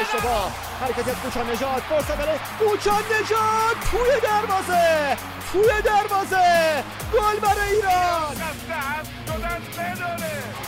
[0.00, 5.16] اشتباه حرکت از نجات فرصت برای کوچان نجات توی دروازه
[5.52, 8.51] توی دروازه گل برای ایران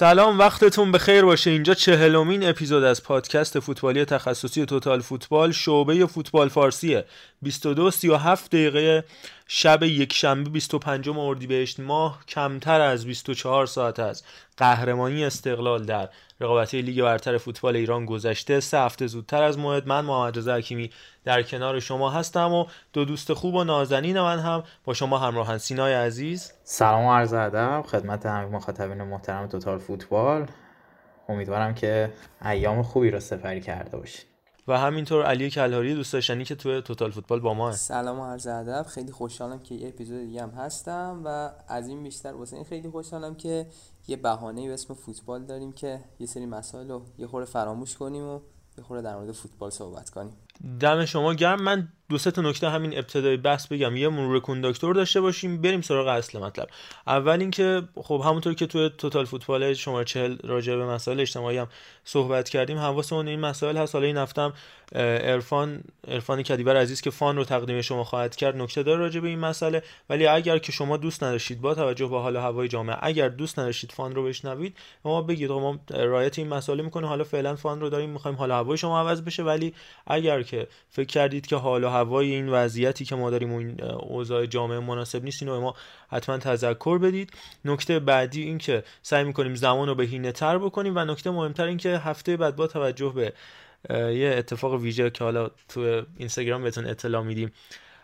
[0.00, 1.50] سلام وقتتون بخیر باشه.
[1.50, 5.52] اینجا چهلمین اپیزود از پادکست فوتبالی تخصصی توتال فوتبال.
[5.52, 7.04] شعبه فوتبال فارسیه.
[7.42, 9.04] 22 37 دقیقه
[9.46, 12.20] شب یک شنبه 25 اردیبهشت ماه.
[12.28, 14.22] کمتر از 24 ساعت از
[14.56, 16.08] قهرمانی استقلال در
[16.40, 18.60] رقابتی لیگ برتر فوتبال ایران گذشته.
[18.60, 20.90] سه هفته زودتر از موعد من محمد رضا حکیمی
[21.24, 25.58] در کنار شما هستم و دو دوست خوب و نازنین من هم با شما همراهن
[25.58, 26.52] سینای عزیز.
[26.64, 27.82] سلام و عرض ادب.
[27.86, 30.46] خدمت همه مخاطبین محترم توتال فوتبال.
[31.28, 32.12] امیدوارم که
[32.44, 34.29] ایام خوبی رو سپری کرده باشید.
[34.70, 38.24] و همینطور علی کلهاری دوست داشتنی که توی توتال فوتبال با ما هست سلام و
[38.24, 38.82] عرض ادب.
[38.82, 42.88] خیلی خوشحالم که یه اپیزود دیگه هم هستم و از این بیشتر واسه این خیلی
[42.88, 43.66] خوشحالم که
[44.08, 48.24] یه بهانه به اسم فوتبال داریم که یه سری مسائل رو یه خورده فراموش کنیم
[48.24, 48.40] و
[48.78, 50.32] یه خورده در مورد فوتبال صحبت کنیم.
[50.80, 51.62] دم شما گرم.
[51.62, 53.96] من دو سه تا نکته همین ابتدای بحث بگم.
[53.96, 56.68] یه مرور کنداکتور داشته باشیم بریم سراغ اصل مطلب.
[57.06, 61.68] اول اینکه خب همونطور که توی توتال فوتبال شماره 40 راجع به مسائل اجتماعی هم
[62.04, 63.94] صحبت کردیم حواسمون این مسائل هست.
[63.94, 64.52] حالا این هفتم
[64.94, 69.28] عرفان عرفان کدیبر عزیز که فان رو تقدیم شما خواهد کرد نکته داره راجع به
[69.28, 69.82] این مسئله.
[70.10, 73.92] ولی اگر که شما دوست نداشتید با توجه به حال هوای جامعه اگر دوست نداشتید
[73.92, 75.50] فان رو بشنوید ما بگید.
[75.50, 79.22] ما رعایت این مسئله می‌کنه حالا فعلا فان رو داریم می‌خوایم حال هوای شما عوض
[79.22, 79.42] بشه.
[79.42, 79.74] ولی
[80.06, 84.46] اگر که فکر کردید که حال هوای این وضعیتی که ما داریم و این اوضاع
[84.46, 85.74] جامعه مناسب نیست اینو ما
[86.08, 87.32] حتما تذکر بدید.
[87.64, 91.76] نکته بعدی این که سعی می‌کنیم زمان رو بهینه تر بکنیم و نکته مهمتر این
[91.76, 93.32] که هفته بعد با توجه به
[93.90, 97.52] یه اتفاق ویژه که حالا تو اینستاگرام بهتون اطلاع میدیم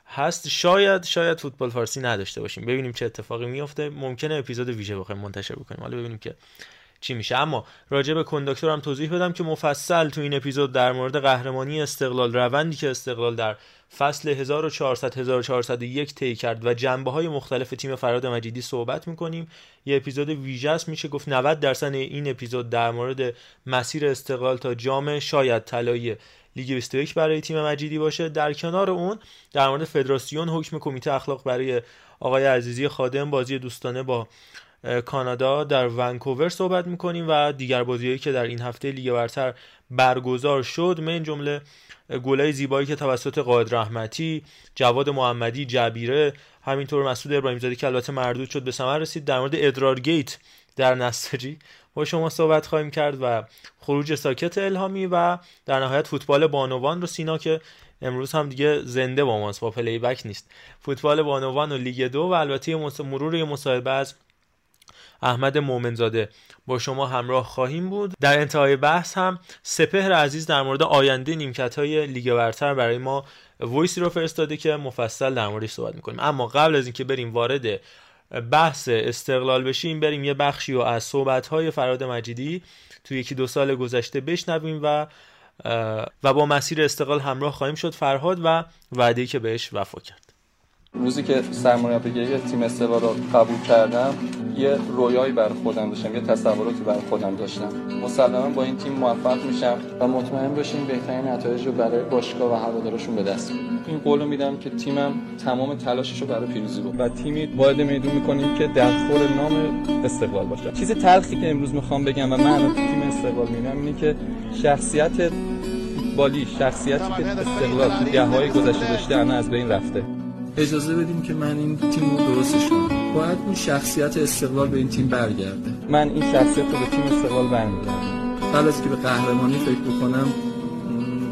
[0.07, 2.67] هست شاید شاید فوتبال فارسی نداشته باشیم.
[2.67, 5.81] ببینیم چه اتفاقی میفته ممکنه اپیزود ویژه بخوایم منتشر بکنیم.
[5.81, 6.35] حالا ببینیم که
[7.01, 7.37] چی میشه.
[7.37, 11.83] اما راجع به کنداکتور هم توضیح بدم که مفصل تو این اپیزود در مورد قهرمانی
[11.83, 13.57] استقلال روندی که استقلال در
[13.99, 19.49] فصل 1400 1401 طی کرد و جنبه های مختلف تیم فراد مجیدی صحبت می‌کنیم.
[19.87, 23.35] یه اپیزود ویژه میشه گفت 90 درصد این اپیزود در مورد
[23.67, 26.17] مسیر استقلال تا جام شاید طلایی
[26.57, 28.29] لیگ 21 برای تیم مجیدی باشه.
[28.29, 29.19] در کنار اون
[29.53, 31.83] در مورد فدراسیون حکم کمیته اخلاق برای
[32.21, 34.29] آقای عزیزی خادم بازی دوستانه با
[35.05, 39.55] کانادا در ونکوور صحبت می‌کنیم و دیگر بازیهایی که در این هفته لیگ برتر
[39.91, 41.61] برگزار شد من جمله
[42.25, 44.43] گلای زیبایی که توسط قائد رحمتی
[44.75, 46.33] جواد محمدی جبیره
[46.63, 50.39] همینطور مسعود ابراهیم زاده که البته مردود شد به ثمر رسید در مورد ادرار gate
[50.77, 51.59] در نساجی
[51.95, 53.45] با شما صحبت خواهیم کرد و
[53.81, 57.61] خروج ساکت الهامی و در نهایت فوتبال بانوان رو سینا که
[58.03, 60.51] امروز هم دیگه زنده با ماست با playback نیست.
[60.81, 64.15] فوتبال بانوان و لیگ دو و البته مرور مصاحبه از
[65.23, 66.29] احمد مومنزاده.
[66.67, 68.15] با شما همراه خواهیم بود.
[68.21, 73.25] در انتهای بحث هم سپهر عزیز در مورد آینده نیمکت های لیگ برتر برای ما
[73.61, 76.21] وایسی رو فرستاده که مفصل در موردش صحبت می‌کنیم.
[76.21, 77.81] اما قبل از اینکه بریم وارد
[78.51, 82.63] بحث استقلال بشیم بریم یه بخشی رو از صحبت های فراد مجیدی
[83.05, 85.07] تو یکی دو سال گذشته بشنویم و
[86.23, 90.26] و با مسیر استقلال همراه خواهیم شد فرهاد و وعده که بهش وفا کرد.
[91.01, 94.15] روزی که سرمربیگری تیم استقلال رو قبول کردم
[94.57, 97.69] یه رویایی بر خودم داشتم یه تصوراتی بر خودم داشتم.
[98.05, 102.55] مسلما با این تیم موفق میشم و مطمئن باشیم بهترین نتایج رو برای باشگاه و
[102.55, 103.53] هوادارشون به دست
[103.87, 105.13] این قول میدم که تیمم
[105.45, 109.85] تمام تلاشش رو برای پیروزی رو و تیمی وارد میدون می‌کنیم که در خور نام
[110.05, 110.73] استقلال باشه.
[110.73, 114.17] چیز تلخی که امروز می‌خوام بگم و من تیم استقلال می‌بینم اینه که
[114.63, 115.29] شخصیت
[115.97, 120.03] فوتبالی شخصیتی که استقلال تو دههای گذشته داشته از بین رفته.
[120.59, 122.89] اجازه بدیم که من این تیم رو درستش کنم.
[123.15, 125.71] باید اون شخصیت استقلال به این تیم برگرده.
[125.91, 128.37] من این شخصیت رو به تیم استقلال برمیگردم.
[128.55, 130.27] قبل از که به قهرمانی فکر بکنم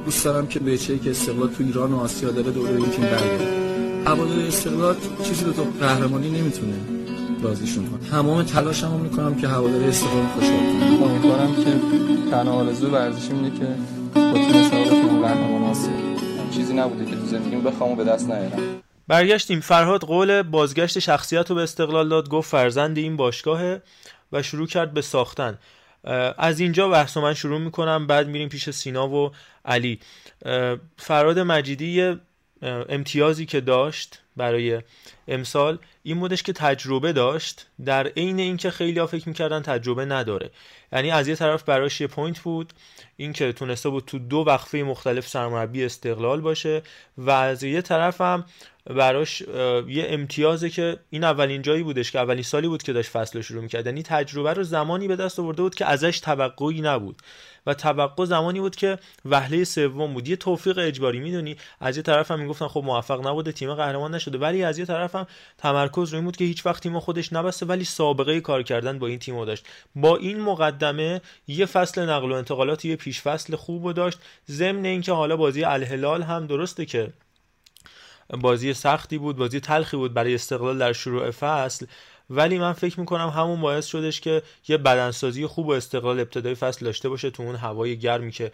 [0.05, 3.65] دوست دارم که به که استقلال تو ایران و آسیا داره دوره این تیم برگرده.
[4.07, 6.75] هوادار استقلال چیزی رو تو قهرمانی نمی‌تونه
[7.43, 8.11] بازیشون کنه.
[8.11, 11.03] تمام تلاشمو می‌کنم که هوادار استقلال خوشحال کنم.
[11.03, 11.71] امیدوارم که
[12.31, 13.67] تنها آرزو ورزشی اینه که
[14.15, 15.93] با تیم استقلال قهرمان آسیا.
[16.51, 18.84] چیزی نبوده که تو زندگیم بخوام و به دست نیارم.
[19.09, 19.61] برگشتیم.
[19.61, 23.83] فرهاد قول بازگشت شخصیت رو به استقلال داد گفت فرزند این باشگاهه
[24.33, 25.59] و شروع کرد به ساختن.
[26.39, 29.33] از اینجا بحث من شروع می‌کنم بعد میریم پیش سینا و
[29.65, 30.01] علی.
[30.97, 32.17] فراد مجیدی
[32.63, 34.83] امتیازی که داشت برای
[35.29, 37.67] امسال این بودش که تجربه داشت.
[37.85, 40.51] در عین اینکه خیلی ها فکر می‌کردن تجربه نداره.
[40.93, 42.73] یعنی از یه طرف براش یه پوینت بود
[43.17, 46.83] اینکه تونسته بود تو دو وقفه مختلف سرمربی استقلال باشه
[47.19, 48.45] و از یه طرف هم
[48.87, 49.41] براش
[49.89, 53.63] یه امتیازه که این اولین جایی بودش که اولین سالی بود که داشت فصل شروع
[53.63, 53.87] می‌کرد.
[53.87, 57.17] یعنی تجربه رو زمانی به دست آورده بود که ازش توقعی نبود.
[57.67, 60.29] و توقع زمانی بود که وهله سوم بود.
[60.29, 64.39] یه توفیق اجباری می‌دونی؟ از یه طرف هم می‌گفتن خب موفق نبوده تیم قهرمان نشده.
[64.39, 65.27] ولی از یه طرف هم
[65.59, 69.19] تمرکز روی بود که هیچ وقت تیم خودش نبسته ولی سابقه کار کردن با این
[69.19, 69.67] تیم داشت.
[69.97, 74.19] با این مقدمه یه فصل نقل و انتقالات یه پیش فصل خوب داشت.
[74.51, 77.13] ضمن اینکه حالا بازی الهلال هم درسته که
[78.41, 81.87] بازی سختی بود بازی تلخی بود برای استقلال در شروع فصل.
[82.31, 86.85] ولی من فکر می‌کنم همون باعث شدش که یه بدنسازی خوب و استقلال ابتدای فصل
[86.85, 88.53] داشته باشه تو اون هوای گرمی که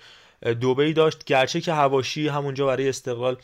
[0.60, 1.24] دوبی داشت.
[1.24, 3.36] گرچه که هواشی همونجا برای استقلال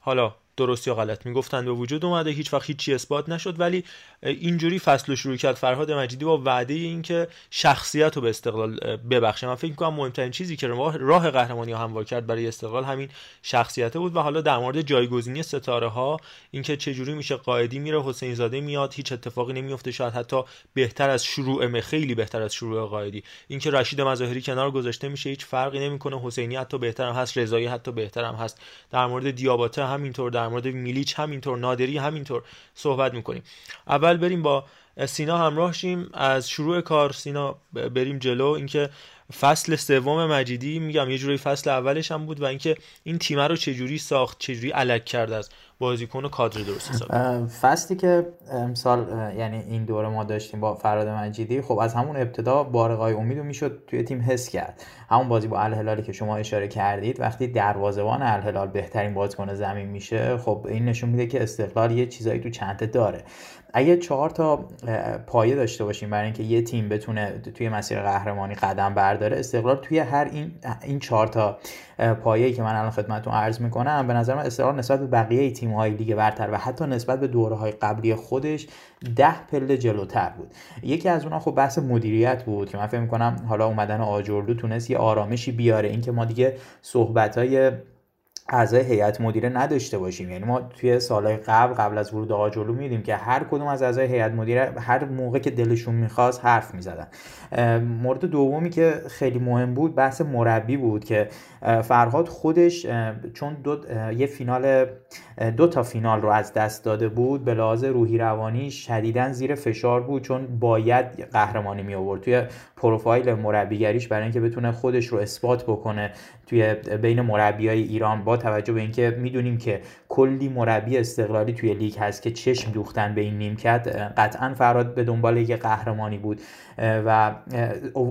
[0.00, 2.30] حالا درست یا غلط می‌گفتن به وجود اومده.
[2.30, 3.60] هیچ وقت هیچی اثبات نشد.
[3.60, 3.84] ولی
[4.22, 8.76] اینجوری فصل شروع کرد فرهاد مجیدی با وعده اینکه شخصیت رو به استقلال
[9.10, 9.46] ببخشه.
[9.46, 13.08] من فکر می‌کنم مهمترین چیزی که راه قهرمانی هموار کرد برای استقلال همین
[13.42, 14.16] شخصیت بود.
[14.16, 16.16] و حالا در مورد جایگزینی ستاره ها
[16.50, 20.42] اینکه چه جوری میشه قائدی میره حسین زاده میاد هیچ اتفاقی نمیفته شاید حتی
[20.74, 23.22] بهتر از شروع خیلی بهتر از شروع قائدی.
[23.48, 26.20] اینکه رشید مظاهری کنار گذاشته میشه هیچ فرقی نمی‌کنه.
[26.24, 28.60] حسینی حتی بهترم هست رضایی حتی بهترم هست.
[28.90, 32.42] در مورد دیاباته همینطور در مورد میلیچ همینطور نادری همینطور
[32.74, 33.42] صحبت می‌کنیم.
[33.86, 34.64] اول بریم با
[35.06, 36.10] سینا همراه شیم.
[36.14, 38.46] از شروع کار سینا بریم جلو.
[38.46, 38.90] اینکه
[39.40, 43.56] فصل سوم مجیدی میگم یه جوری فصل اولش هم بود و اینکه این تیم رو
[43.56, 45.50] چجوری ساخت چجوری علک کرد از
[45.80, 49.06] بازیکن و کادر درست حساب فصلی که امسال
[49.38, 53.82] یعنی این دوره ما داشتیم با فراد مجیدی خب از همون ابتدا بارقای امید می‌شد
[53.86, 54.84] توی تیم حس کرد.
[55.10, 60.36] همون بازی با الهلالی که شما اشاره کردید وقتی دروازه‌بان الهلال بهترین بازیکن زمین میشه
[60.36, 63.24] خب این نشون میده که استقلال یه چیزایی تو چنته داره.
[63.72, 64.68] اگه چهار تا
[65.26, 69.98] پایه داشته باشیم برای اینکه یه تیم بتونه توی مسیر قهرمانی قدم برداره استقلال توی
[69.98, 70.52] هر این
[70.82, 71.58] این چهار تا
[72.22, 75.90] پایه‌ای که من الان خدمتتون عرض می‌کنم به نظر من استقلال نسبت به بقیه تیم‌های
[75.90, 78.66] لیگ برتر و حتی نسبت به دوره‌های قبلی خودش
[79.16, 80.54] ده پله جلوتر بود.
[80.82, 84.90] یکی از اونها خب بحث مدیریت بود که من فکر می‌کنم حالا اومدن آجردو تونست
[84.90, 85.88] یه آرامشی بیاره.
[85.88, 87.70] اینکه ما دیگه صحبت‌های
[88.50, 90.30] اعضای هیئت مدیره نداشته باشیم.
[90.30, 93.82] یعنی ما توی سالهای قبل قبل از ورود آقا جلو میدیم که هر کدوم از
[93.82, 97.06] اعضای هیئت مدیره هر موقع که دلشون می‌خواست حرف می‌زدن.
[98.02, 101.28] مورد دومی که خیلی مهم بود بحث مربی بود که
[101.82, 102.86] فرهاد خودش
[103.34, 103.76] چون دو
[104.16, 104.86] یه فینال
[105.56, 110.00] دو تا فینال رو از دست داده بود به لحاظ روحی روانی شدیدا زیر فشار
[110.00, 112.42] بود چون باید قهرمانی می آورد توی
[112.80, 116.10] پروفایل مربیگریش برای اینکه بتونه خودش رو اثبات بکنه
[116.46, 121.98] توی بین مربیای ایران با توجه به اینکه می‌دونیم که کلی مربی استقلالی توی لیگ
[121.98, 126.40] هست که چشم دوختن به این نیمکت قطعا فراد به دنبال یه قهرمانی بود
[126.78, 127.34] و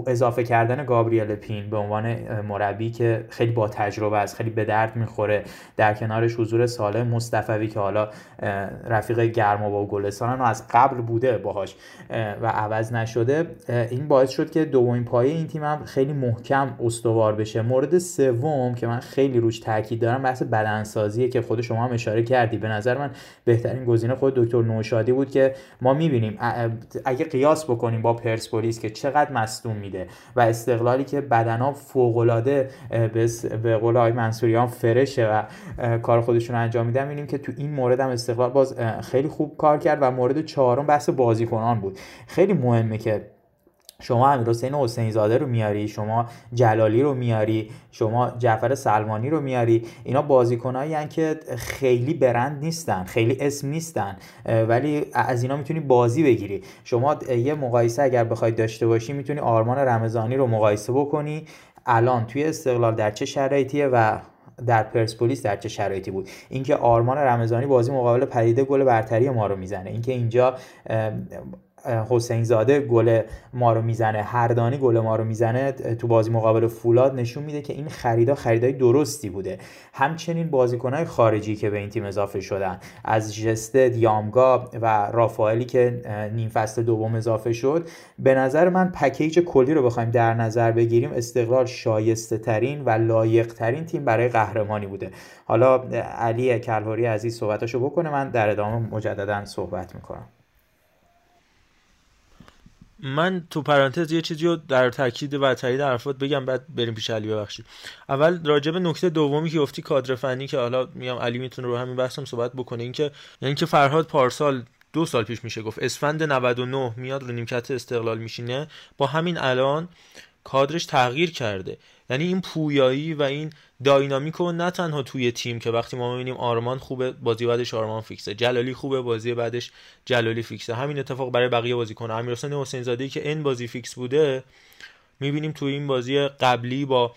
[0.08, 4.96] اضافه کردن گابریل پین به عنوان مربی که خیلی با تجربه است خیلی به درد
[4.96, 5.44] می‌خوره.
[5.78, 8.10] در کنارش حضور سالم مصطفی که حالا
[8.90, 11.76] رفیق گرما با گلستان از قبل بوده باهاش
[12.42, 17.36] و عوض نشده این باعث شد که دومین پایه این تیم هم خیلی محکم استوار
[17.36, 17.62] بشه.
[17.62, 22.24] مورد سوم که من خیلی روش تاکید دارم بحث بدنسازیه که خود شما هم اشاره
[22.24, 22.58] کردی.
[22.58, 23.12] به نظر من
[23.46, 26.38] بهترین گزینه خود دکتر نوشادی بود که ما می‌بینیم
[27.06, 32.70] اگه قیاس بکنیم با پرسپولیس که چقدر مصدوم میده و استقلالی که بدنا فوق العاده
[33.64, 35.44] به قول آقای منصوریان فرشه و
[35.98, 39.78] کار خودشون انجام میدن می‌بینیم که تو این مورد هم استقلال باز خیلی خوب کار
[39.78, 42.00] کرد و مورد چهارم بحث بازیکنان بود.
[42.28, 43.22] خیلی مهمه که
[44.02, 49.42] شما امیر حسین حسین زاده رو میاری شما جلالی رو میاری شما جعفر سلمانی رو
[49.42, 49.86] میاری.
[50.04, 56.62] اینا بازیکنایی که خیلی برند نیستن خیلی اسم نیستن ولی از اینا می‌تونی بازی بگیری.
[56.84, 61.46] شما یه مقایسه اگر بخواید داشته باشی می‌تونی آرمان رمضانی رو مقایسه بکنی.
[61.86, 64.18] الان توی استقلال در چه شرایطیه و
[64.68, 69.48] در پرسپولیس در چه شرایطی بود؟ اینکه آرمان رمضانی بازی مقابل پدیده گل برتری ما
[69.48, 69.90] رو می‌زنه.
[69.90, 70.56] اینکه اینجا
[72.10, 73.22] حسین زاده گل
[73.54, 74.22] ما رو می‌زنه.
[74.22, 75.72] هردانی گل ما رو می‌زنه.
[75.72, 79.58] تو بازی مقابل فولاد نشون میده که این خریدا خریدای درستی بوده.
[79.94, 82.80] همچنین بازیکنهای خارجی که به این تیم اضافه شدن.
[83.06, 86.02] از جسته دیامگا و رافائلی که
[86.34, 87.88] نیم فصل دوم اضافه شد.
[88.20, 91.12] به نظر من پکیج کلی رو بخوایم در نظر بگیریم.
[91.14, 95.12] استقلال شایسته ترین و لایق ترین تیم برای قهرمانی بوده.
[95.46, 95.84] حالا
[96.18, 98.10] علی کلهوری عزیز صحبتاشو بکنه.
[98.10, 100.26] من در ادامه مجددا صحبت می‌کنم.
[103.04, 107.10] من تو پرانتز یه چیزی رو در تاکید و تایید حرفات بگم بعد بریم پیش
[107.10, 107.66] علی ببخشید.
[108.10, 111.78] اول راجع به نکته دومی که گفتی کادر فنی که حالا میام علی می‌تونه رو
[111.78, 114.64] همین بحثم صحبت بکنه اینکه یعنی که فرهاد پارسال
[114.94, 118.68] دو سال پیش میشه گفت اسفند 99 میاد رو نیمکت استقلال میشینه.
[118.98, 119.90] با همین الان
[120.44, 121.78] کادرش تغییر کرده.
[122.10, 126.38] یعنی این پویایی و این داینامیک رو نه تنها توی تیم که وقتی ما می‌بینیم
[126.38, 128.36] آرمان خوبه بازی بعدش آرمان فیکسه.
[128.36, 129.72] جلالی خوبه بازی بعدش
[130.06, 130.76] جلالی فیکسه.
[130.76, 134.44] همین اتفاق برای بقیه بازیکن امیرحسین حسین زاده که این بازی فیکس بوده
[135.20, 137.16] می‌بینیم توی این بازی قبلی با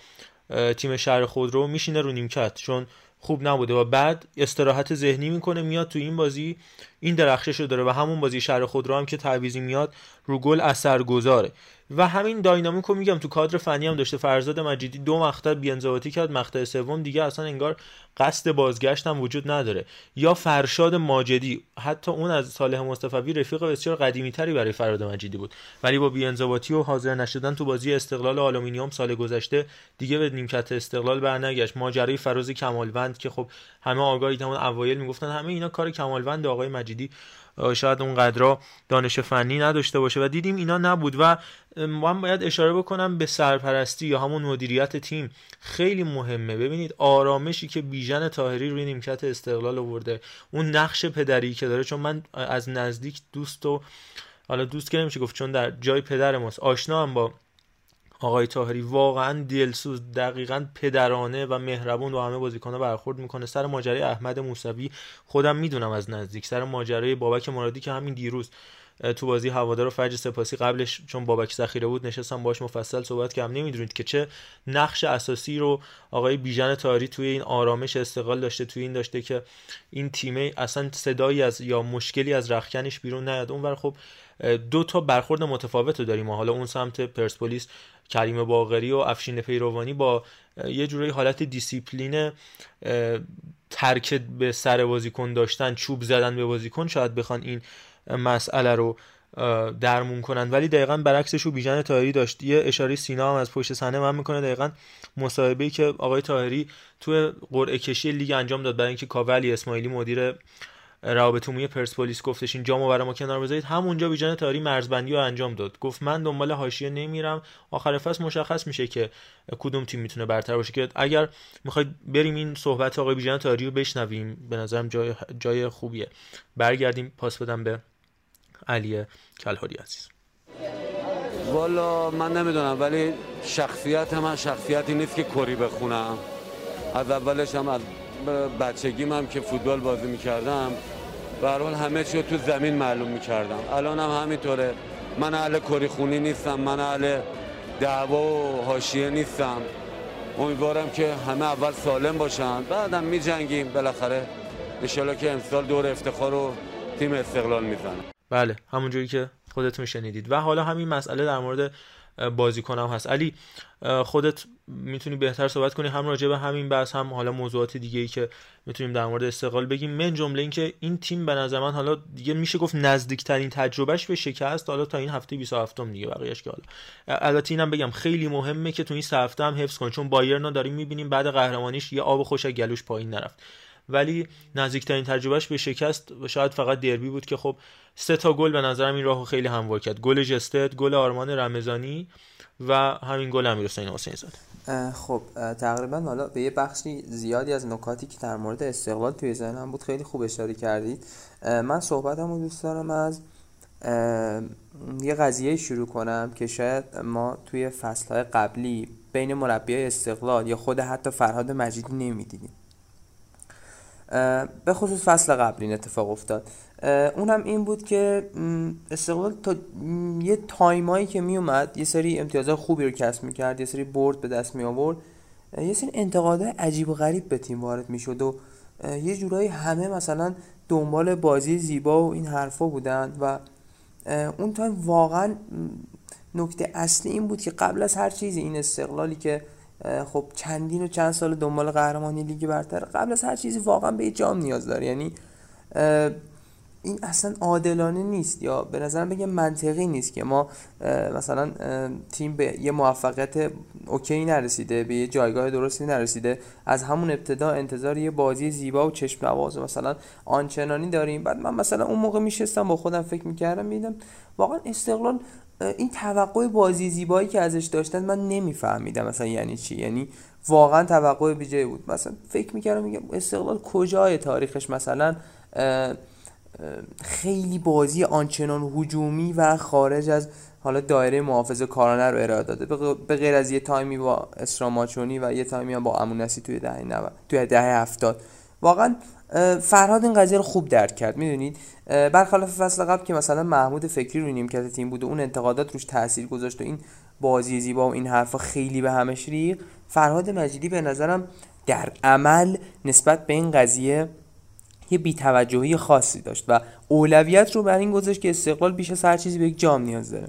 [0.76, 2.54] تیم شهر خود رو میشینه رو نیمکت.
[2.54, 2.86] چون
[3.20, 3.74] خوب نبوده.
[3.74, 6.56] و بعد استراحت ذهنی می‌کنه میاد تو این بازی.
[7.00, 9.94] این درخشش رو داره و همون بازی شهر خود رو هم که تعویزی میاد
[10.26, 11.52] رو گل اثر گذاره
[11.90, 16.10] و همین داینامیک رو میگم تو کادر فنی هم داشته فرزاد مجیدی دو مقطع بیانضباطی
[16.10, 17.76] کرد مقطع سوم دیگه اصلا انگار
[18.16, 19.84] قصد بازگشت هم وجود نداره.
[20.16, 25.38] یا فرشاد ماجدی حتی اون از صالح مصطفی رفیق بسیار قدیمی تری برای فراد مجیدی
[25.38, 25.54] بود.
[25.82, 29.66] ولی با بیانضباطی و حاضر نشدن تو بازی استقلال آلومینیوم سال گذشته
[29.98, 31.76] دیگه به نیمکت استقلال برنگشت.
[31.76, 33.50] ماجرای فراز کمالوند که خب
[33.82, 37.10] همه آگاهی همون اوایل می‌گفتن همه اینا کار کمالوند آقای مجیدی
[37.74, 41.36] شاید اون قدرا دانش فنی نداشته باشه و دیدیم اینا نبود و
[41.76, 45.30] من باید اشاره بکنم به سرپرستی یا همون مدیریت تیم.
[45.60, 46.56] خیلی مهمه.
[46.56, 52.00] ببینید آرامشی که بیژن طاهری روی نیمکت استقلال آورده اون نقش پدری که داره چون
[52.00, 53.80] من از نزدیک دوست و
[54.48, 57.32] حالا دوست که نمیشه گفت چون در جای پدر ماست آشنا هم با
[58.22, 63.46] آقای تاهری واقعا دلسوز دقیقا پدرانه و مهربون با همه بازیکن‌ها برخورد می‌کنه.
[63.46, 64.90] سر ماجرای احمد موسوی
[65.26, 66.46] خودم می‌دونم از نزدیک.
[66.46, 68.50] سر ماجرای بابک مرادی که همین دیروز
[69.16, 73.32] تو بازی هوادار و فجر سپاسی قبلش چون بابک ذخیره بود نشستم باش مفصل صحبت
[73.32, 73.52] کردم.
[73.52, 74.26] نمی‌دونید که چه
[74.66, 79.42] نقش اساسی رو آقای بیژن تاری توی این آرامش استقلال داشته توی این داشته که
[79.90, 83.52] این تیمه اصلا صدایی از یا مشکلی از رخکنش بیرون نیاد.
[83.52, 83.96] اونور خب
[84.70, 87.68] دو تا برخورد متفاوت رو داریم حالا اون سمت پرسپولیس
[88.12, 90.24] کریم باغری و افشین پیروانی با
[90.66, 92.32] یه جورایی حالت دیسیپلین
[93.70, 97.60] ترکه به سر بازیکن داشتن چوب زدن به بازیکن شاید بخوان این
[98.18, 98.96] مسئله رو
[99.80, 100.50] درمون کنن.
[100.50, 102.42] ولی دقیقا برعکسش رو بیژن طاهری داشت.
[102.42, 104.40] یه اشاره سینا هم از پشت صحنه من می‌کنه.
[104.40, 104.70] دقیقا
[105.16, 106.68] مصاحبه‌ای که آقای تاهری
[107.00, 110.34] تو قرعه کشی لیگ انجام داد برای اینکه کاولی اسماعیلی مدیر
[111.02, 113.64] روابط عمومی پرسپولیس گفتش این جامو برای ما کنار بذارید.
[113.64, 115.78] همونجا ویژن تاری مرزبندی رو انجام داد.
[115.78, 117.42] گفت من دنبال حاشیه نمیرم.
[117.70, 119.10] آخر فصل مشخص میشه که
[119.58, 121.28] کدوم تیم می‌تونه برتر باشه که اگر
[121.64, 124.46] می‌خواید بریم این صحبت آقای ویژن تاری رو بشنویم.
[124.50, 126.08] به نظرم جای جای خوبیه.
[126.56, 127.12] برگردیم.
[127.18, 127.78] پاس بدم به
[128.68, 129.04] علی
[129.40, 130.08] کلهاری عزیز.
[131.52, 133.12] والا من نمی‌دونم ولی
[133.44, 136.18] شخصیت من شخصیتی نیست که کری بخونم.
[136.94, 137.80] از اولش هم از
[138.60, 140.72] بچگیم هم که فوتبال بازی می‌کردم
[141.42, 143.58] به همه چی تو زمین معلوم می‌کردم.
[143.72, 144.74] الان هم همینطوره.
[145.18, 147.20] من اهل کری خونی نیستم من اهل
[147.80, 149.56] دعوا و حاشیه نیستم.
[150.38, 153.72] امیدوارم که همه اول سالم باشن بعدم میجنگیم.
[153.72, 154.26] بالاخره
[154.82, 156.54] انشالله که امسال دور افتخار رو
[156.98, 158.02] تیم استقلال می‌زنه.
[158.30, 160.32] بله همونجوری که خودتون شنیدید.
[160.32, 161.72] و حالا همین مسئله در مورد
[162.36, 163.06] بازیکنم هست.
[163.06, 163.34] علی
[164.04, 165.88] خودت می‌تونی بهتر صحبت کنی.
[165.88, 168.28] هم راجع به همین بحث هم حالا موضوعات دیگه ای که
[168.66, 169.90] می‌تونیم در مورد استقلال بگیم.
[169.90, 174.14] من جمله اینکه این تیم به نظر من حالا دیگه میشه گفت نزدیکترین تجربهش به
[174.14, 174.70] شکست.
[174.70, 176.62] حالا تا این هفته 27 م دیگه بقیه‌اش که حالا.
[177.20, 180.74] البته اینم بگم خیلی مهمه که تو این هفته هم حفظ کن چون بایرن داریم
[180.74, 183.42] می‌بینیم بعد قهرمانیش یه آب خوش گلوش پایین نرفت.
[183.88, 186.26] ولی نزدیکترین تجربهش به شکست.
[186.26, 187.56] شاید فقط دربی بود که خب
[187.94, 190.00] سه تا گل به نظرم این راهو خیلی هموار کرد.
[190.00, 192.08] گل جستد گل آرمان رمضانی
[192.68, 194.38] و همین گل امیرحسین حسین زاده.
[194.92, 195.22] خب
[195.58, 199.82] تقریبا حالا به یه بخشی زیادی از نکاتی که در مورد استقلال توی ذهنم بود
[199.82, 201.04] خیلی خوب اشاره کردید.
[201.42, 203.20] من صحبتم رو دوست دارم از
[205.00, 210.80] یه قضیه شروع کنم که شاید ما توی فصلهای قبلی بین مربی استقلال یا خود
[210.80, 212.52] حتی فرهاد مجیدی نمی‌دیدیم.
[214.64, 216.50] به خصوص فصل قبل این اتفاق افتاد.
[217.16, 218.30] اونم این بود که
[218.90, 219.54] استقلال تا
[220.22, 223.84] یه time ایی که می اومد یه سری امتیازات خوبی رو کسب می‌کرد یه سری
[223.84, 224.96] برد به دست می آورد
[225.58, 228.34] یه سری انتقادهای عجیب و غریب به تیم وارد می‌شد و
[228.84, 230.34] یه جورایی همه مثلا
[230.68, 233.38] دنبال بازی زیبا و این حرفا بودن و
[234.38, 235.34] اون time واقعا
[236.34, 239.42] نکته اصلی این بود که قبل از هر چیزی این استقلالی که
[240.12, 244.10] خب چندین و چند سال دنبال قهرمانی لیگ برتر قبل از هر چیزی واقعا به
[244.10, 244.86] جام نیاز داره.
[244.86, 245.12] یعنی
[246.84, 250.48] این اصلا عادلانه نیست یا به نظرم بگم منطقی نیست که ما
[251.14, 251.50] مثلا
[252.12, 253.52] تیم به یه موفقیت
[253.86, 256.38] اوکی نرسیده به یه جایگاه درستی نرسیده.
[256.66, 261.24] از همون ابتدا انتظار یه بازی زیبا و چشم نواز مثلا آنچنانی داریم.
[261.24, 263.94] بعد من مثلا اون موقع میشستم با خودم فکر می‌کردم میدم
[264.38, 265.18] واقعا استقلال
[265.60, 269.76] این توقع بازی زیبایی که ازش داشتن من نمیفهمیدم مثلا یعنی چی.
[269.76, 270.08] یعنی
[270.48, 271.84] واقعا توقع بیجای بود.
[271.88, 275.16] مثلا فکر می‌کردم میگم استقلال کجای تاریخش؟ مثلا
[277.02, 280.28] خیلی بازی آنچنان هجومی و خارج از
[280.60, 282.66] حالا دایره محافظه کارانه رو ارائه داده.
[283.06, 286.84] به غیر از یه تایمی با اسراماچونی و یه تایمی هم با امونسی توی دهه
[286.84, 288.20] 90 توی دهه 70
[288.62, 288.96] واقعا
[289.60, 294.20] فرهاد این قضیه رو خوب درک کرد می‌دونید؟ برخلاف فصل قبل که مثلا محمود فکری
[294.20, 296.78] رو نیمکت تیم بود و اون انتقادات روش تاثیر گذاشت و این
[297.20, 301.28] بازی زیبا و این حرفا خیلی به همش ریخ فرهاد مجیدی به نظرم
[301.66, 304.08] در عمل نسبت به این قضیه
[304.92, 309.16] یه بیتوجهی خاصی داشت و اولویت رو بر این گذاشت که استقلال بیش از هر
[309.16, 310.28] چیزی به یک جام نیاز داره.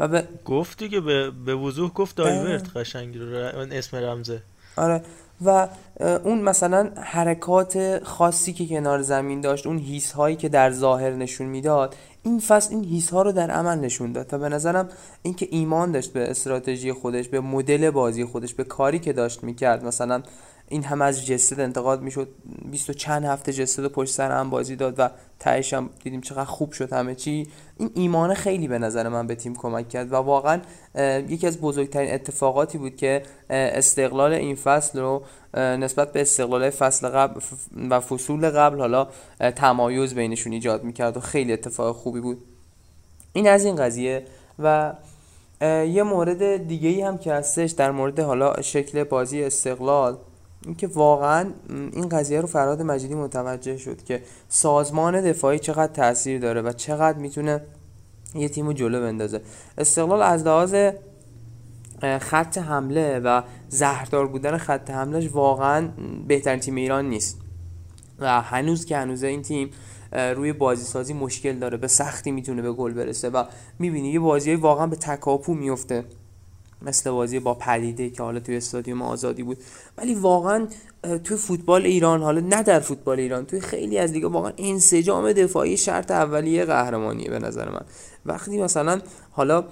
[0.00, 0.24] و به...
[0.44, 3.34] گفت دیگه به, به وضوح گفت دایورت قشنگ رو
[3.72, 4.42] اسم رمزه.
[4.76, 5.02] آره.
[5.44, 5.68] و
[6.24, 11.46] اون مثلا حرکات خاصی که کنار زمین داشت اون هیس هایی که در ظاهر نشون
[11.46, 14.88] می‌داد این فصل این هیس ها رو در عمل نشون داد تا به نظرم
[15.22, 19.84] اینکه ایمان داشت به استراتژی خودش به مدل بازی خودش به کاری که داشت می‌کرد.
[19.84, 20.22] مثلا
[20.68, 22.28] این هم از جسد انتقاد می‌شد.
[22.70, 26.72] 20 چند هفته جسد پشت سر هم بازی داد و تهش هم دیدیم چقدر خوب
[26.72, 27.46] شد همه چی.
[27.76, 30.60] این ایمان خیلی به نظر من به تیم کمک کرد و واقعا
[31.28, 35.22] یکی از بزرگترین اتفاقاتی بود که استقلال این فصل رو
[35.54, 37.40] نسبت به استقلال فصل قبل
[37.90, 39.08] و فصول قبل حالا
[39.56, 42.44] تمایز بینشون ایجاد می‌کرد و خیلی اتفاق خوبی بود.
[43.32, 44.24] این از این قضیه
[44.58, 44.92] و
[45.60, 50.16] یه مورد دیگه ای هم که هستش در مورد حالا شکل بازی استقلال
[50.66, 56.62] اینکه واقعا این قضیه رو فراد مجیدی متوجه شد که سازمان دفاعی چقدر تاثیر داره
[56.62, 57.62] و چقدر می‌تونه
[58.34, 59.40] یه تیم رو جلو بندازه.
[59.78, 60.74] استقلال از لحاظ
[62.20, 65.88] خط حمله و زهردار بودن خط حملهش واقعا
[66.28, 67.40] بهترین تیم ایران نیست.
[68.18, 69.70] و هنوز که هنوز این تیم
[70.12, 73.44] روی بازی سازی مشکل داره به سختی می‌تونه به گل برسه و
[73.78, 76.04] می‌بینی یه بازی واقعا به تکاپو میفته
[76.82, 79.58] مثل بازی با پدیده که حالا توی استادیوم آزادی بود.
[79.98, 80.68] ولی واقعا
[81.24, 85.76] توی فوتبال ایران حالا نه در فوتبال ایران توی خیلی از دیگه واقعا انسجام دفاعی
[85.76, 87.84] شرط اولیه قهرمانیه به نظر من.
[88.26, 89.64] وقتی مثلا حالا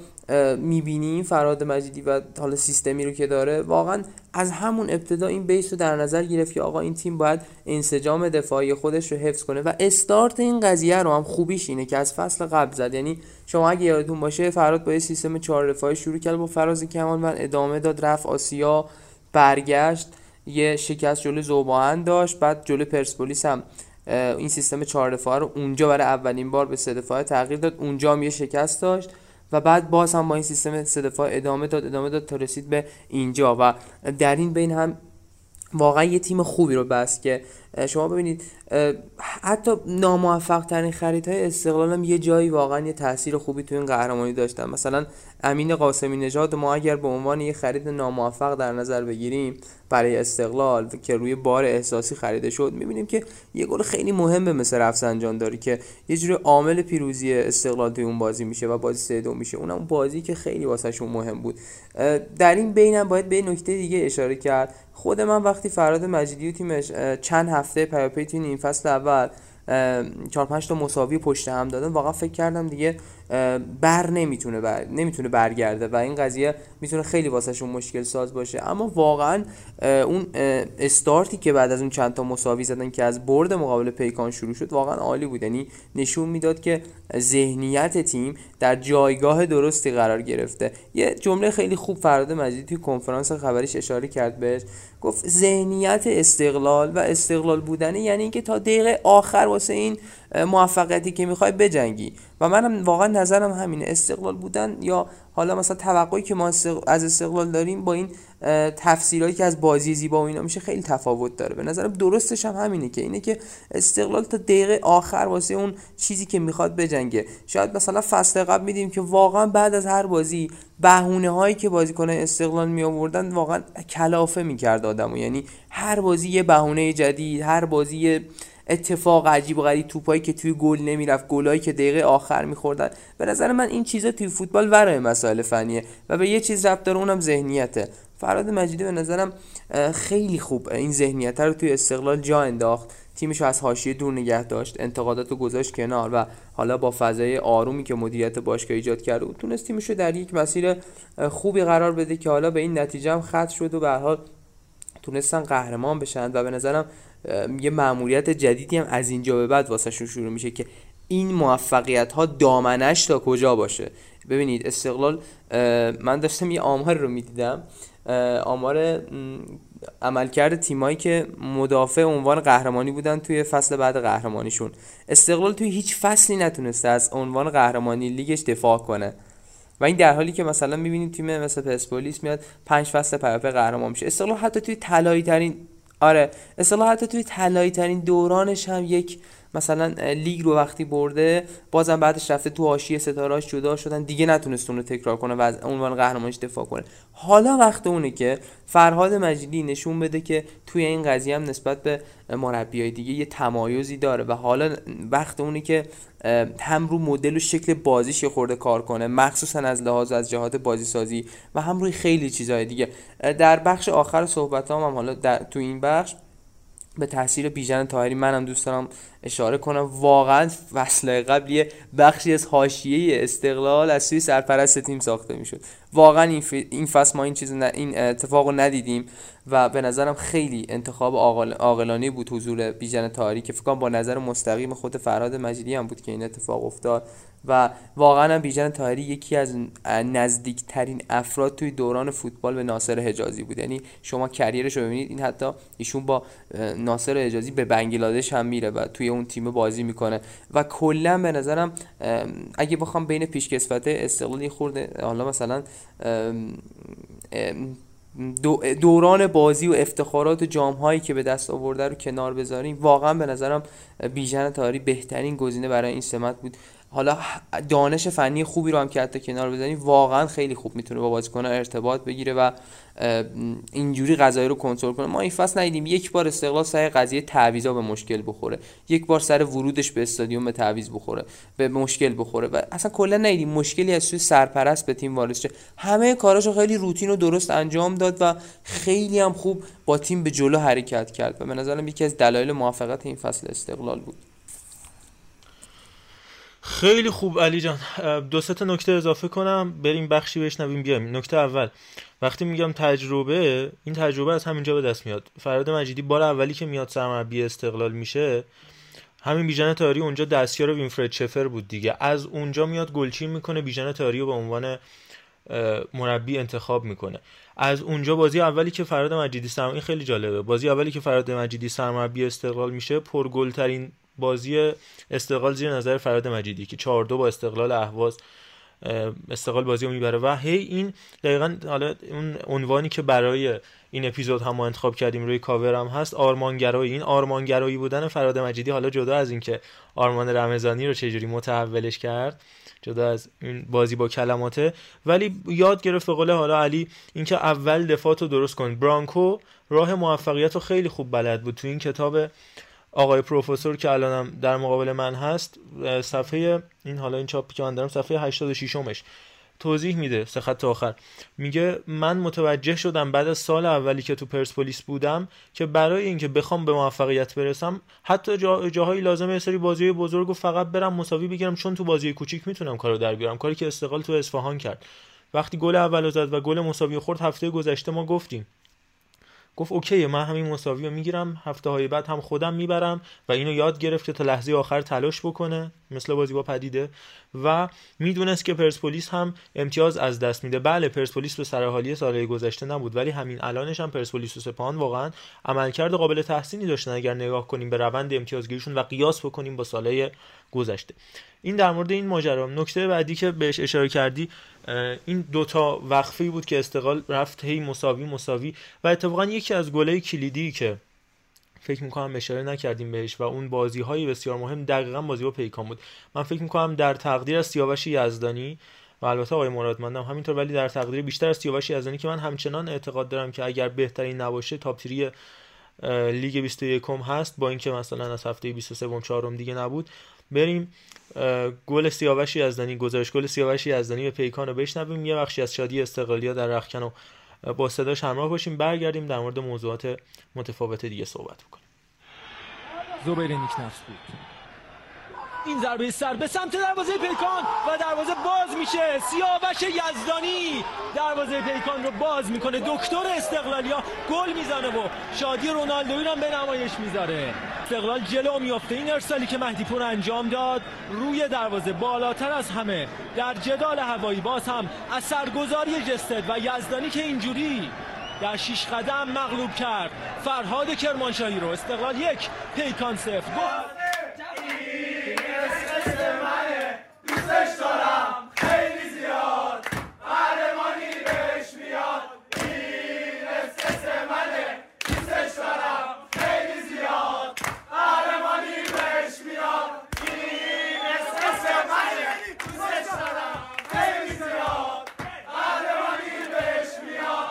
[0.59, 5.73] می‌بینی فراد مجیدی و حالا سیستمی رو که داره واقعا از همون ابتدا این بیس
[5.73, 9.63] رو در نظر گرفت که آقا این تیم باید انسجام دفاعی خودش رو حفظ کنه
[9.63, 12.95] و استارت این قضیه رو هم خوبیش اینه که از فصل قبل زد.
[12.95, 16.85] یعنی شما اگه یادتون باشه فراد با یه سیستم چهار دفاعی شروع کرد با فراز
[16.85, 18.85] کمان و ادامه داد رفت آسیا
[19.33, 20.09] برگشت
[20.47, 23.63] یه شکست جلو زوباهن داشت بعد جلو پرسپولیس هم
[24.07, 27.75] این سیستم چهار دفاعه رو اونجا برای اولین بار به سه دفاعه تغییر داد.
[27.79, 29.11] اونجا هم یه شکست داشت.
[29.55, 32.85] و بعد باز هم با این سیستم سه ادامه داد ادامه داد تا رسید به
[33.09, 33.75] اینجا و
[34.19, 34.97] در این بین هم
[35.75, 37.41] واقعا یه تیم خوبی رو بست که
[37.89, 38.43] شما ببینید
[39.19, 44.33] حتی ناموفق ترین خریدهای استقلال هم یه جایی واقعا یه تاثیر خوبی تو این قهرمانی
[44.33, 44.71] داشتن.
[44.71, 45.07] مثلا
[45.43, 49.57] امین قاسمی نژاد ما اگر به عنوان یه خرید ناموفق در نظر بگیریم
[49.89, 54.79] برای استقلال که روی بار احساسی خریده شد می‌بینیم که یه گل خیلی مهمه مثل
[54.79, 59.21] رفسنجان داری که یه جوری عامل پیروزی استقلال توی اون بازی میشه و بازی سه
[59.21, 59.57] دو میشه.
[59.57, 61.55] اونم بازی که خیلی واسهشون مهم بود.
[62.39, 64.75] در این بینم باید به نکته دیگه اشاره کرد.
[64.95, 69.29] خود من وقتی فراد مجیدی و تیمش چند هفته پیاپی توی این فصل اول
[70.31, 72.97] چهار پنج تا مساوی پشت هم دادن واقعا فکر کردم دیگه
[73.81, 74.85] بر نمی‌تونه بر...
[74.85, 78.71] نمی‌تونه برگرده و این قضیه می‌تونه خیلی واسهشون مشکل ساز باشه.
[78.71, 79.45] اما واقعا
[79.83, 80.27] اون
[80.79, 84.55] استارتی که بعد از اون چند تا مساوی زدن که از برد مقابل پیکان شروع
[84.55, 85.43] شد واقعا عالی بود.
[85.43, 86.83] یعنی نشون می‌داد که
[87.19, 90.73] ذهنیت تیم در جایگاه درستی قرار گرفته.
[90.95, 94.63] یه جمله خیلی خوب فراد مجیدی توی کنفرانس خبریش اشاره کرد بهش.
[95.01, 99.99] گفت ذهنیت استقلال و استقلال بودنه یعنی اینکه تا دقیقه آخر واسه این
[100.35, 102.13] موفقیتی که می‌خوای بجنگی.
[102.41, 103.85] و منم واقعا نظرم همینه.
[103.89, 106.47] استقلال بودن یا حالا مثلا توقعی که ما
[106.87, 108.09] از استقلال داریم با این
[108.77, 111.55] تفسیرهایی که از بازی زیبا و اینا میشه خیلی تفاوت داره.
[111.55, 113.39] به نظرم درستش هم همینه که اینه که
[113.71, 117.27] استقلال تا دقیقه آخر واسه اون چیزی که می‌خواد بجنگه.
[117.47, 122.11] شاید مثلا فصل قبل میدیم که واقعا بعد از هر بازی بهونه هایی که بازیکن
[122.11, 125.17] استقلال می آوردن واقعا کلافه می‌کرد آدمو.
[125.17, 128.21] یعنی هر بازی یه بهونه جدید هر بازی
[128.67, 132.91] اتفاق عجیب و غریب توپایی که توی گل نمی‌رفت گلایی که دقیقه آخر میخوردن.
[133.19, 136.83] به نظر من این چیزا توی فوتبال ورای مسائل فنیه و به یه چیز ربط
[136.83, 137.89] داره اونم ذهنیته.
[138.17, 139.33] فراد مجیدی به نظرم
[139.95, 142.91] خیلی خوب این ذهنیت رو توی استقلال جا انداخت.
[143.17, 147.39] تیمش رو از حاشیه دور نگه داشت انتقادات رو گذاشت کنار و حالا با فضای
[147.39, 150.77] آرومی که مدیریت باشگاه ایجاد کرده بود تونست تیمش رو در یک مسیر
[151.31, 154.19] خوبی قرار بده که حالا به این نتیجه هم ختم شد و به حال
[155.03, 156.85] تونستن قهرمان بشن و به نظرم
[157.61, 160.67] یه مأموریت جدیدی هم از اینجا به بعد واسهشون شروع میشه که
[161.09, 163.91] این موفقیت ها دامنش تا کجا باشه.
[164.31, 165.21] ببینید استقلال
[166.01, 167.63] من داشتم یه آمار رو می‌دیدم.
[168.45, 169.03] آمار
[170.03, 174.73] عملکرد تیمایی که مدافع عنوان قهرمانی بودن توی فصل بعد قهرمانیشون.
[175.09, 179.15] استقلال توی هیچ فصلی نتونسته از عنوان قهرمانی لیگش دفاع کنه.
[179.81, 183.91] و این در حالی که مثلا می‌بینید تیم مثل پرسپولیس میاد پنج فصل پیاپی قهرمان
[183.91, 184.07] میشه.
[184.07, 185.57] استقلال حتی توی طلایی ترین
[186.01, 189.19] آره استقلال حتی توی طلایی ترین دورانش هم یک
[189.55, 194.03] مثلا لیگ رو وقتی برده بازم بعدش رفته تو حاشیه ستارهاش جدا شدن.
[194.03, 196.85] دیگه نتونست اون رو تکرار کنه و از عنوان قهرمانش دفاع کنه.
[197.13, 202.01] حالا وقت اونه که فرهاد مجیدی نشون بده که توی این قضیه هم نسبت به
[202.31, 204.77] مربیای دیگه یه تمایزی داره و حالا
[205.11, 205.83] وقت اونه که
[206.61, 210.57] هم رو مدل و شکل بازیش یه خورده کار کنه مخصوصا از لحاظ از جهات
[210.57, 212.89] بازی سازی و هم روی خیلی چیزهای دیگه.
[213.21, 216.15] در بخش آخر صحبت هم, هم حالا در تو این بخش
[216.99, 218.89] به تاثیر بیژن تاهری منم دوست دارم
[219.23, 219.91] اشاره کنم.
[219.93, 225.61] واقعا فصل قبل یه بخشی از حاشیه استقلال از سوی سرپرست تیم ساخته می‌شد.
[225.93, 229.07] واقعا این, فصل ما این چیز این اتفاق رو ندیدیم
[229.47, 231.17] و به نظرم خیلی انتخاب
[231.59, 236.01] عاقلانه بود حضور بیژن تاهری که فکر با نظر مستقیم خود فراد مجیدی هم بود
[236.01, 237.09] که این اتفاق افتاد.
[237.47, 243.43] و واقعا هم بیژن تاهری یکی از نزدیکترین افراد توی دوران فوتبال به ناصر حجازی
[243.43, 243.59] بود.
[243.59, 246.23] یعنی شما کریرش رو ببینید این حتی ایشون با
[246.77, 250.21] ناصر حجازی به بنگلادش هم میره و توی اون تیم بازی می‌کنه.
[250.55, 251.73] و کلا به نظرم
[252.59, 255.63] اگه بخوام بین پیشکسوت استقلالی خورده حالا مثلا
[258.81, 263.15] دوران بازی و افتخارات و جام هایی که به دست آورده رو کنار بذاریم واقعا
[263.15, 263.63] به نظرم
[264.15, 266.57] بیژن تاری بهترین گزینه برای این سمت بود.
[266.95, 267.19] حالا
[267.69, 271.53] دانش فنی خوبی رو هم که حتی کنار بزنی واقعا خیلی خوب می‌تونه با بازیکن‌ها
[271.53, 272.51] ارتباط بگیره و
[273.73, 275.07] اینجوری قضایی رو کنترل کنه.
[275.07, 278.59] ما این فصل ندیدیم یک بار استقلال سر قضیه تعویضا به مشکل بخوره.
[278.89, 281.25] یک بار سر ورودش به استادیوم به تعویض بخوره
[281.57, 285.51] به مشکل بخوره و اصلا کلا ندیدیم مشکلی از سوی سرپرست به تیم وارد شه.
[285.77, 290.31] همه کاراشو خیلی روتین و درست انجام داد و خیلی هم خوب با تیم به
[290.31, 294.17] جلو حرکت کرد و به نظرم یکی از دلایل موفقیت این فصل استقلال بود.
[296.67, 297.79] خیلی خوب علی جان.
[298.31, 299.83] دو تا نکته اضافه کنم.
[299.83, 300.83] بریم بخشی بشنویم.
[300.83, 301.17] بیایم.
[301.17, 301.69] نکته اول.
[302.23, 305.31] وقتی میگم تجربه این تجربه از همینجا به دست میاد.
[305.41, 308.45] فراد مجیدی بار اولی که میاد سرمربی استقلال میشه
[309.23, 311.97] همین بیژن تاری اونجا دستیار وینفرد چفر بود دیگه.
[312.01, 314.79] از اونجا میاد گلچین می‌کنه بیژن تاری رو به عنوان
[315.95, 317.21] مربی انتخاب می‌کنه.
[317.57, 320.43] از اونجا بازی اولی که فراد مجیدی سرم این خیلی جالبه.
[320.43, 324.73] بازی اولی که فراد مجیدی سرمربی استقلال میشه پرگلترین بازی
[325.11, 328.19] استقلال زیر نظر فراد مجیدی که 4 دو با استقلال اهواز
[329.31, 330.19] استقلال بازی رو می‌بره.
[330.19, 330.93] و هی این
[331.25, 335.87] دقیقا حالا اون عنوانی که برای این اپیزود هم ما انتخاب کردیم روی کاور هم
[335.87, 336.93] هست آرمانگرایی.
[336.93, 339.61] این آرمانگرایی بودن فراد مجیدی حالا جدا از اینکه
[339.95, 342.41] آرمان رمضانی رو چجوری متحولش کرد
[342.83, 344.73] جدا از این بازی با کلماته.
[345.07, 349.39] ولی یاد گرفت قول حالا علی اینکه اول دفاع رو درست کن برانکو
[349.71, 352.19] راه موفقیت رو خیلی خوب بلد بود تو این کتاب
[352.97, 355.59] آقای پروفسور که الانم در مقابل من هست
[356.03, 359.03] صفحه این حالا این چاپی که من دارم صفحه 86 مش
[359.59, 360.95] توضیح میده سه خط آخر.
[361.39, 366.29] میگه من متوجه شدم بعد از سال اولی که تو پرسپولیس بودم که برای اینکه
[366.29, 370.95] بخوام به موفقیت برسم حتی جا جاهایی لازمه یه سری بازی بزرگ و فقط برم
[370.95, 373.39] مساوی بگیرم چون تو بازی کوچیک می‌تونم کارو در بیارم.
[373.39, 374.85] کاری که استقلال تو اصفهان کرد.
[375.35, 378.47] وقتی گل اول زد و گل مساوی خورد هفته گذشته ما گفتیم
[379.57, 381.43] گفت اوکی من همین مساوی رو می‌گیرم.
[381.45, 385.21] هفته های بعد هم خودم می‌برم و اینو یاد گرفت که تا لحظه آخر تلاش
[385.21, 385.73] بکنه.
[385.95, 386.89] مثل بازی با پدیده
[387.45, 390.59] و می‌دونست که پرسپولیس هم امتیاز از دست میده.
[390.59, 395.11] بله پرسپولیس به سرحالی سالهای گذشته نبود ولی همین الانش هم پرسپولیس و سپاهان واقعا
[395.45, 400.11] عملکرد قابل تحسینی داشتن اگر نگاه کنیم به روند امتیازگیریشون و قیاس بکنیم با سالهای
[400.51, 400.95] گذشته.
[401.43, 402.47] این در مورد این ماجرا.
[402.47, 404.29] نکته بعدی که بهش اشاره کردی
[405.07, 408.55] این دوتا وقفه بود که استقلال رفت هی مساوی مساوی
[408.85, 410.77] و اتفاقا یکی از گله کلیدی که
[411.65, 415.67] فکر می‌کنم اشاره نکردیم بهش و اون بازی های بسیار مهم دقیقا بازی با پیکان
[415.67, 415.81] بود.
[416.15, 418.59] من فکر می‌کنم در تقدیر از سیاوش یزدانی
[419.03, 422.69] و البته آقای مرادمندم همینطور ولی در تقدیر بیشتر از سیاوش یزدانی که من همچنان
[422.69, 424.81] اعتقاد دارم که اگر بهترین نباشه تاپ
[426.13, 429.91] لیگ 21 هست با اینکه مثلا از هفته 23 4 دیگه نبود.
[430.31, 430.73] بریم
[431.67, 435.07] گل سیاوش یزدانی گزارش گل سیاوش یزدانی به پیکان رو بشنویم.
[435.07, 436.91] یه بخشی از شادی استقلالیا در رخکن و
[437.53, 440.01] با صداش همراه باشیم برگردیم در مورد موضوعات
[440.35, 441.65] متفاوت دیگه صحبت بکنیم.
[443.07, 444.34] زبیر نیکنفس بود.
[445.47, 448.99] این ضربه سر به سمت دروازه پیکان و دروازه باز میشه.
[448.99, 452.61] سیاوش یزدانی دروازه پیکان رو باز می‌کنه.
[452.61, 457.35] دکتر استقلالیا گل می‌زنه و شادی رونالدوی هم به نمایش می‌ذاره.
[457.63, 458.75] استقلال جلو میافته.
[458.75, 462.89] این ارسالی که مهدی پور انجام داد روی دروازه بالاتر از همه.
[463.17, 467.71] در جدال هوایی باز هم اثرگذاری جستد و یزدانی که اینجوری
[468.21, 469.91] در شیش قدم مغلوب کرد.
[470.25, 473.31] فرهاد کرمانشاهی رو استقلال یک پیکان صفر.
[477.23, 479.67] دارم خیلی زیاد
[480.09, 482.03] قهرمانی بهش میاد
[482.37, 487.39] این اسکس منه دوستش دارم خیلی زیاد
[487.71, 489.71] قهرمانی بهش میاد
[490.07, 494.91] این اسکس منه دوستش دارم خیلی زیاد
[495.27, 497.29] قهرمانی بهش میاد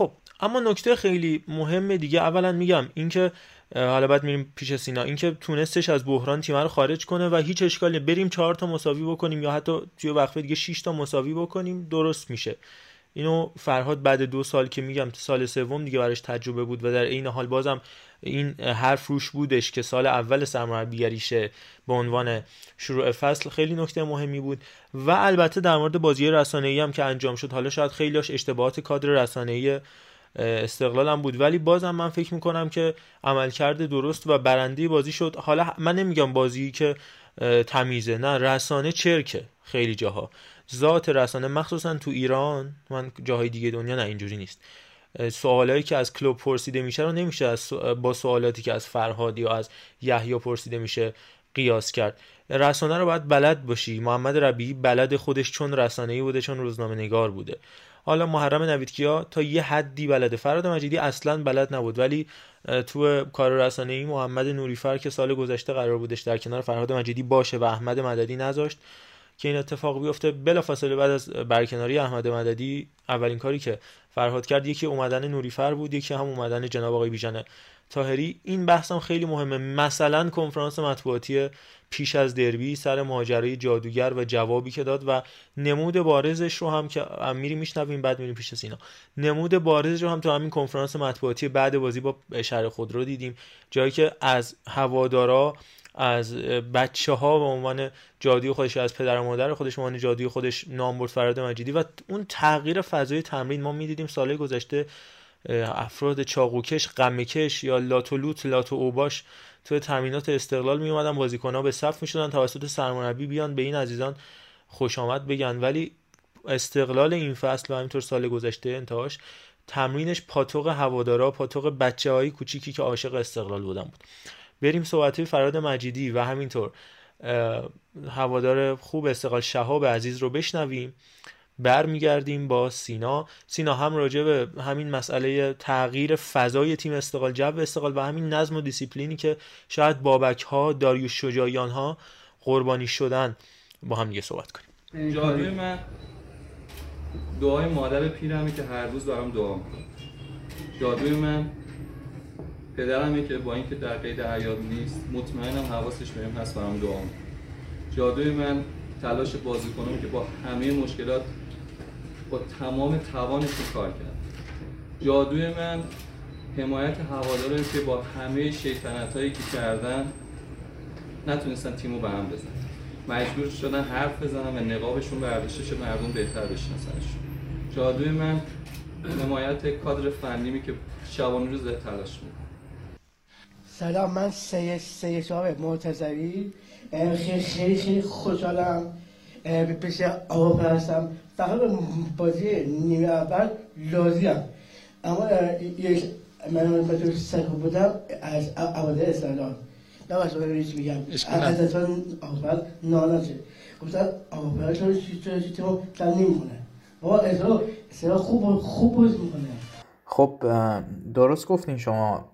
[0.00, 0.12] خب
[0.60, 3.32] نکته خیلی مهم دیگه اولا میگم اینکه
[3.74, 7.62] حالا بعد میریم پیش سینا اینکه تونستش از بحران تیم رو خارج کنه و هیچ
[7.62, 11.86] اشکالی بریم چهار تا مساوی بکنیم یا حتی توی وقفه دیگه 6 تا مساوی بکنیم
[11.90, 12.56] درست میشه.
[13.14, 17.02] اینو فرهاد بعد دو سال که میگم سال سوم دیگه براش تجربه بود و در
[17.02, 17.80] این حال بازم
[18.20, 21.50] این حرف روش بودش که سال اول سرمربیگریشه
[21.86, 22.42] به عنوان
[22.78, 24.64] شروع فصل خیلی نکته مهمی بود.
[24.94, 29.08] و البته در مورد بازی رسانه‌ای هم که انجام شد حالا شاید خیلیاش اشتباهات کادر
[29.08, 29.80] رسانه‌ای
[30.36, 31.40] استقلال هم بود.
[31.40, 35.36] ولی بازم من فکر می‌کنم که عملکرد درست و برنده بازی شد.
[35.36, 36.96] حالا من نمیگم بازی که
[37.66, 40.30] تمیزه نه رسانه چرکه خیلی جاها.
[40.74, 44.60] ذات رسانه مخصوصا تو ایران من جاهای دیگه دنیا نه اینجوری نیست.
[45.32, 49.50] سوالایی که از کلوب پرسیده میشه رو نمیشه از با سوالاتی که از فرهاد یا
[49.50, 49.68] از
[50.02, 51.14] یحیی پرسیده میشه
[51.54, 52.20] قیاس کرد.
[52.50, 54.00] رسانه رو باید بلد باشی.
[54.00, 57.56] محمد ربیعی بلد خودش چون رسانه‌ای بوده چون روزنامه نگار بوده.
[58.04, 60.36] حالا محرم نویدکیا تا یه حدی بلده.
[60.36, 62.26] فراد مجیدی اصلا بلد نبود ولی
[62.86, 67.22] تو کار رسانه ای محمد نوریفر که سال گذشته قرار بودش در کنار فرهاد مجیدی
[67.22, 68.78] باشه و احمد مددی نذاشت
[69.38, 70.30] که این اتفاق بیفته.
[70.30, 73.78] بلافاصله بعد از برکناری احمد مددی اولین کاری که
[74.14, 77.44] فرهاد کرد یکی اومدن نوریفر بود یکی هم اومدن جناب آقای بیژن.
[77.90, 79.58] تاهری این بحثم خیلی مهمه.
[79.58, 81.48] مثلا کنفرانس مطبوعاتی
[81.90, 85.22] پیش از دربی سر ماجرای جادوگر و جوابی که داد و
[85.56, 88.78] نمود بارزش رو هم که میری میشنویم بعد میریم پیش سینا.
[89.16, 93.36] نمود بارزش رو هم تو همین کنفرانس مطبوعاتی بعد بازی با شهر خود رو دیدیم.
[93.70, 95.54] جایی که از هوادارا
[95.94, 96.34] از
[96.74, 100.64] بچه ها به عنوان جادوی خودش از پدر و مادر خودش به عنوان جادوی خودش
[100.68, 104.86] نام برد فراد مجیدی و اون تغییر فضای تمرین ما می‌دیدیم سالهای گذشته.
[105.48, 109.24] افراد چاقوکش غمکش یا لاتولوت لاتو اوباش
[109.64, 114.16] تو تمرینات استقلال می اومدن بازیکن‌ها به صف می‌شدن توسط سرمربی بیان به این عزیزان
[114.68, 115.56] خوش آمد بگن.
[115.56, 115.92] ولی
[116.48, 119.18] استقلال این فصل و همینطور سال گذشته انتهاش
[119.66, 124.04] تمرینش پاتوق هوادارا پاتوق بچه های کوچیکی که عاشق استقلال بودن بود.
[124.62, 126.72] بریم صحبت فراد مجیدی و همینطور
[128.10, 130.94] هوادار خوب استقلال شهاب عزیز رو بشنویم.
[131.62, 133.26] برمیگردیم با سینا.
[133.46, 138.56] سینا هم راجع به همین مسئله تغییر فضای تیم استقلال جو استقلال و همین نظم
[138.56, 139.36] و دیسیپلینی که
[139.68, 141.98] شاید بابک ها داریوش شجاعیان ها
[142.40, 143.36] قربانی شدن
[143.82, 145.12] با هم دیگه صحبت کنیم.
[145.12, 145.78] جادوی من
[147.40, 149.56] دعای مادر پیرمه که هر روز دارم دعا
[150.80, 151.50] جادوی من
[152.76, 157.00] پدرمه که با اینکه در قید حیات نیست مطمئنم حواسش بهم هست برام دعا
[157.96, 158.64] جادوی من
[159.02, 161.22] تلاش بازیکنم که با همه مشکلات
[162.30, 164.16] با تمام توانشون کار کرد.
[165.02, 165.82] جادوی من
[166.58, 170.12] حمایت هواداره که با همه شیطنت هایی که کردن
[171.26, 172.50] نتونستن تیمو به هم بزنن.
[173.08, 177.20] مجبور شدن حرف بزنن و نقابشون برداشتش مردم بهتر بشناسنشون
[177.76, 178.40] جادوی من
[179.22, 180.74] حمایت کادر فنیمی که
[181.10, 182.30] شبانه روز تلاش می‌کنه.
[183.66, 186.52] سلام من سید سید شهاب مرتضوی
[186.90, 188.92] خیلی خیلی خیلی خوشحالم.
[189.80, 191.08] پیش آقا هستم
[191.40, 191.60] فقط
[192.16, 193.48] بازی نیمه اول
[193.92, 194.36] لازیم
[195.04, 195.28] اما
[195.78, 196.04] یک
[196.50, 199.54] من به تو سکو بودم از عوضه استقلال
[200.10, 203.34] نباید ببینید چی میگم اشکال ازتون اول ناناشه
[203.82, 206.58] گفتن اول چون چون تیم تن نمیمونه
[207.00, 207.18] بابا
[207.90, 209.59] اسرا خوب خوب بازی می‌کنه
[210.12, 210.44] خب
[211.14, 212.24] درست گفتین شما.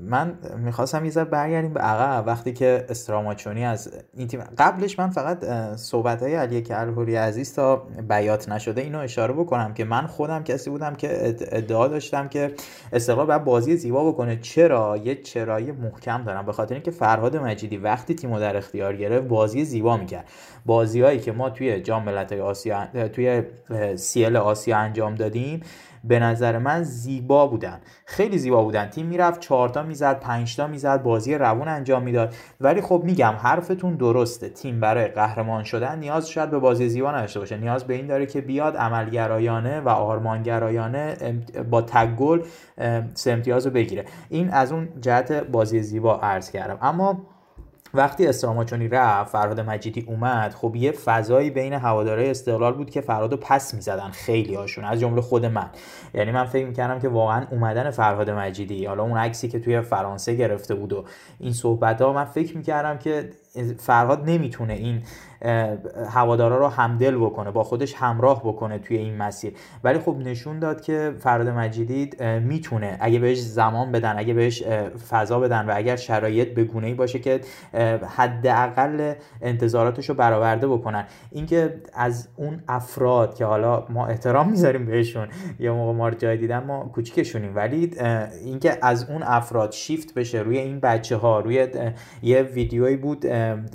[0.00, 2.26] من می‌خواستم یه ذره برگردیم به عقب.
[2.26, 5.44] وقتی که استراماچونی از این تیم قبلش من فقط
[5.76, 7.76] صحبت های علی کلهوری عزیز تا
[8.08, 12.54] بیات نشده اینو اشاره بکنم که من خودم کسی بودم که اد- ادعا داشتم که
[12.92, 14.36] استقلال باید بازی زیبا بکنه.
[14.36, 16.46] چرا؟ یه چرایی محکم دارم.
[16.46, 20.28] به خاطر اینکه فرهاد مجیدی وقتی تیمو در اختیار گرفت بازی زیبا می‌کرد.
[20.66, 23.42] بازیهایی که ما توی جام ملت‌های آسیا توی
[23.96, 25.60] سیل آسیا انجام دادیم
[26.04, 27.80] به نظر من زیبا بودن.
[28.04, 28.86] خیلی زیبا بودن.
[28.86, 32.34] تیم می‌رفت چهارتا می‌زد پنجتا می‌زد بازی روون انجام می‌داد.
[32.60, 34.48] ولی خب میگم حرفتون درسته.
[34.48, 37.56] تیم برای قهرمان شدن نیاز شاید به بازی زیبا نداشته باشه.
[37.56, 41.16] نیاز به این داره که بیاد عملگرایانه و آرمانگرایانه
[41.70, 42.42] با تگ گل
[42.78, 44.04] ام، سه امتیاز رو بگیره.
[44.28, 46.78] این از اون جهت بازی زیبا عرض کردم.
[46.82, 47.22] اما
[47.94, 53.36] وقتی استراماچونی رفت فرهاد مجیدی اومد خب یه فضایی بین هوادارهای استقلال بود که فرهادو
[53.36, 55.70] پس می‌زدن خیلی هاشون از جمله خود من.
[56.14, 60.34] یعنی من فکر می‌کردم که واقعا اومدن فرهاد مجیدی حالا اون عکسی که توی فرانسه
[60.34, 61.04] گرفته بود و
[61.40, 63.30] این صحبت ها من فکر می‌کردم که
[63.78, 65.02] فرهاد نمی‌تونه این
[66.10, 69.52] هوادارا رو همدل بکنه با خودش همراه بکنه توی این مسیر.
[69.84, 74.62] ولی خب نشون داد که فرهاد مجیدی می‌تونه اگه بهش زمان بدن اگه بهش
[75.10, 77.40] فضا بدن و اگر شرایط به گونه ای باشه که
[78.16, 81.04] حداقل انتظاراتش رو برآورده بکنن.
[81.30, 86.64] اینکه از اون افراد که حالا ما احترام می‌ذاریم بهشون یا موقع ما جای دیدن
[86.64, 87.56] ما کوچیکشونیم.
[87.56, 87.90] ولی
[88.44, 91.66] اینکه از اون افراد شیفت بشه روی این بچه ها روی
[92.22, 93.26] یه ویدیویی بود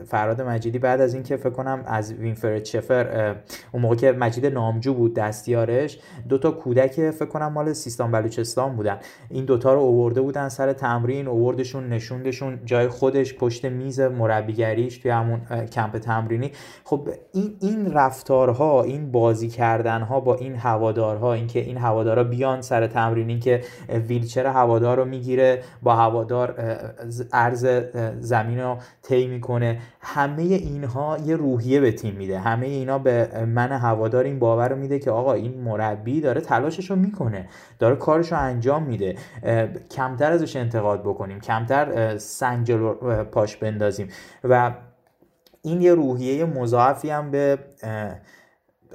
[0.08, 3.36] فراد مجیدی بعد از اینکه فکر کنم از وینفرد شفر
[3.72, 6.00] اون موقع که مجید نامجو بود دستیارش
[6.30, 8.98] دو تا کودک فکر کنم مال سیستان بلوچستان بودن.
[9.30, 15.12] این دوتا رو اوورده بودن سر تمرین اووردشون نشوندشون جای خودش پشت میز مربیگریش توی
[15.12, 16.52] همون کمپ تمرینی.
[16.84, 22.88] خب این این رفتارها این بازی کردنها با این هوادارها اینکه این هوادارا بیان سر
[22.88, 28.78] تمرینی که اه، ویلچر هوادار رو می‌گیره با هوادار اه، ز- عرض اه، زمین رو
[29.02, 29.53] طی می‌کنه
[30.02, 32.40] همه اینها یه روحیه به تیم میده.
[32.40, 36.90] همه اینا به من هوادار این باور رو میده که آقا این مربی داره تلاشش
[36.90, 37.48] رو می‌کنه.
[37.80, 39.16] داره کارش رو انجام میده.
[39.92, 41.40] کمتر ازش انتقاد بکنیم.
[41.40, 44.08] کمتر اه، پاش بندازیم.
[44.44, 44.72] و
[45.62, 47.60] این یه روحیه مضاعفی هم به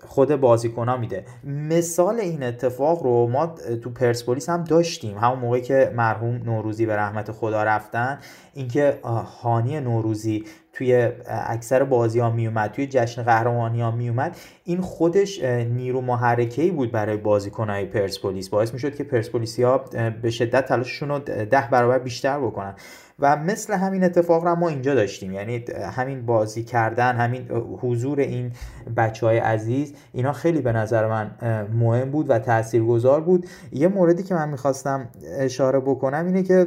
[0.06, 1.24] خود بازیکن میده.
[1.44, 3.46] مثال این اتفاق رو ما
[3.82, 5.18] تو پرسپولیس هم داشتیم.
[5.18, 8.18] همون موقعی که مرحوم نوروزی به رحمت خدا رفتن
[8.54, 8.98] اینکه
[9.42, 14.36] هانی نوروزی توی اکثر بازی ها میومد توی جشن قهرمانی ها میومد.
[14.64, 18.48] این خودش نیرو محرکه بود برای بازیکنهای پرسپولیس.
[18.48, 19.78] باعث می‌شد که پرسپولیسی ها
[20.22, 22.74] به شدت تلاششون رو ده برابر بیشتر بکنن.
[23.18, 25.32] و مثل همین اتفاق رو ما اینجا داشتیم.
[25.32, 25.64] یعنی
[25.96, 27.48] همین بازی کردن همین
[27.80, 28.52] حضور این
[28.96, 31.30] بچه های عزیز اینا خیلی به نظر من
[31.72, 33.46] مهم بود و تاثیرگذار بود.
[33.72, 36.66] یه موردی که من می‌خواستم اشاره بکنم اینه که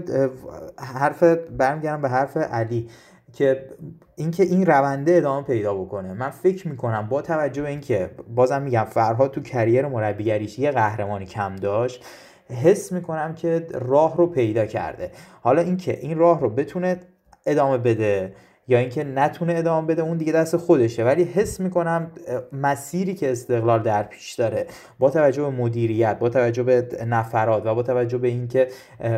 [0.77, 1.23] حرف
[1.57, 2.89] برمیگردم به حرف علی
[3.33, 3.65] که
[4.15, 6.13] اینکه این رونده ادامه پیدا بکنه.
[6.13, 11.25] من فکر می‌کنم با توجه به اینکه بازم میگم فرهاد تو کریر مربیگریش یه قهرمانی
[11.25, 12.05] کم داشت
[12.51, 15.11] حس می‌کنم که راه رو پیدا کرده.
[15.41, 16.99] حالا اینکه این راه رو بتونه
[17.45, 18.33] ادامه بده
[18.67, 21.03] یا اینکه نتونه ادامه بده اون دیگه دست خودشه.
[21.03, 22.11] ولی حس می‌کنم
[22.53, 24.65] مسیری که استقلال در پیش داره
[24.99, 28.67] با توجه به مدیریت با توجه به نفرات و با توجه به اینکه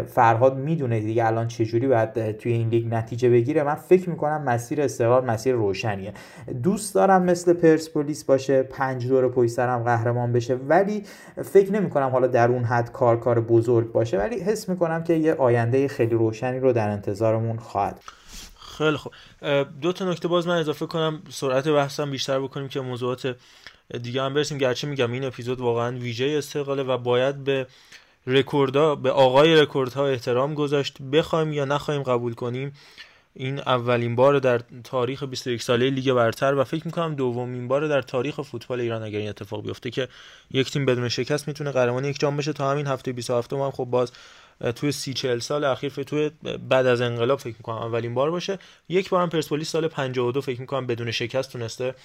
[0.08, 4.82] فرهاد می‌دونه دیگه الان چجوری باید توی این لیگ نتیجه بگیره من فکر می‌کنم مسیر
[4.82, 6.14] استقلال مسیر روشنیه.
[6.64, 11.04] دوست دارم مثل پرسپولیس باشه پنج دور پشت سرم قهرمان بشه ولی
[11.44, 14.18] فکر نمی‌کنم حالا در اون حد کار کار بزرگ باشه.
[14.18, 18.00] ولی حس می‌کنم که یه آینده خیلی روشنی رو در انتظارمون خواهد.
[18.78, 19.14] خیلی خوب.
[19.82, 21.22] دو تا نکته باز من اضافه کنم.
[21.30, 23.36] سرعت بحثم بیشتر بکنیم که موضوعات
[24.02, 24.58] دیگه هم برسیم.
[24.58, 27.68] گرچه میگم این اپیزود واقعا ویژه استقلاله و باید به
[28.28, 31.02] رکوردها به آقای رکوردها احترام گذاشت.
[31.02, 32.74] بخوایم یا نخوایم قبول کنیم
[33.36, 38.02] این اولین بار در تاریخ 21 ساله لیگ برتر و فکر می‌کنم دومین بار در
[38.02, 40.08] تاریخ فوتبال ایران اگر این اتفاق بیفته که
[40.52, 42.54] یک تیم بدون شکست می‌تونه قهرمان یک جام بشه.
[42.54, 44.12] تا همین هفته 27 هم خب باز
[44.76, 46.32] توی سی چهل سال اخیر توی
[46.70, 48.60] بعد از انقلاب فکر می‌کنم اولین بار باشه.
[48.90, 51.96] یک بارم پرسپولیس سال 52 فکر می‌کنم بدون شکست تونسته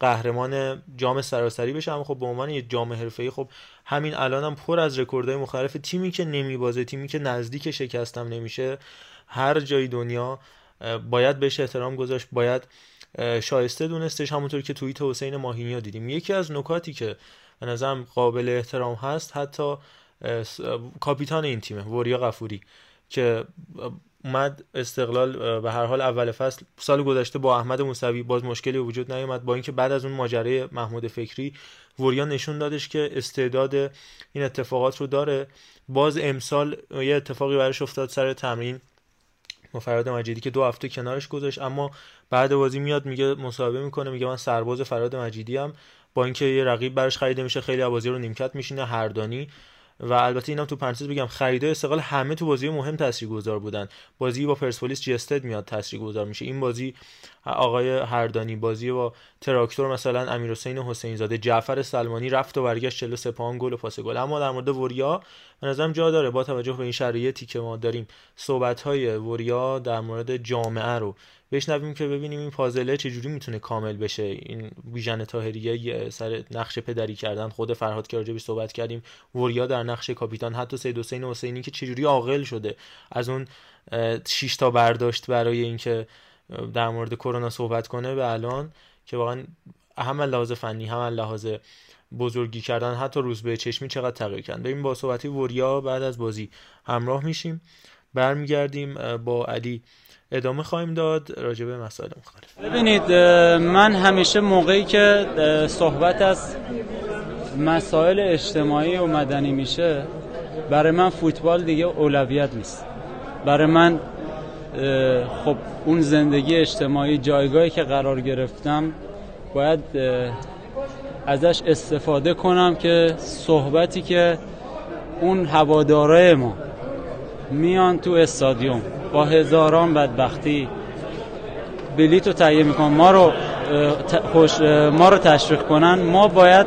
[0.00, 1.92] قهرمان جام سراسری بشه.
[1.92, 3.48] اما خب به عنوان یه جام حرفه‌ای خب
[3.84, 8.78] همین الانم هم پر از رکوردهای مختلف تیمی که نمیبازه تیمی که نزدیک شکستم نمیشه.
[9.26, 10.38] هر جای دنیا
[11.10, 12.62] باید بهش احترام گذاشت باید
[13.40, 14.32] شایسته دونستش.
[14.32, 16.08] همونطور که توییت حسین ماهینی دیدیم.
[16.08, 17.16] یکی از نکاتی که
[17.60, 19.76] به نظرم قابل احترام هست حتی
[21.00, 22.60] کاپیتان این تیمه وریا غفوری
[23.08, 23.44] که
[24.24, 29.12] اومد استقلال به هر حال اول فصل سال گذشته با احمد موسوی باز مشکلی وجود
[29.12, 31.54] نیومد با اینکه بعد از اون ماجرای محمود فکری
[31.98, 33.74] وریا نشون دادش که استعداد
[34.32, 35.46] این اتفاقات رو داره.
[35.88, 38.80] باز امسال یه اتفاقی براش افتاد سر تمرین
[39.72, 41.90] با فراد مجیدی که دو هفته کنارش گذاشت اما
[42.30, 45.72] بعد بازی میاد میگه مصاحبه می‌کنه میگه من سرباز فراد مجیدی هم
[46.14, 49.48] با اینکه یه رقیب براش خریده میشه خیلی بازی رو نیمکت میشینه هردانی.
[50.00, 53.88] و البته اینم تو پرانتز بگم خریدای استقلال همه تو بازی مهم تاثیرگذار بودن.
[54.18, 56.44] بازی با پرسپولیس جستد میاد تاثیرگذار میشه.
[56.44, 56.94] این بازی
[57.44, 59.12] آقای هردانی بازی با
[59.44, 64.00] تراکتور مثلا امیر حسین زاده جعفر سلمانی رفت و برگشت 43 پان گل و پاس
[64.00, 64.16] گل.
[64.16, 65.20] اما در مورد وریا
[65.60, 66.30] به نظرم جا داره.
[66.30, 71.14] با توجه به این شرایطی که ما داریم صحبت های وریا در مورد جامعه رو
[71.52, 74.22] بشنویم که ببینیم این پازله چجوری می‌تونه کامل بشه.
[74.22, 77.48] این ویژن تاهریه سر نقش پدری کردن.
[77.48, 79.02] خود فرهاد که راجبی صحبت کردیم
[79.34, 80.54] وریا در نقش کاپیتان.
[80.54, 82.76] حتی سید حسین حسینی که چجوری عاقل شده
[83.12, 83.46] از اون
[84.26, 86.06] 6 تا برداشت برای اینکه
[86.74, 88.72] در مورد کرونا صحبت کنه به الان
[89.06, 89.44] که واقعا
[89.98, 91.46] هم لحاظ فنی هم لحاظ
[92.18, 94.62] بزرگی کردن حتی روز به چشمی چقدر تغییر کردن.
[94.62, 96.50] بریم با صحبتی وریا بعد از بازی
[96.86, 97.60] همراه میشیم.
[98.14, 99.82] برمیگردیم با علی
[100.32, 102.58] ادامه خواهیم داد راجع به مسائل مختلف.
[102.70, 103.12] ببینید
[103.62, 105.26] من همیشه موقعی که
[105.68, 106.56] صحبت از
[107.58, 110.06] مسائل اجتماعی و مدنی میشه
[110.70, 112.84] برای من فوتبال دیگه اولویت نیست.
[113.44, 114.00] برای من
[115.44, 118.92] خب اون زندگی اجتماعی جایگاهی که قرار گرفتم
[119.54, 119.80] باید
[121.26, 124.38] ازش استفاده کنم که صحبتی که
[125.20, 126.54] اون هواداره ما
[127.50, 130.68] میان تو استادیوم با هزاران بدبختی
[131.96, 133.32] بلیت رو تهیه می‌کنن ما رو
[134.32, 134.60] خوش
[134.92, 136.66] ما رو تشویق کنن ما باید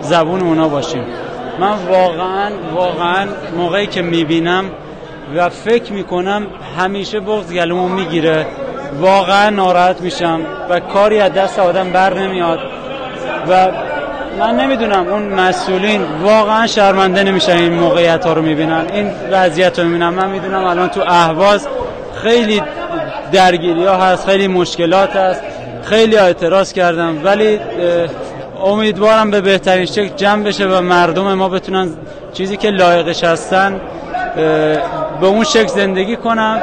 [0.00, 1.04] زبون اونا باشیم.
[1.60, 4.64] من واقعا واقعا موقعی که می‌بینم
[5.36, 6.46] و فکر می‌کنم
[6.78, 8.46] همیشه بغض گلومو می‌گیره.
[9.00, 12.58] واقعا ناراحت میشم و کاری از دست آدم بر نمیاد.
[13.48, 13.68] و
[14.38, 18.84] من نمی‌دونم اون مسئولین واقعا شرمنده نمیشن این موقعیت ها رو می‌بینن.
[18.92, 21.68] این وضعیت رو می‌بینن من می‌دونم الان تو اهواز
[22.22, 22.62] خیلی
[23.32, 25.40] درگیری ها هست خیلی مشکلات هست.
[25.82, 27.24] خیلی اعتراض کردم.
[27.24, 27.60] ولی
[28.64, 31.88] امیدوارم به بهترین شکل جمع بشه و مردم ما بتونن
[32.32, 33.80] چیزی که لایقش هستن
[35.20, 36.62] به اون شکل زندگی کنم.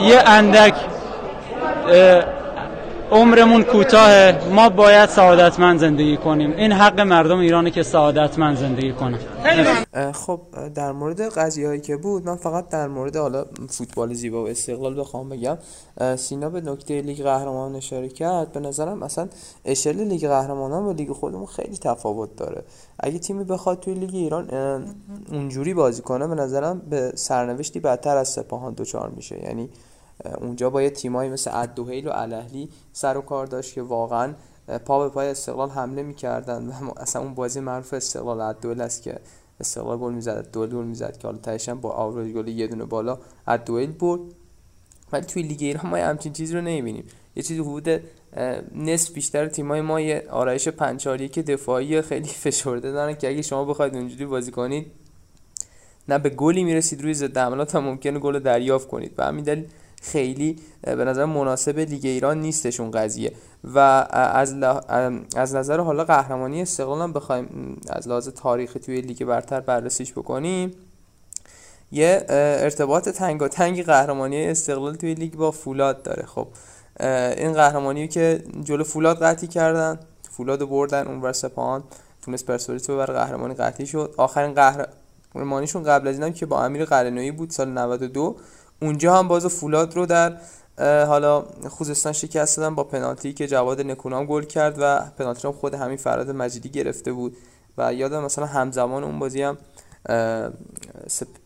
[0.00, 0.74] یه اندک
[3.14, 4.32] عمرمون کوتاه.
[4.48, 6.52] ما باید سعادتمند زندگی کنیم.
[6.52, 9.18] این حق مردم ایرانی که سعادتمند زندگی کنن.
[10.12, 10.40] خب
[10.74, 15.00] در مورد قضیه هایی که بود من فقط در مورد حالا فوتبال زیبا و استقلال
[15.00, 15.58] بخوام بگم.
[16.16, 18.52] سینا به نکته لیگ قهرمان اشاره کرد.
[18.52, 19.28] به نظرم اصلا
[19.64, 22.64] اشل لیگ قهرمانان و لیگ خودمون خیلی تفاوت داره.
[23.00, 24.48] اگه تیمی بخواد توی لیگ ایران
[25.32, 29.42] اونجوری بازی کنه به نظرم به سرنوشتی بدتر از سپاهان دچار میشه.
[29.44, 29.68] یعنی
[30.38, 34.34] اونجا با یه تیمایی مثل ادوهیل و الاهلی سر و کار داشت که واقعا
[34.84, 39.18] پا به پای استقلال حمله می‌کردن و اصلا اون بازی معروف استقلال ادوهیل است که
[39.60, 43.18] استقلال گل می‌زد دوئل گل می‌زد که حالا تهش با آوریج گل یه دونه بالا
[43.46, 44.20] ادوهیل برد.
[45.12, 47.04] ولی توی لیگ ایران ما همچین چیزی رو نمی‌بینیم.
[47.36, 47.88] یه چیزی حدود
[48.74, 53.64] نصف بیشتر تیمای ما یه آرایش پنچاری که دفاعی خیلی فشرده دارن که اگه شما
[53.64, 54.86] بخواید اونجوری بازی کنید
[56.08, 59.16] نه به گلی می‌رسید روی ضد حملات هم ممکنه گل دریافت کنید.
[59.16, 59.66] به همین دلیل
[60.04, 63.32] خیلی به نظر مناسب لیگ ایران نیستش اون قضیه.
[63.64, 63.78] و
[64.10, 64.54] از,
[65.36, 70.70] از نظر حالا قهرمانی استقلال هم بخوایم از لحاظ تاریخی توی لیگ برتر بررسیش بکنیم.
[71.92, 76.26] یه ارتباط تنگاتنگی قهرمانی استقلال توی لیگ با فولاد داره.
[76.26, 76.46] خب
[77.36, 79.98] این قهرمانی که جلو فولاد قطعی کردن
[80.30, 81.84] فولاد بردن اونور سپاهان
[82.22, 84.14] تونست پرسپولیس ببر قهرمانی قطعی شد.
[84.16, 88.36] آخرین قهرمانیشون قبل از اینم که با امیر قلنویی بود سال 92
[88.84, 90.36] اونجا هم باز فولاد رو در
[91.06, 95.74] حالا خوزستان شکست دادن با پنالتی که جواد نکونام گل کرد و پنالتی رو خود
[95.74, 97.36] همین فراد مجیدی گرفته بود.
[97.78, 99.56] و یادم مثلا همزمان اون بازی هم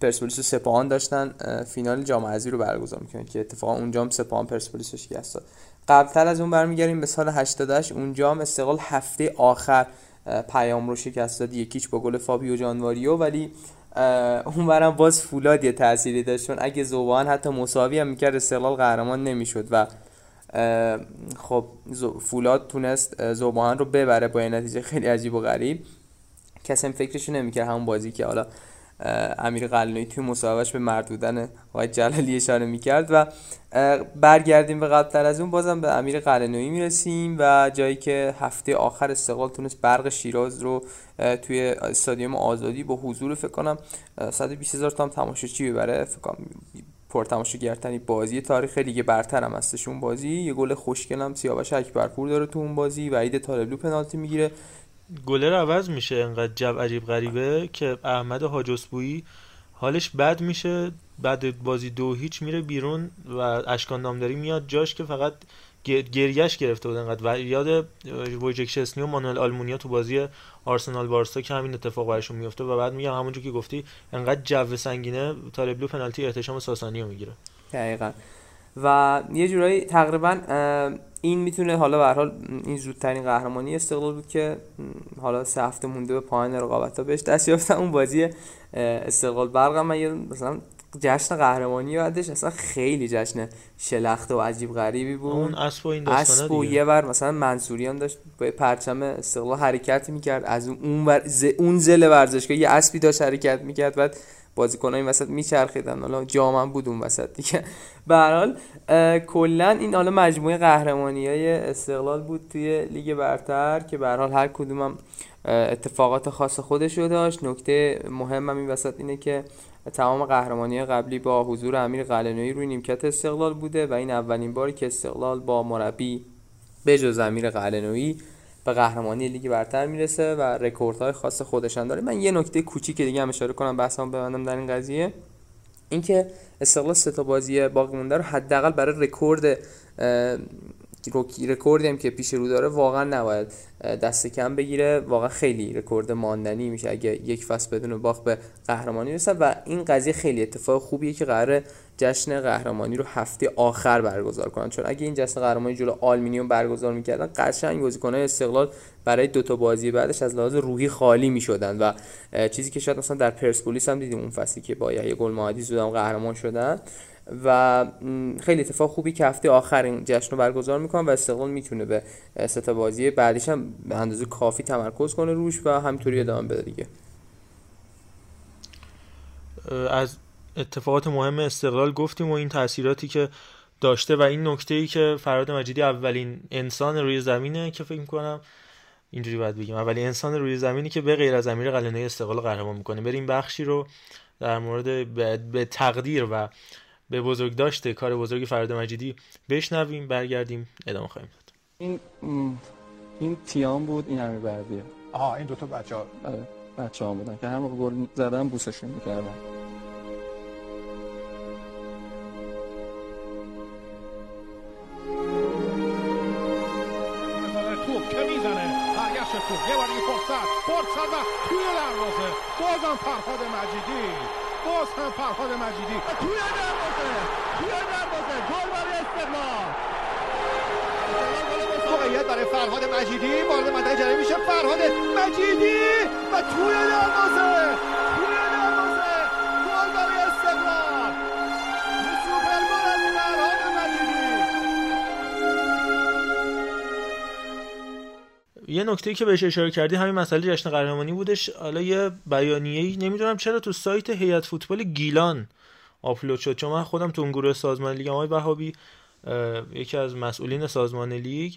[0.00, 1.34] پرسپولیس و سپاهان داشتن
[1.64, 5.44] فینال جام حذفی رو برگزار می‌کنن که اتفاقا اونجا هم سپاهان پرسپولیس رو شکست داد.
[5.88, 9.86] قبلتر از اون برمیگردیم به سال 88 اونجا هم استقلال هفته آخر
[10.52, 11.54] پیام رو شکست داد.
[11.54, 13.52] یکیچ با گل فابیو جانواریو ولی
[14.46, 18.74] اون برم باز فولاد یه تأثیری داشت چون اگه زوبان حتی مساوی هم می‌کرد استقلال
[18.74, 19.86] قهرمان نمی‌شد و
[21.36, 21.64] خب
[22.20, 25.84] فولاد تونست زوبان رو ببره با این نتیجه خیلی عجیب و غریب.
[26.64, 28.46] کسی فکرشو نمی‌کرد همون بازی که حالا
[29.38, 33.26] امیر قلنوی توی مصاحبهش به مردودن آقای جلالی اشاره می‌کرد و
[34.16, 39.10] برگردیم به قبلتر از اون بازم به امیر قلنوی می‌رسیم و جایی که هفته آخر
[39.10, 40.84] استقلال تونست برق شیراز رو
[41.42, 43.76] توی استادیوم آزادی با حضور فکر کنم
[44.30, 46.04] 120 هزار تا هم تماشاچی ببره.
[46.04, 46.46] فکر کنم
[47.10, 50.28] پرتماشاگرترین بازی تاریخ لیگ برتر هم هستش اون بازی.
[50.28, 53.10] یه گل خوشگل هم سیاوش اکبرپور داره تو اون بازی.
[53.10, 54.50] و عید طالبلو پنالتی می‌گیره.
[55.26, 59.24] گلر عوض میشه انقدر جو عجیب غریبه که احمد حاجسبویی
[59.72, 65.04] حالش بد میشه بعد بازی دو هیچ میره بیرون و اشکان نامداری میاد جاش که
[65.04, 65.34] فقط
[65.84, 67.34] گریش گرفته بود انقدر.
[67.34, 67.88] و یاد
[68.42, 70.26] وویجک شسنی و مانوئل آلمونیا تو بازی
[70.64, 74.76] آرسنال بارسا که همین اتفاق براشون میفته و بعد میگم همونجور که گفتی انقدر جو
[74.76, 77.32] سنگینه طالبلو پنالتی احتشام ساسانی رو می‌گیره.
[77.72, 78.12] دقیقا.
[78.76, 80.38] و یه جورایی تقریبا
[81.20, 82.32] این می‌تونه حالا به حال
[82.64, 84.56] این زودترین قهرمانی استقلال بود که
[85.20, 88.28] حالا سه هفته مونده به پایان رقابت ها بهش دست یافتن اون بازی
[88.74, 90.58] استقلال برق من یه مثلا
[91.00, 93.48] جشن قهرمانی بعدش اصلا خیلی جشن
[93.78, 95.32] شلخته و عجیب غریبی بود.
[95.32, 100.10] اون اسب و این اسب و یه ور مثلا منصوریان داشت با پرچم استقلال حرکت
[100.10, 100.44] می‌کرد.
[100.44, 101.22] از اون ور
[101.58, 103.96] اون زل ورزشگاه یه اسبی داشت حرکت می‌کرد.
[103.96, 104.16] بعد
[104.58, 106.00] بازیکن‌ها این وسط میچرخیدن.
[106.00, 107.64] حالا جامم بود اون وسط دیگه.
[108.06, 108.56] به حال
[109.20, 114.48] کلا این حالا مجموعه قهرمانیای استقلال بود توی لیگ برتر که به هر حال هر
[114.48, 114.98] کدومم
[115.44, 117.44] اتفاقات خاص خودش رو داشت.
[117.44, 119.44] نکته مهمم این وسط اینه که
[119.92, 124.72] تمام قهرمانی قبلی با حضور امیر قلعه‌نویی روی نیمکت استقلال بوده و این اولین باری
[124.72, 126.24] که استقلال با مربی
[126.84, 128.18] به جز امیر قلعه‌نویی
[128.68, 132.00] به قهرمانی لیگ برتر می‌رسه و رکوردهای خاص خودشان داره.
[132.00, 135.12] من یه نکته کوچیک دیگه هم اشاره کنم بحثم ببندم در این قضیه.
[135.88, 136.26] اینکه
[136.60, 139.58] استقلال سه تا بازی باقی مونده رو حداقل برای رکورد
[141.48, 143.48] رکوردی هم که پیش رو داره واقعا نباید
[144.02, 145.00] دست کم بگیره.
[145.00, 149.84] واقعا خیلی رکورد ماندنی میشه اگه یک فصل بدون باخت به قهرمانی رسن و این
[149.84, 151.62] قضیه خیلی اتفاق خوبیه که قرار
[151.96, 154.68] جشن قهرمانی رو هفته آخر برگزار کنن.
[154.68, 158.70] چون اگه این جشن قهرمانی جلو آلومینیوم برگزار می‌کردن قشنگ بازیکن‌های استقلال
[159.04, 161.92] برای دو تا بازی بعدش از لحاظ روحی خالی می‌شدن و
[162.48, 165.90] چیزی که شاید مثلا در پرسپولیس هم دیدیم اون فصلی که با یحیی گل‌محمدی زودم
[165.90, 166.80] قهرمان شدن.
[167.44, 167.86] و
[168.40, 172.02] خیلی اتفاق خوبی که هفته آخر این جشن رو برگزار می‌کنن و استقلال می‌تونه به
[172.46, 176.86] سه بازی بعدیش هم به اندازه کافی تمرکز کنه روش و همینطوری ادامه بده دیگه.
[179.90, 180.16] از
[180.56, 183.28] اتفاقات مهم استقلال گفتیم و این تاثیراتی که
[183.80, 188.40] داشته و این نکته ای که فراد مجیدی اولین انسان روی زمینه که فکر می‌کنم
[189.10, 192.76] اینجوری باید بگیم اولین انسان روی زمینی که به غیر از امیر قلعه‌نویی استقلال قهرمان
[192.76, 193.00] می‌کنه.
[193.00, 193.86] بریم بخشی رو
[194.40, 195.14] در مورد
[195.52, 196.48] به تقدیر و
[197.10, 199.16] به بزرگ داشته کار بزرگی فراد مجیدی.
[199.48, 201.52] بشنویم برگردیم ادامه خواهیم داد.
[201.78, 202.00] این
[203.20, 204.82] این تیام بود این همه بردیه.
[205.12, 206.06] آها این دوتا بچه ها.
[206.24, 206.48] آره
[206.78, 209.34] بچه ها بودن که هر موقع گل زدن بوسشون می‌کردن.
[217.86, 220.46] توپ که می‌زنه؟ برگشت توپ یه بار فرصت.
[220.66, 221.18] فرصت و
[224.68, 225.96] باز هم فرهاد مجیدی.
[226.20, 227.08] توی دروازه
[227.58, 229.68] توی دروازه گل برای استقلال.
[231.90, 234.34] موقعیت برای فرهاد مجیدی وارد منطقه جریمه میشه.
[234.34, 234.78] فرهاد
[235.18, 235.78] مجیدی
[236.32, 237.76] و توی دروازه
[248.68, 251.50] یه نکته که بهش اشاره کردی همین مسئله جشن قهرمانی بودش.
[251.50, 255.48] حالا یه بیانیه‌ای نمی‌دونم چرا تو سایت هیئت فوتبال گیلان
[256.02, 256.56] آپلود شد.
[256.56, 258.72] چون من خودم تو اون گروه سازمان لیگ آقای بهابی
[259.72, 261.54] یکی از مسئولین سازمان لیگ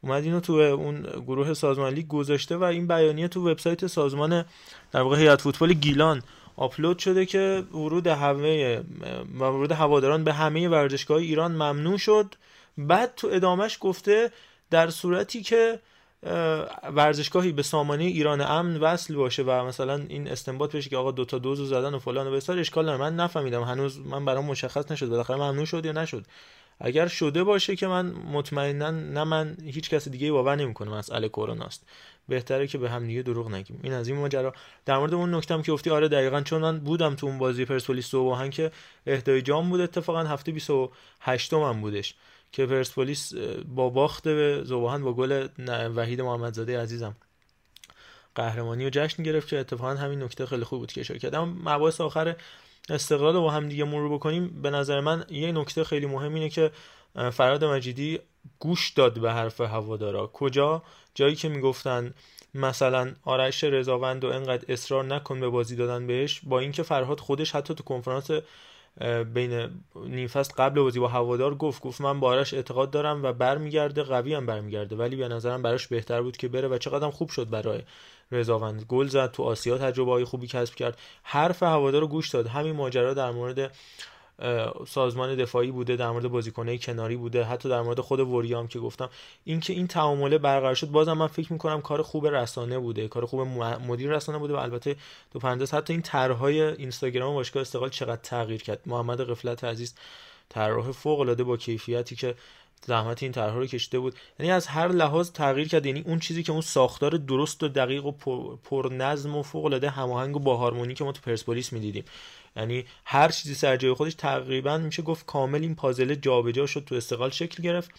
[0.00, 4.44] اومد اینو تو اون گروه سازمان لیگ گذاشته و این بیانیه تو وبسایت سازمان
[4.92, 6.22] در واقع هیئت فوتبال گیلان
[6.56, 8.80] آپلود شده که ورود همه
[9.38, 12.34] ورود هواداران به همه ورزشگاه ایران ممنوع شد.
[12.78, 14.30] بعد تو ادامش گفته
[14.70, 15.78] در صورتی که
[16.92, 21.38] ورزشگاهی به سامانه ایران امن وصل باشه و مثلا این استنباط بشه که آقا دوتا
[21.38, 23.00] دوز رو زدن و فلان و بیسار اشکال نداره.
[23.00, 23.62] من نفهمیدم.
[23.62, 25.08] هنوز من برام مشخص نشد.
[25.08, 26.24] بالاخره ممنوع شد یا نشد.
[26.80, 31.64] اگر شده باشه که من مطمئنا نه من هیچ کس دیگه باور نمی‌کنه مسئله کرونا
[31.64, 31.86] است.
[32.28, 33.80] بهتره که به هم دیگه دروغ نگیم.
[33.82, 34.54] این از این ماجرا.
[34.86, 38.06] در مورد اون نکتم که گفتی آره دقیقا چون من بودم تو اون بازی پرسپولیس
[38.06, 38.70] صبحان که
[39.06, 42.14] اهدای جام بود اتفاقا هفته 28 من بودش.
[42.52, 43.34] که پرسپولیس
[43.68, 45.48] با باخت به زوباهن با گل
[45.96, 47.16] وحید محمدزاده عزیزم.
[48.34, 52.00] قهرمانی و جشن گرفت که اتفاقا همین نکته خیلی خوب بود که اشاره کردم مباحث
[52.00, 52.36] آخر
[52.88, 54.62] استقلال رو با هم دیگه مرور بکنیم.
[54.62, 56.70] به نظر من یه نکته خیلی مهم اینه که
[57.32, 58.18] فراد مجیدی
[58.58, 60.26] گوش داد به حرف هوادارا.
[60.26, 60.82] کجا؟
[61.14, 62.14] جایی که می‌گفتن
[62.54, 67.54] مثلا آرش رضاوند و انقدر اصرار نکن به بازی دادن بهش با اینکه فرهاد خودش
[67.54, 68.30] حتی تو کنفرانس
[69.34, 74.02] بین نیم فصل قبل بازی با هوادار گفت گفت من بارش اعتقاد دارم و برمیگرده
[74.02, 77.50] قوی هم برمیگرده ولی به نظرم براش بهتر بود که بره و چقدر خوب شد
[77.50, 77.82] برای
[78.32, 78.84] رضاوند.
[78.88, 80.98] گل زد تو آسیا تجربه های خوبی کسب کرد.
[81.22, 82.46] حرف هوادار رو گوش داد.
[82.46, 83.76] همین ماجرا در مورد
[84.88, 89.10] سازمان دفاعی بوده در مورد بازیکنهای کناری بوده حتی در مورد خود وریام که گفتم.
[89.44, 93.40] اینکه این تعامله برقرار شد بازم من فکر می‌کنم کار خوب رسانه بوده کار خوب
[93.88, 94.96] مدیر رسانه بوده و البته
[95.32, 98.80] دو پرندز حتی این طرحهای اینستاگرام باشگاه استقلال چقدر تغییر کرد.
[98.86, 99.94] محمد قفلت عزیز
[100.48, 102.34] طراح فوق العاده با کیفیتی که
[102.86, 104.14] زحمت این طرح رو کشیده بود.
[104.38, 108.06] یعنی از هر لحاظ تغییر کرد یعنی اون چیزی که اون ساختار درست و دقیق
[108.06, 108.12] و
[108.64, 112.04] پر, نظم و فوق العاده هماهنگ و با هارمونی که ما تو پرسپولیس می‌دیدیم.
[112.56, 116.94] یعنی هر چیزی سر جای خودش تقریبا میشه گفت کامل این پازل جابجا شد تو
[116.94, 117.90] استقلال شکل گرفت.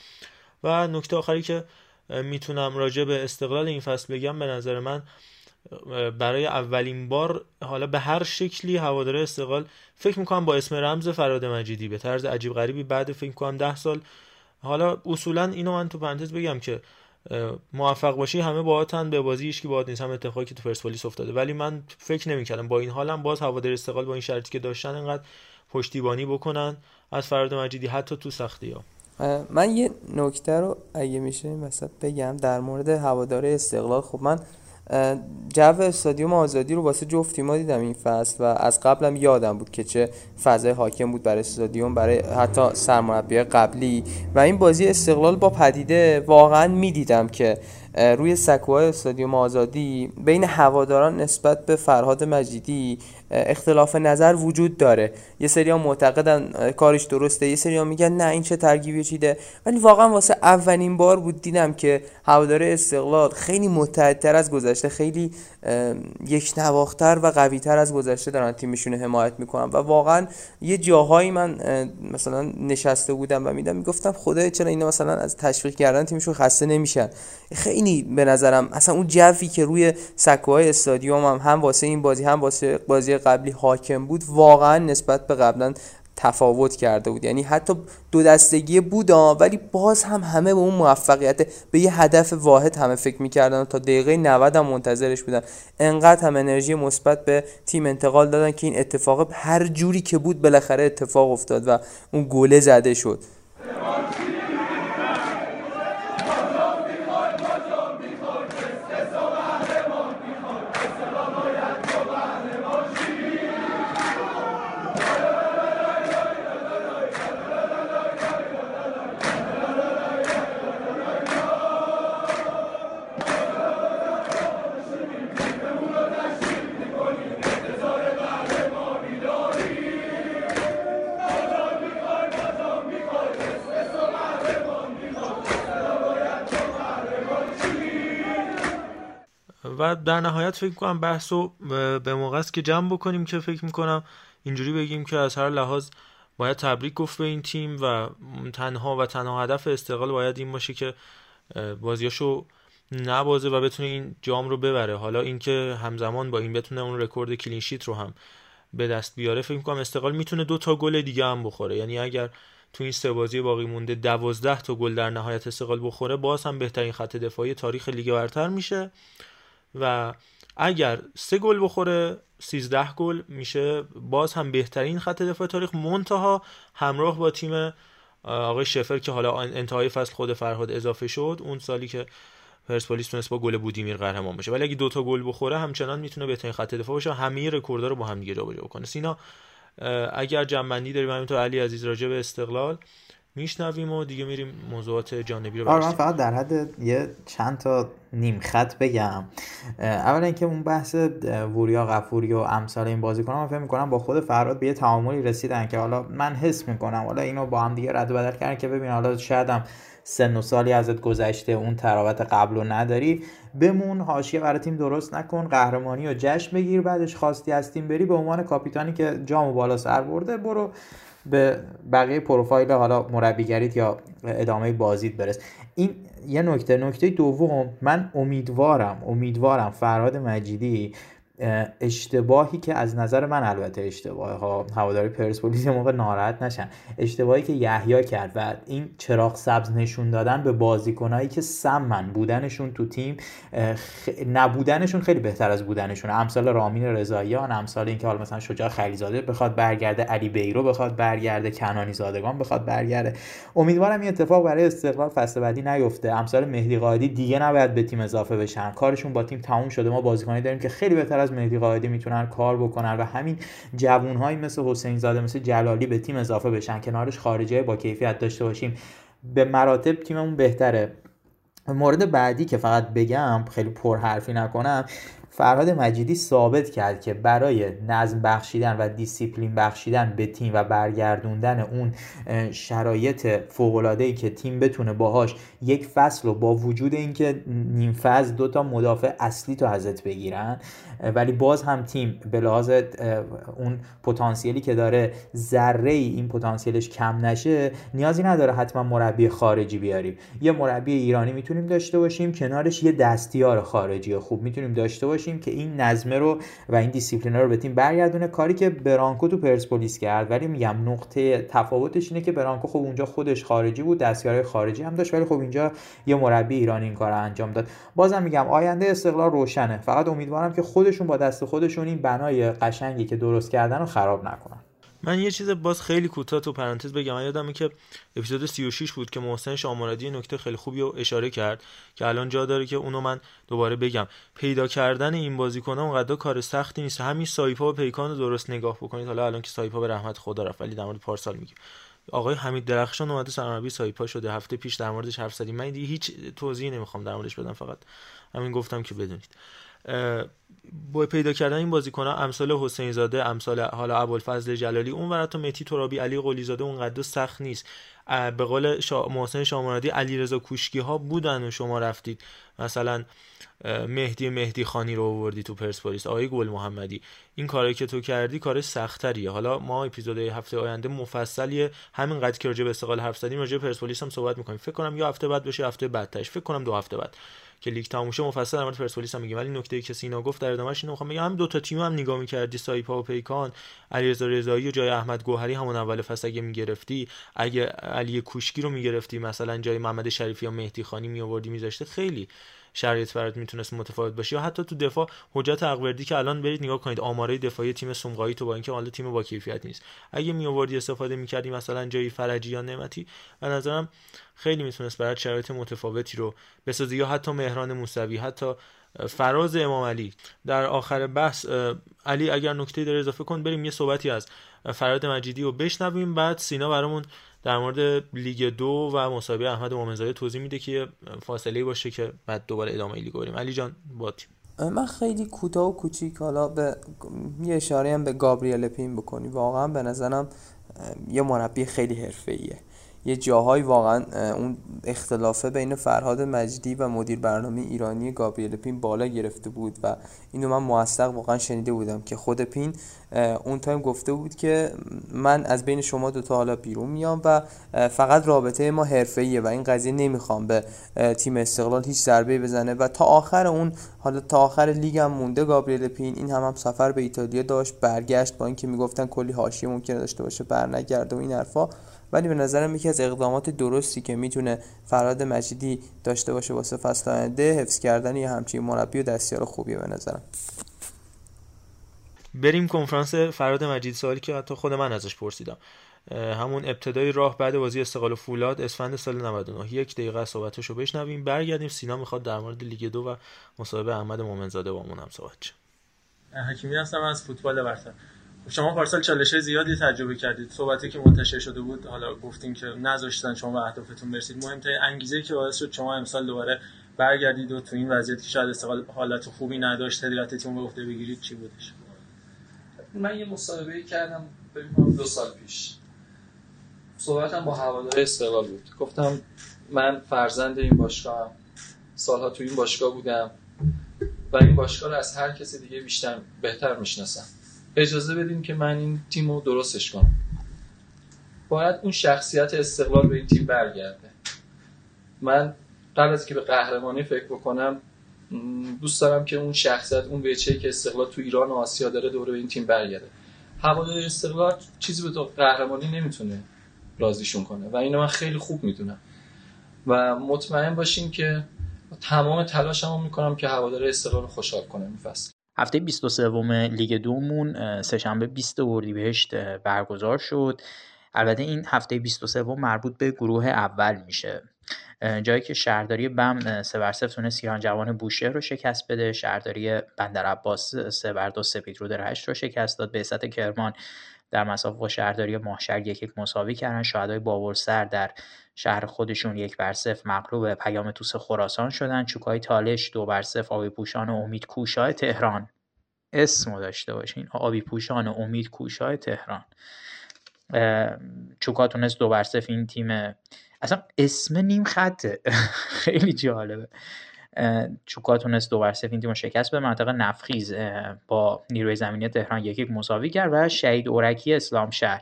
[0.63, 1.63] و نکته آخری که
[2.09, 5.03] می‌تونم راجع به استقلال این فصل بگم به نظر من
[6.19, 11.45] برای اولین بار حالا به هر شکلی هواداره استقلال فکر می‌کنم با اسم رمز فراد
[11.45, 14.01] مجیدی به طرز عجیب غریبی بعد فکر می‌کنم ده سال.
[14.61, 16.81] حالا اصولا اینو من تو پرانتز بگم که
[17.73, 21.33] موفق باشی همه باهاتن به بازی کی باهات نیست هم اتفاقی که تو پرسپولیس افتاده.
[21.33, 24.95] ولی من فکر نمی‌کردم با این حالم باز هوادار استقلال با این شرطی که داشتن
[24.95, 25.23] انقدر
[25.73, 26.77] پشتیبانی بکنن
[27.11, 28.83] از فراد مجیدی حتی تو سختی ها
[29.49, 31.69] من یه نکته رو اگه میشه این
[32.01, 34.01] بگم در مورد هوادار استقلال.
[34.01, 34.39] خب من
[35.53, 39.69] جو استادیوم آزادی رو واسه جفت ما دیدم این فصل و از قبلم یادم بود
[39.69, 40.09] که چه
[40.43, 44.03] فضای حاکم بود برای استادیوم برای حتی سرمربی قبلی.
[44.35, 47.57] و این بازی استقلال با پدیده واقعا می‌دیدم که
[48.17, 52.97] روی سکوهای استادیوم آزادی بین هواداران نسبت به فرهاد مجیدی
[53.33, 55.11] اختلاف نظر وجود داره.
[55.39, 57.47] یه سری ها معتقدن کارش درسته.
[57.47, 59.37] یه سری ها میگن نه این چه ترکیبی چیده.
[59.65, 65.31] ولی واقعا واسه اولین بار بود دیدم که هوادار استقلال خیلی متحدتر از گذشته خیلی
[66.27, 69.69] یک نواختر و قویتر از گذشته دارن تیمشون حمایت می‌کنن.
[69.69, 70.27] و واقعا
[70.61, 71.59] یه جاهایی من
[72.11, 76.65] مثلا نشسته بودم و میدم می‌گفتم خدای چرا اینا مثلا از تشویق کردن تیمشون خسته
[76.65, 77.09] نمیشن؟
[77.53, 82.23] خیلی به نظرم اصلا اون جوی که روی سکوهای استادیوم هم هم واسه این بازی
[82.23, 85.73] هم واسه بازی قبلی حاکم بود واقعا نسبت به قبلا
[86.15, 87.23] تفاوت کرده بود.
[87.23, 87.73] یعنی حتی
[88.11, 89.09] دو دستگی بود
[89.39, 93.79] ولی باز هم همه به اون موفقیت به یه هدف واحد همه فکر می‌کردن تا
[93.79, 95.41] دقیقه 90 هم منتظرش بودن.
[95.79, 100.41] انقدر هم انرژی مثبت به تیم انتقال دادن که این اتفاق هر جوری که بود
[100.41, 101.77] بالاخره اتفاق افتاد و
[102.11, 103.19] اون گله زده شد.
[139.83, 141.53] و در نهایت فکر کنم بحث رو
[141.99, 144.03] به موقع است که جمع بکنیم که فکر می‌کنم
[144.43, 145.89] اینجوری بگیم که از هر لحاظ
[146.37, 148.09] باید تبریک گفت به این تیم و
[148.53, 150.93] تنها و تنها هدف استقلال باید این باشه که
[151.81, 152.45] بازیاشو
[152.91, 154.95] نبازه و بتونه این جام رو ببره.
[154.95, 158.13] حالا اینکه همزمان با این بتونه اون رکورد clean sheet رو هم
[158.73, 161.77] به دست بیاره فکر می‌کنم استقلال می‌تونه دو تا گل دیگه هم بخوره.
[161.77, 162.29] یعنی اگر
[162.73, 166.59] تو این سه بازی باقی مونده دوازده تا گل در نهایت استقلال بخوره باز هم
[166.59, 168.91] بهترین خط دفاعی تاریخ لیگ برتر میشه.
[169.75, 170.13] و
[170.57, 173.81] اگر سه گل بخوره 13 گل میشه.
[173.95, 176.41] باز هم بهترین خط دفاع تاریخ منتها
[176.73, 177.73] همراه با تیم
[178.23, 182.05] آقای شفر که حالا انتهای فصل خود فرهاد اضافه شد اون سالی که
[182.69, 184.51] پرسپولیس تونست با گل بودیمیر قهرمان بشه.
[184.51, 188.05] ولی اگه دوتا گل بخوره همچنان می‌تونه بهترین خط دفاع باشه همه رکوردها رو با
[188.05, 189.17] هم دیگه جابجا کنه سینا
[190.13, 192.77] اگر جنبندی داریم همینطور علی عزیز راجع به استقلال
[193.35, 197.89] میشنویم و دیگه میریم موضوعات جانبی رو آره من فقط در حد یه چند تا
[198.13, 199.23] نیم خط بگم.
[199.79, 200.95] اولا اینکه اون بحث
[201.55, 205.21] وریا غفوری و امثال این بازیکنان من فکر می‌کنم با خود فراد به یه تعاملی
[205.21, 208.55] رسیدن که حالا من حس می‌کنم حالا اینو با هم دیگه رد و بدل کردن
[208.55, 209.63] که ببین حالا شایدم
[210.03, 213.23] سن و سالی ازت گذشته اون تراوت قبل و نداری.
[213.61, 218.05] بمون حاشیه برای تیم درست نکن قهرمانی و جشن بگیر بعدش خواستی از تیم بری
[218.05, 220.71] به عنوان کاپیتانی که جامو بالا سر برده برو.
[221.25, 221.59] به
[221.93, 225.39] بقیه پروفایل حالا مربیگریت یا ادامه بازیت برس.
[225.75, 225.95] این
[226.27, 230.93] یه نکته نکته دوم من امیدوارم امیدوارم فرهاد مجیدی
[231.81, 236.69] اشتباهی که از نظر من البته اشتباه ها هواداری پرسپولیس موقع ناراحت نشن.
[236.97, 242.71] اشتباهی که یحیی کرد و این چراغ سبز نشون دادن به بازیکنایی که سمن بودنشون
[242.71, 243.17] تو تیم
[244.33, 246.11] نبودنشون خیلی بهتر از بودنشون.
[246.11, 251.51] امثال رامین رضاییان امثال اینکه حالا مثلا شجاع خلیزاده بخواد برگرده علی بیرو بخواد برگرده
[251.51, 253.13] کنانی زادگان بخواد برگرده.
[253.55, 256.11] امیدوارم این اتفاق برای استقلال فصل بعدی نیفته.
[256.11, 258.71] امثال مهدی قائدی دیگه نباید به تیم اضافه بشن.
[258.71, 259.89] کارشون با تیم تموم شده.
[259.89, 263.37] ما بازیکنایی داریم که خیلی بهتر از کنار مهدی قائدی می‌تونن کار بکنن و همین
[263.75, 266.79] جوونهایی مثل حسین زاده مثل جلالی به تیم اضافه بشن.
[266.79, 268.75] کنارش خارجی با کیفیت داشته باشیم.
[269.33, 270.91] به مراتب تیممون بهتره.
[271.67, 274.85] مورد بعدی که فقط بگم خیلی پرحرفی نکنم
[275.29, 281.59] فرهاد مجیدی ثابت کرد که برای نظم بخشیدن و دیسیپلین بخشیدن به تیم و برگردوندن
[281.59, 281.91] اون
[282.51, 283.25] شرایط
[283.99, 288.63] ای که تیم بتونه باهاش یک فصل و با وجود اینکه نیم فصل دو تا
[288.63, 290.59] مدافع اصلی تو ازت بگیرن
[291.15, 292.71] ولی باز هم تیم به لحاظ
[293.57, 299.77] اون پتانسیلی که داره ذره ای این پتانسیلش کم نشه نیازی نداره حتما مربی خارجی
[299.77, 300.17] بیاریم.
[300.41, 305.51] یه مربی ایرانی می‌تونیم داشته باشیم کنارش یه دستیار خارجی خوب می‌تونیم داشته باشیم که
[305.51, 306.37] این نظمه رو
[306.69, 308.27] و این دیسیپلین رو به تیم برگردونه.
[308.27, 313.05] کاری که برانکو تو پرسپولیس کرد ولی میگم نقطه تفاوتش اینه که برانکو خب اونجا
[313.05, 315.71] خودش خارجی بود دستیارهای خارجی هم داشت ولی خب اینجا
[316.05, 317.67] یه مربی ایرانی این کار انجام داد.
[317.95, 319.77] بازم میگم آینده استقلال روشنه.
[319.77, 320.61] فقط امیدوارم که
[320.93, 324.59] خودشون با دست خودشون این بنای قشنگی که درست کردن رو خراب نکنن.
[325.03, 327.13] من یه چیز باز خیلی کوتاه تو پرانتز بگم.
[327.13, 327.69] من یادمه که
[328.15, 331.63] اپیزود 36 بود که محسن شامرادی نکته خیلی خوبی رو اشاره کرد
[331.95, 334.07] که الان جا داره که اونو من دوباره بگم.
[334.35, 337.01] پیدا کردن این بازیکن‌ها اونقدر کار سختی نیست.
[337.01, 339.07] همین سایپا و پیکان رو درست نگاه بکنید.
[339.07, 341.55] حالا الان که سایپا به رحمت خدا رفت ولی در مورد پارسال میگیم.
[342.11, 344.31] آقای حمید درخشان اومده سرمربی سایپا شده.
[344.31, 345.55] هفته پیش در موردش حرف زدیم.
[345.55, 347.53] من دیگه هیچ توضیحی نمی‌خوام در موردش بدم.
[347.53, 347.77] فقط
[348.35, 349.29] همین گفتم که بدونید.
[350.93, 355.29] با پیدا کردن این بازیکن ها امثال حسین زاده امثال حالا ابوالفضل جلالی اون ورا
[355.39, 357.65] متی ترابی علی قلی زاده اونقدر سخت نیست.
[358.07, 359.07] به قول شا...
[359.07, 362.21] محسن شامرادی علیرضا کوشکی ها بودن و شما رفتید.
[362.59, 363.03] مثلا
[363.87, 367.01] مهدی مهدی خانی رو آوردی تو پرسپولیس آقای گل محمدی.
[367.35, 371.71] این کاری که تو کردی کار سختریه حالا ما اپیزود هفته آینده مفصلیه.
[371.93, 374.57] همین قد که راجع به استقلال حرف زدیم راجع پرسپولیس هم صحبت می‌کنیم.
[374.57, 377.17] فکر کنم یا هفته بعد بشه هفته بعدش فکر کنم دو هفته بعد.
[377.63, 380.51] که لیگ تموم مفصل در مورد پرسپولیس هم میگم ولی نکته که سینا گفت در
[380.51, 383.51] ادامهش اینو می‌خوام بگم هم دو تا تیم هم نگاه می‌کردی سایپا و پیکان
[383.91, 388.69] علیرضا رضایی و جای احمد گوهری همون اول فصل اگه می‌گرفتی اگه علی کوشکی رو
[388.69, 392.27] می‌گرفتی مثلا جای محمد شریفی یا مهدی خانی میآوردی میذاشته خیلی
[392.73, 394.35] شرایط برات می‌تونست متفاوت باشه.
[394.35, 398.35] یا حتی تو دفاع حجت اقوردی که الان برید نگاه کنید آماره دفاعی تیم سومقایی
[398.35, 399.83] تو با اینکه حالا تیم با کیفیت نیست.
[400.11, 403.07] اگه می آوردی استفاده می‌کردی مثلا جایی فرجی یا نعمتی
[403.39, 403.89] به نظرم
[404.35, 406.33] خیلی می‌تونست برات شرایط متفاوتی رو
[406.67, 408.53] بسازی یا حتی مهران موسوی حتی
[409.09, 410.13] فراز امام علی.
[410.45, 411.45] در آخر بحث
[412.05, 414.27] علی اگر نکته داره اضافه کن بریم یه صحبتی از
[414.73, 416.15] فراد مجیدی رو بشنویم.
[416.15, 417.05] بعد سینا برامون
[417.43, 420.87] در مورد لیگ دو و مسابقه احمد مومنزاده توضیح میده که
[421.21, 423.35] فاصله باشه که بعد دوباره ادامه لیگ بریم.
[423.35, 424.13] علی جان با
[424.59, 426.77] من خیلی کوتاه و کوچیک حالا به
[427.43, 430.29] یه اشاره هم به گابریل پین بکنی واقعا به نظرم
[431.07, 432.59] یه مربی خیلی حرفه‌ایه.
[433.05, 439.07] یه جاهایی واقعا اون اختلافه بین فرهاد مجیدی و مدیر برنامه ایرانی گابریل پین بالا
[439.07, 439.95] گرفته بود و
[440.31, 442.73] اینو من موثق واقعا شنیده بودم که خود پین
[443.43, 444.71] اون time گفته بود که
[445.11, 447.41] من از بین شما دوتا حالا بیرون میام و
[447.89, 450.63] فقط رابطه ما حرفه‌ایه و این قضیه نمی‌خوام به
[451.17, 455.45] تیم استقلال هیچ ضربه بزنه و تا آخر اون حالا تا آخر لیگ هم مونده
[455.45, 459.69] گابریل پین این هم, هم سفر به ایتالیا داشت برگشت با اینکه می‌گفتن کلی حاشیه
[459.69, 461.69] ممکنه داشته باشه برنگرده و این حرفا.
[462.13, 467.11] ولی به نظرم یکی از اقدامات درستی که می‌تونه فراد مجیدی داشته باشه واسه فصل
[467.11, 470.21] آینده حفظ کردن یه همچین مربی و دستیار خوبیه به نظرم.
[472.33, 475.57] بریم کنفرانس فراد مجید سوالی که حتی خود من ازش پرسیدم.
[476.11, 481.23] همون ابتدای راه بعد بازی استقلال فولاد اسفند سال 99 یک دقیقه صحبتشو بشنویم.
[481.23, 483.15] برگردیم سینا می‌خواد در مورد لیگ دو و
[483.59, 485.53] مصاحبه احمد مومنزاده با هم صحبت شه.
[486.51, 487.91] حکیمی هستم از فوتبال برتر.
[488.49, 490.51] شما پارسال چالش زیادی تجربه کردید.
[490.51, 494.45] صحبتی که منتشر شده بود حالا گفتین که نذاشتن شما به اهدافتون برسید.
[494.45, 496.59] مهمترین انگیزه که باعث شد شما امسال دوباره
[496.97, 501.21] برگردید و تو این وضعیت که شاید استقلال حالت خوبی نداشت تیم رو گفته بگیرید
[501.21, 501.73] چی بودش؟
[502.93, 504.25] من یه مصاحبه کردم
[504.55, 505.75] ببینم دو سال پیش.
[506.97, 508.69] صحبتم با هوادار استقلال بود.
[508.79, 509.21] گفتم
[509.69, 511.35] من فرزند این باشگاه
[511.95, 513.31] سالها تو این باشگاه بودم
[514.31, 517.25] و این باشگاه رو از هر کسی دیگه بیشتر بهتر می‌شناسم.
[517.75, 520.15] اجازه بدیم که من این تیم رو درستش کنم.
[521.49, 524.09] باید اون شخصیت استقلال به این تیم برگرده.
[525.21, 525.53] من
[525.97, 527.81] قبل از که به قهرمانی فکر بکنم
[528.81, 532.31] دوست دارم که اون شخصیت اون ویچه که استقلال تو ایران و آسیا داره دوره
[532.31, 533.07] به این تیم برگرده.
[533.61, 536.43] هوادار استقلال چیزی به تو قهرمانی نمی‌تونه
[536.99, 538.97] راضیشون کنه و اینو من خیلی خوب می‌دونم.
[539.87, 541.43] و مطمئن باشین که
[542.01, 548.59] تمام تلاشمو می‌کنم که هوادار استقلال خوشحال کنم این هفته 23 لیگ دومون سهشنبه 20
[548.59, 550.61] اردیبهشت برگزار شد.
[551.13, 554.41] البته این هفته 23 مربوط به گروه اول میشه.
[555.23, 559.13] جایی که شهرداری بم سه بر صفر تونست ایران جوان بوشهر رو شکست بده.
[559.13, 562.91] شهرداری بندر عباس سه بر دو سپید رو رشت رو شکست داد.
[562.91, 563.73] به کرمان
[564.31, 566.83] در مسافه با شهرداری ماهشهر یک یک مساوی کردن.
[566.83, 568.11] شهدای باورسر در
[568.55, 572.05] شهر خودشون یک بر صفر مغلوب پیام توس خراسان شدن.
[572.05, 575.49] چوکای تالش دو بر صفر آبی پوشان و امید کوشای تهران.
[576.13, 579.45] اسمو داشته باشین آبی پوشان و امید کوشای تهران.
[581.39, 583.15] چوکا تونست دو بر صفر این تیم
[583.61, 585.19] اصلا اسم نیم خطه.
[585.83, 586.67] خیلی جالبه.
[587.85, 590.53] چوکا تونست دو بر این تیم شکست به منطقه نفخیز
[591.07, 595.01] با نیروی زمینی تهران یک یک مساوی کرد و شهید اورکی اسلام شهر.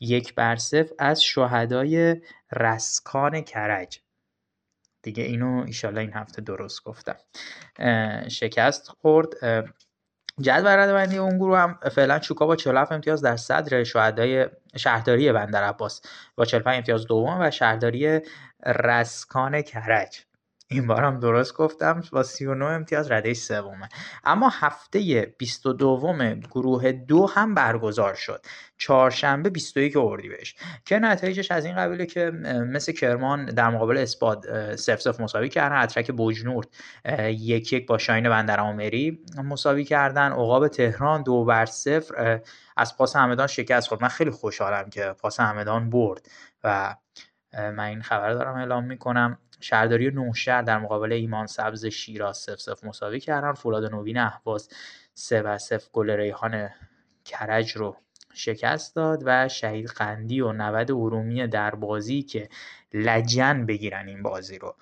[0.00, 0.58] یک بر
[0.98, 2.20] از شهدای
[2.52, 4.00] رسکان کرج.
[5.02, 7.16] دیگه اینو ایشالله این هفته درست گفتم.
[8.28, 9.28] شکست خورد.
[10.40, 14.46] جدول بندی اون گروه هم فعلا چوکا با 47 امتیاز در صدر شهدای
[14.76, 16.02] شهرداری بندر عباس.
[16.36, 18.20] با 45 امتیاز دوم و شهرداری
[18.66, 20.29] رسکان کرج.
[20.72, 23.88] این بار هم درست گفتم با 39 امتیاز رده سومه.
[24.24, 26.14] اما هفته 22
[26.50, 28.46] گروه دو هم برگزار شد.
[28.78, 32.30] چهارشنبه 21 اردیبهشت که نتایجش از این قبیله که
[32.66, 36.68] مثل کرمان در مقابل اسپاد سف سف مساوی کردن اترک بوجنورد
[37.28, 40.32] یک یک با شاین بندر آمری مساوی کردن.
[40.32, 42.40] عقاب تهران دو بر صفر
[42.76, 44.02] از پاس همدان شکست خورد.
[44.02, 46.28] من خیلی خوشحالم که پاس همدان برد
[46.64, 46.96] و
[47.52, 49.38] من این خبر دارم اعلام می‌کنم.
[49.60, 53.52] شهرداری نوشهر در مقابل ایمان سبز شیراز سف سف مساوی کردن.
[53.52, 54.68] فولاد نوین اهواز
[55.14, 56.68] سه و سف گل ریحان
[57.24, 57.96] کرج رو
[58.34, 62.48] شکست داد و شهید قندی و نود ارومی در بازی که
[62.94, 64.76] لجن بگیرن این بازی رو.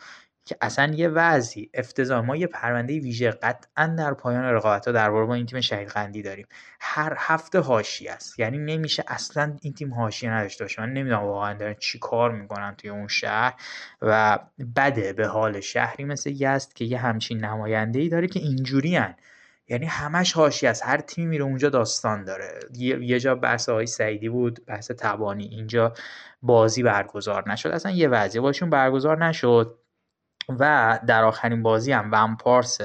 [0.49, 1.71] که اصلا یه وضعی.
[1.75, 5.89] افتضاح ما یه پرونده ویژه قطعا در پایان رقابت ها در با این تیم شهید
[5.89, 6.47] قندی داریم.
[6.81, 8.39] هر هفته هاشی است.
[8.39, 10.83] یعنی نمیشه اصلا این تیم هاشی نداشته باشه.
[10.83, 13.55] من نمی‌دونم واقعا دارن چی کار می‌کنن توی اون شهر
[14.03, 14.39] و
[14.77, 19.15] بده به حال شهری مثل یزد که یه همچین نماینده ای داره که اینجوری هن.
[19.69, 20.87] یعنی همش هاشی است.
[20.87, 22.61] هر تیمی میره اونجا داستان داره.
[23.01, 25.45] یه جا بحث آقای سعیدی بود بحث تبانی.
[25.45, 25.93] اینجا
[26.43, 27.69] بازی برگزار نشد.
[27.69, 29.79] اصلا یه وضعیه باشون برگزار نشد.
[30.49, 32.81] و در آخرین بازی هم ومپارس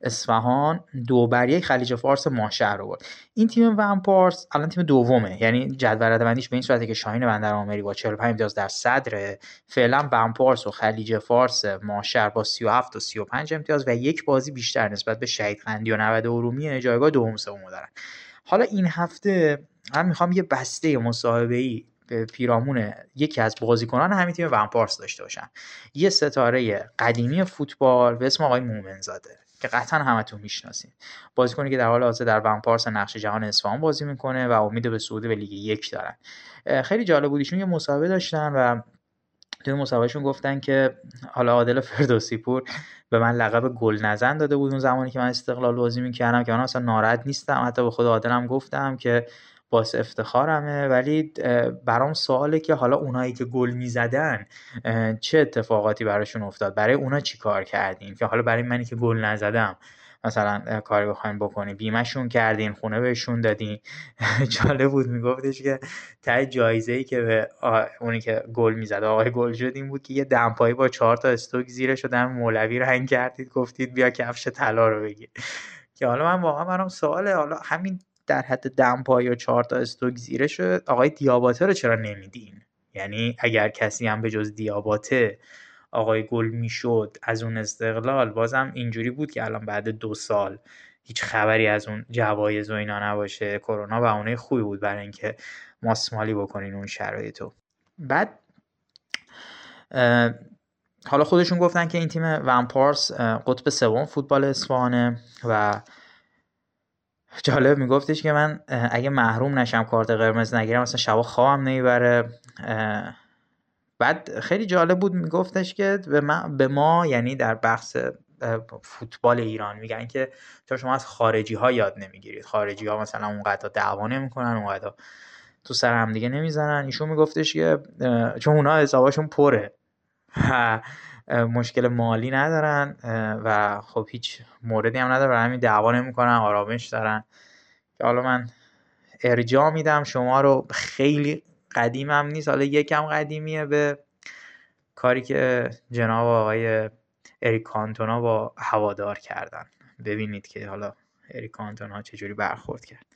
[0.00, 3.04] اصفهان دو بر یک خلیج فارس ماهشهر رو برد.
[3.34, 5.42] این تیم ومپارس الان تیم دومه.
[5.42, 9.36] یعنی جدول بندیش به این صورته که شاهین بندر آمری با 45 امتیاز در صدر
[9.66, 14.88] فعلا ومپارس و خلیج فارس ماهشهر با 37 و 35 امتیاز و یک بازی بیشتر
[14.88, 16.80] نسبت به شهید قندی و 90 ارومیه.
[16.80, 17.88] جایگاه دوم سوم دارن.
[18.44, 19.62] حالا این هفته
[19.94, 25.50] من می‌خوام یه بسته مصاحبه ای پیرامون یکی از بازیکنان همین تیم ومپارس داشته باشن.
[25.94, 30.92] یه ستاره قدیمی فوتبال به اسم آقای مومنزاده که قطعا همتون می‌شناسید
[31.34, 34.98] بازیکنی که در حال حاضر در ومپارس نقش جهان اصفهان بازی می‌کنه و امید به
[34.98, 36.16] صعود به لیگ یک دارن.
[36.82, 38.80] خیلی جالب بود ایشون یه مسابقه داشتن و
[39.64, 40.96] توی مسابقهشون گفتن که
[41.32, 42.62] حالا عادل فردوسی پور
[43.10, 46.52] به من لقب گل نزن داده بود اون زمانی که من استقلال بازی می‌کردم که
[46.52, 47.64] من اصلا ناراحت نیستم.
[47.66, 49.26] حتی به خود عادلم گفتم که
[49.70, 50.88] باعث افتخارمه.
[50.88, 51.32] ولی
[51.84, 54.46] برام سواله که حالا اونایی که گل می‌زدن
[55.20, 59.16] چه اتفاقاتی براشون افتاد؟ برای اونا چی کار کردین که حالا برای منی که گل
[59.24, 59.76] نزدم
[60.24, 61.74] مثلا کاری بخواین بکنی.
[61.74, 63.78] بیمهشون کردین خونه بهشون دادین
[64.48, 65.80] جالب بود میگفتش که
[66.22, 67.48] ته جایزه ای که به
[68.00, 71.28] اونی که گل می‌زد آقای گل شد این بود که یه دمپایی با چهار تا
[71.28, 73.48] استوک زیرش شدن مولوی رنگ کردید.
[73.48, 75.30] گفتید بیا کفش طلا رو بگیر.
[75.94, 77.34] که حالا من واقعا برام سواله.
[77.34, 82.62] حالا همین در حد دمپای و چهار تا استوک زیرش آقای دیاباته رو چرا نمیدین؟
[82.94, 85.38] یعنی اگر کسی هم به جز دیاباته
[85.90, 90.58] آقای گل می‌شد از اون استقلال بازم اینجوری بود که الان بعد دو سال
[91.02, 93.58] هیچ خبری از اون جوایز و اینا نباشه.
[93.58, 95.36] کرونا بهونه خوبی بود برای اینکه
[95.82, 97.52] ماسمالی بکنین اون شرایطو
[97.98, 98.38] بعد
[101.06, 105.80] حالا خودشون گفتن که این تیم ومپارس قطب سوم فوتبال اصفهانه و
[107.44, 112.28] جالب میگفتش که من اگه محروم نشم کارت قرمز نگیرم مثلا شبا خوابم نمی‌بره.
[113.98, 117.96] بعد خیلی جالب بود میگفتش که به ما, به ما یعنی در بحث
[118.82, 120.32] فوتبال ایران میگن که
[120.78, 122.44] شما از خارجی ها یاد نمی‌گیرید.
[122.44, 124.92] خارجی ها مثلا اونقدر دعوا نمی‌کنن اونقدر
[125.64, 126.84] تو سر هم دیگه نمی‌زنن.
[126.84, 127.78] ایشون میگفتش که
[128.40, 129.74] چون اونا حساباشون پره.
[131.28, 132.96] مشکل مالی ندارن
[133.44, 137.24] و خب هیچ موردی هم نداره همین دعوا نمی‌کنن آرامش دارن.
[137.98, 138.46] که حالا من
[139.22, 141.42] ارجاع میدم شما رو خیلی
[141.74, 142.48] قدیمم نیست.
[142.48, 143.98] حالا یکم قدیمیه به
[144.94, 146.90] کاری که جناب آقای
[147.42, 149.66] اریک کانتونا با هوادار کردن.
[150.04, 150.92] ببینید که حالا
[151.30, 153.06] اریک کانتونا چجوری برخورد کرد.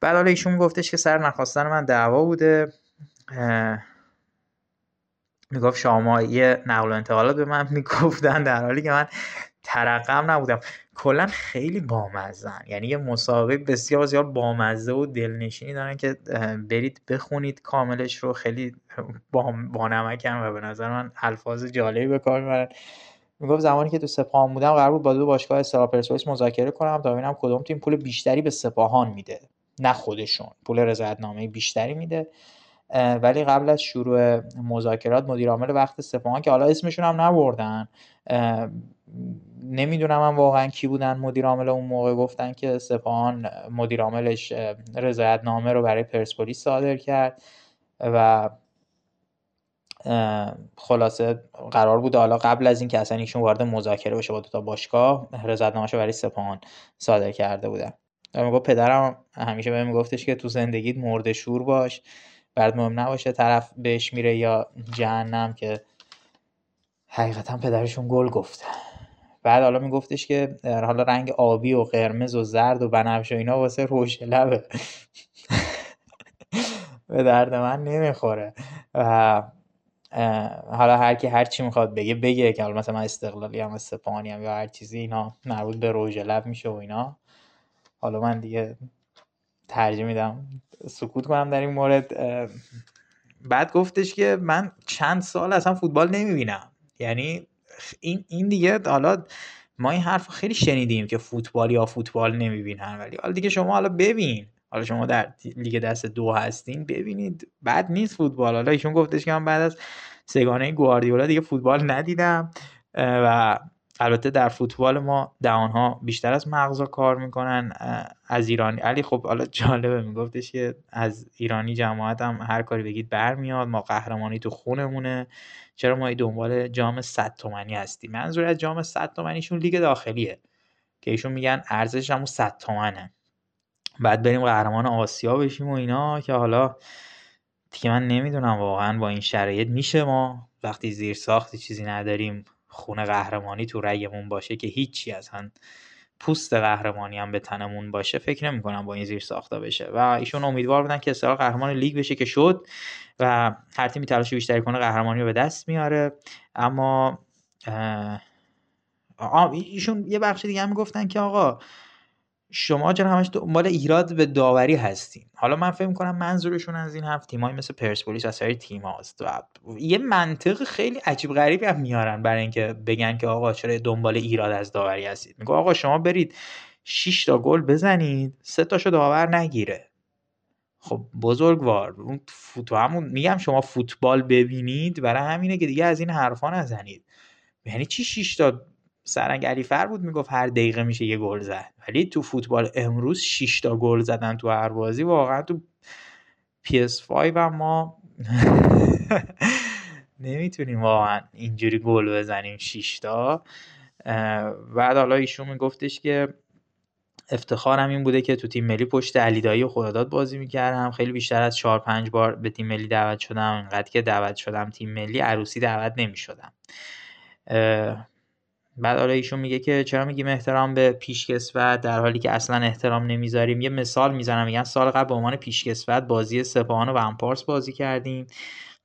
[0.00, 2.72] بعد حالا ایشون گفتش که سر نخواستن من دعوا بوده.
[5.50, 9.06] می‌گفت شما یه نقل و انتقالات به من می‌گفتن در حالی که من
[9.62, 10.60] ترقم نبودم.
[10.94, 16.16] کلا خیلی بامزن یعنی یه مسابقه بسیار بسیار بامزه و دلنشینی دارن که
[16.70, 18.32] برید بخونید کاملش رو.
[18.32, 18.74] خیلی
[19.72, 22.68] بانمکن و به نظر من الفاظ جالبی به کار می‌برن.
[23.40, 27.02] می‌گفت زمانی که تو سپاهان بودم قرار بود با دو باشگاه استقلال پرسپولیس مذاکره کنم
[27.02, 29.40] تا ببینم کدوم تیم پول بیشتری به سپاهان میده.
[29.78, 30.48] نه خودشون.
[30.66, 32.26] پول رضایتنامه بیشتری میده.
[32.94, 37.88] ولی قبل از شروع مذاکرات مدیر عامل وقت سپاهان که حالا اسمشون هم نبردن.
[39.62, 42.14] نمی‌دونم من واقعا کی بودن مدیر عامل اون موقع.
[42.14, 44.52] گفتن که سپاهان مدیر عاملش
[44.96, 47.42] رضایت نامه رو برای پرسپولیس صادر کرد
[48.00, 48.50] و
[50.76, 54.60] خلاصه قرار بود حالا قبل از اینکه اصلا ایشون وارد مذاکره بشه با دو تا
[54.60, 56.60] باشگاه رضایت نامه برای سپاهان
[56.98, 57.92] صادر کرده بودن.
[58.34, 62.02] و پدرم همیشه بهم میگفتش که تو زندگیت مرد شور باش.
[62.54, 65.80] بعد مهم نباشه طرف بهش میره یا جهنم که
[67.08, 68.64] حقیقتا پدرشون گل گفته
[69.42, 73.58] بعد حالا میگفتش که حالا رنگ آبی و قرمز و زرد و بنفش و اینا
[73.58, 74.64] واسه روش لبه.
[77.08, 78.54] به درد من نمی‌خوره.
[78.94, 79.42] و
[80.70, 84.30] حالا هر کی هر چی می‌خواد بگه بگه که حالا مثلا من استقلالی هم سپانی
[84.30, 87.16] هم یا هر چیزی اینا مربوط به روژ لب میشه و اینا.
[88.00, 88.76] حالا من دیگه
[89.70, 90.46] ترجیح میدم.
[90.86, 92.12] سکوت کنم در این مورد.
[93.40, 96.68] بعد گفتش که من چند سال اصلا فوتبال نمی‌بینم.
[96.98, 97.46] یعنی
[98.00, 99.24] این این دیگه حالا
[99.78, 102.98] ما این حرف خیلی شنیدیم که فوتبال یا فوتبال نمی‌بینن.
[102.98, 104.46] ولی حالا دیگه شما حالا ببین.
[104.70, 107.48] حالا شما در لیگ دست دو هستین ببینید.
[107.64, 108.54] بد نیست فوتبال.
[108.54, 109.76] حالا ایشون گفتش که من بعد از
[110.26, 112.50] سگانه گواردیولا دیگه فوتبال ندیدم.
[112.94, 113.58] و
[114.00, 117.72] البته در فوتبال ما دهانها بیشتر از مغزا کار می‌کنن
[118.28, 118.80] از ایرانی.
[118.80, 123.80] علی خب حالا جالبه میگفتش که از ایرانی جماعت هم هر کاری بگید برمیاد ما
[123.80, 125.26] قهرمانی تو خونمونه.
[125.76, 130.40] چرا ما دنبال جام 100 تومنی هستیم؟ منظور از جام 100 تومنیشون لیگ داخلیه
[131.00, 133.12] که ایشون میگن ارزش همون 100 تومنه.
[134.00, 136.76] بعد بریم قهرمان آسیا بشیم و اینا که حالا
[137.70, 143.04] دیگه من نمی‌دونم واقعا با این شرایط میشه ما؟ وقتی زیر ساختی چیزی نداریم خونه
[143.04, 145.50] قهرمانی تو رگمون باشه که هیچی اصلا.
[146.20, 149.90] پوست قهرمانی هم به تنمون باشه فکر نمی کنم با این زیر ساخته بشه.
[149.94, 152.66] و ایشون امیدوار بودن که استقلال قهرمان لیگ بشه که شد
[153.20, 156.12] و هر تیمی تلاش بیشتری کنه قهرمانی رو به دست میاره
[156.54, 157.18] اما
[159.52, 161.58] ایشون یه بخش دیگه هم گفتن که آقا
[162.50, 167.04] شما چرا همش دنبال ایراد به داوری هستین؟ حالا من فکر کنم منظورشون از این
[167.04, 169.42] هفت تیمایی مثل پرسپولیس و سایر تیم هاست و
[169.78, 174.52] یه منطق خیلی عجیب غریبی هم میارن برای اینکه بگن که آقا چرا دنبال ایراد
[174.52, 175.36] از داوری هستید.
[175.38, 176.34] میگه آقا شما برید
[176.84, 179.90] 6 تا گل بزنید سه تاشو داور نگیره.
[180.78, 186.10] خب بزرگوار اون فوتو همون میگم شما فوتبال ببینید برای همینه که دیگه از این
[186.10, 187.04] حرفا نزنید.
[187.64, 188.62] یعنی چی 6 تا
[189.04, 191.72] سرنگ علیفر بود می‌گفت هر دقیقه میشه یه گل زد.
[191.88, 195.60] ولی تو فوتبال امروز 6 تا گل زدن تو هر بازی واقعا تو
[196.68, 197.96] PS5 هم ما
[200.20, 203.44] نمی‌تونیم واقعا اینجوری گل بزنیم 6 تا.
[204.76, 206.34] بعد حالا ایشون میگفتش که
[207.32, 210.90] افتخارم این بوده که تو تیم ملی پشت علیدایی و خداداد بازی می‌کردم.
[210.90, 213.52] خیلی بیشتر از 4 5 بار به تیم ملی دعوت شدم.
[213.52, 216.52] انقدر که دعوت شدم تیم ملی عروسی دعوت نمی‌شدم.
[218.76, 223.06] بعد حالا ایشون میگه که چرا میگیم احترام به پیشکسوت در حالی که اصلا احترام
[223.06, 227.72] نمی‌ذاریم؟ یه مثال می‌زنم میگن سال قبل به عنوان پیشکسوت بازی سپاهان و امپارس بازی
[227.72, 228.26] کردیم.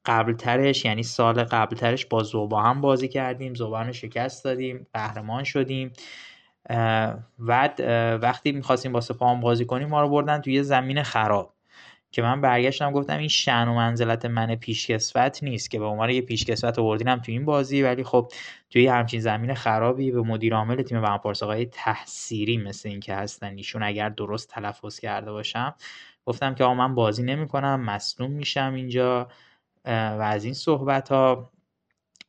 [0.05, 4.87] قبل ترش یعنی سال قبل ترش با زوبا هم بازی کردیم زوبا رو شکست دادیم
[4.93, 5.93] قهرمان شدیم.
[7.39, 7.81] بعد
[8.23, 11.54] وقتی می‌خواستیم با سپاهان بازی کنیم ما رو بردن توی زمین خراب.
[12.15, 16.21] که من برگشتم گفتم این شن و منزلت من پیشکسوت نیست که به عنوان یه
[16.21, 18.31] پیشکسوت آوردینم تو این بازی ولی خب
[18.69, 23.57] توی همچین زمین خرابی به مدیر عامل تیم ونپارس آقای تحصیری مثل این که هستن
[23.57, 25.75] ایشون اگر درست تلفظ کرده باشم
[26.25, 29.27] گفتم که آقا من بازی نمی‌کنم مصدوم میشم اینجا
[29.85, 31.51] و از این صحبت ها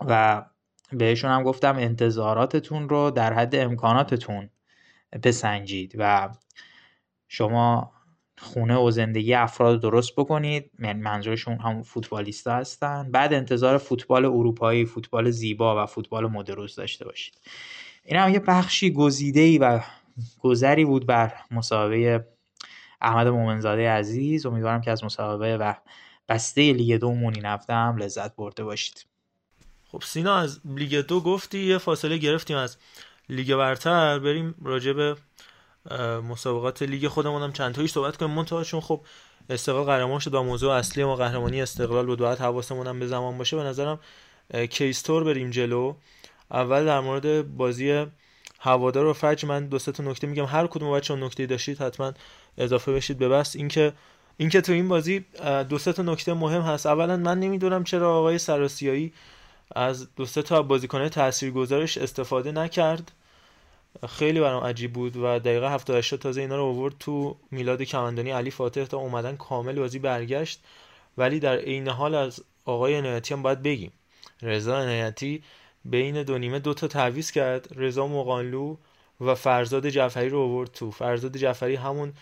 [0.07, 0.45] و
[0.93, 4.51] بهشون هم گفتم انتظاراتتون رو در حد امکاناتتون
[5.23, 5.95] بسنجید.
[5.99, 6.29] و
[7.29, 7.96] شما
[8.39, 10.71] خونه و زندگی افراد درست بکنید.
[10.79, 13.11] یعنی منظورشون هم فوتبالیستا هستن.
[13.11, 17.35] بعد انتظار فوتبال اروپایی فوتبال زیبا و فوتبال مدروس داشته باشید.
[18.05, 19.81] این هم یه بخشی گزیده و
[20.41, 22.29] گذری بود بر مسابقه
[23.01, 24.47] احمد مومنزاده عزیز.
[24.47, 25.75] امیدوارم که از مسابقه و
[26.29, 29.07] بسته لیگ دو مونی هم لذت برده باشید.
[29.89, 32.77] خب سینا از لیگ دو گفتی یه فاصله گرفتیم از
[33.29, 34.19] لیگ برتر.
[34.19, 35.17] بریم راجع به
[36.31, 38.31] مسابقات لیگ خودمون هم چند تایش صحبت کنیم.
[38.31, 39.01] منتها چون خب
[39.51, 43.39] استقلال قهرمان شد و موضوع اصلی ما قهرمانی استقلال بود باید حواسمون هم به زمان
[43.39, 44.01] باشه به نظرم
[44.71, 45.95] case طور بریم جلو.
[46.51, 48.07] اول در مورد بازی
[48.59, 50.45] هوادار و فجر من دو تا نکته میگم.
[50.45, 52.13] هر کدوم بچه نکته داشتید حتما
[52.59, 53.93] اضافه بشید به بس اینکه
[54.37, 55.25] اینکه تو این بازی
[55.69, 56.87] دو تا نکته مهم هست.
[56.87, 59.13] اولا من نمی‌دونم چرا آقای سراسیایی
[59.75, 63.13] از دو تا بازیکن تاثیرگذارش استفاده نکرد.
[64.09, 68.51] خیلی برام عجیب بود و دقیقه 78 تازه اینا رو آورد تو میلاد کمندانی علی
[68.51, 70.61] فاتح تا اومدن کامل بازی برگشت.
[71.19, 73.93] ولی در عین حال از آقای عنایتی هم باید بگیم.
[74.43, 75.43] رضا عنایتی
[75.85, 77.69] بین دو نیمه دو تا تعویض کرد.
[77.77, 78.77] رضا مقانلو
[79.21, 80.91] و فرزاد جعفری رو آورد تو.
[80.91, 82.13] فرزاد جعفری همون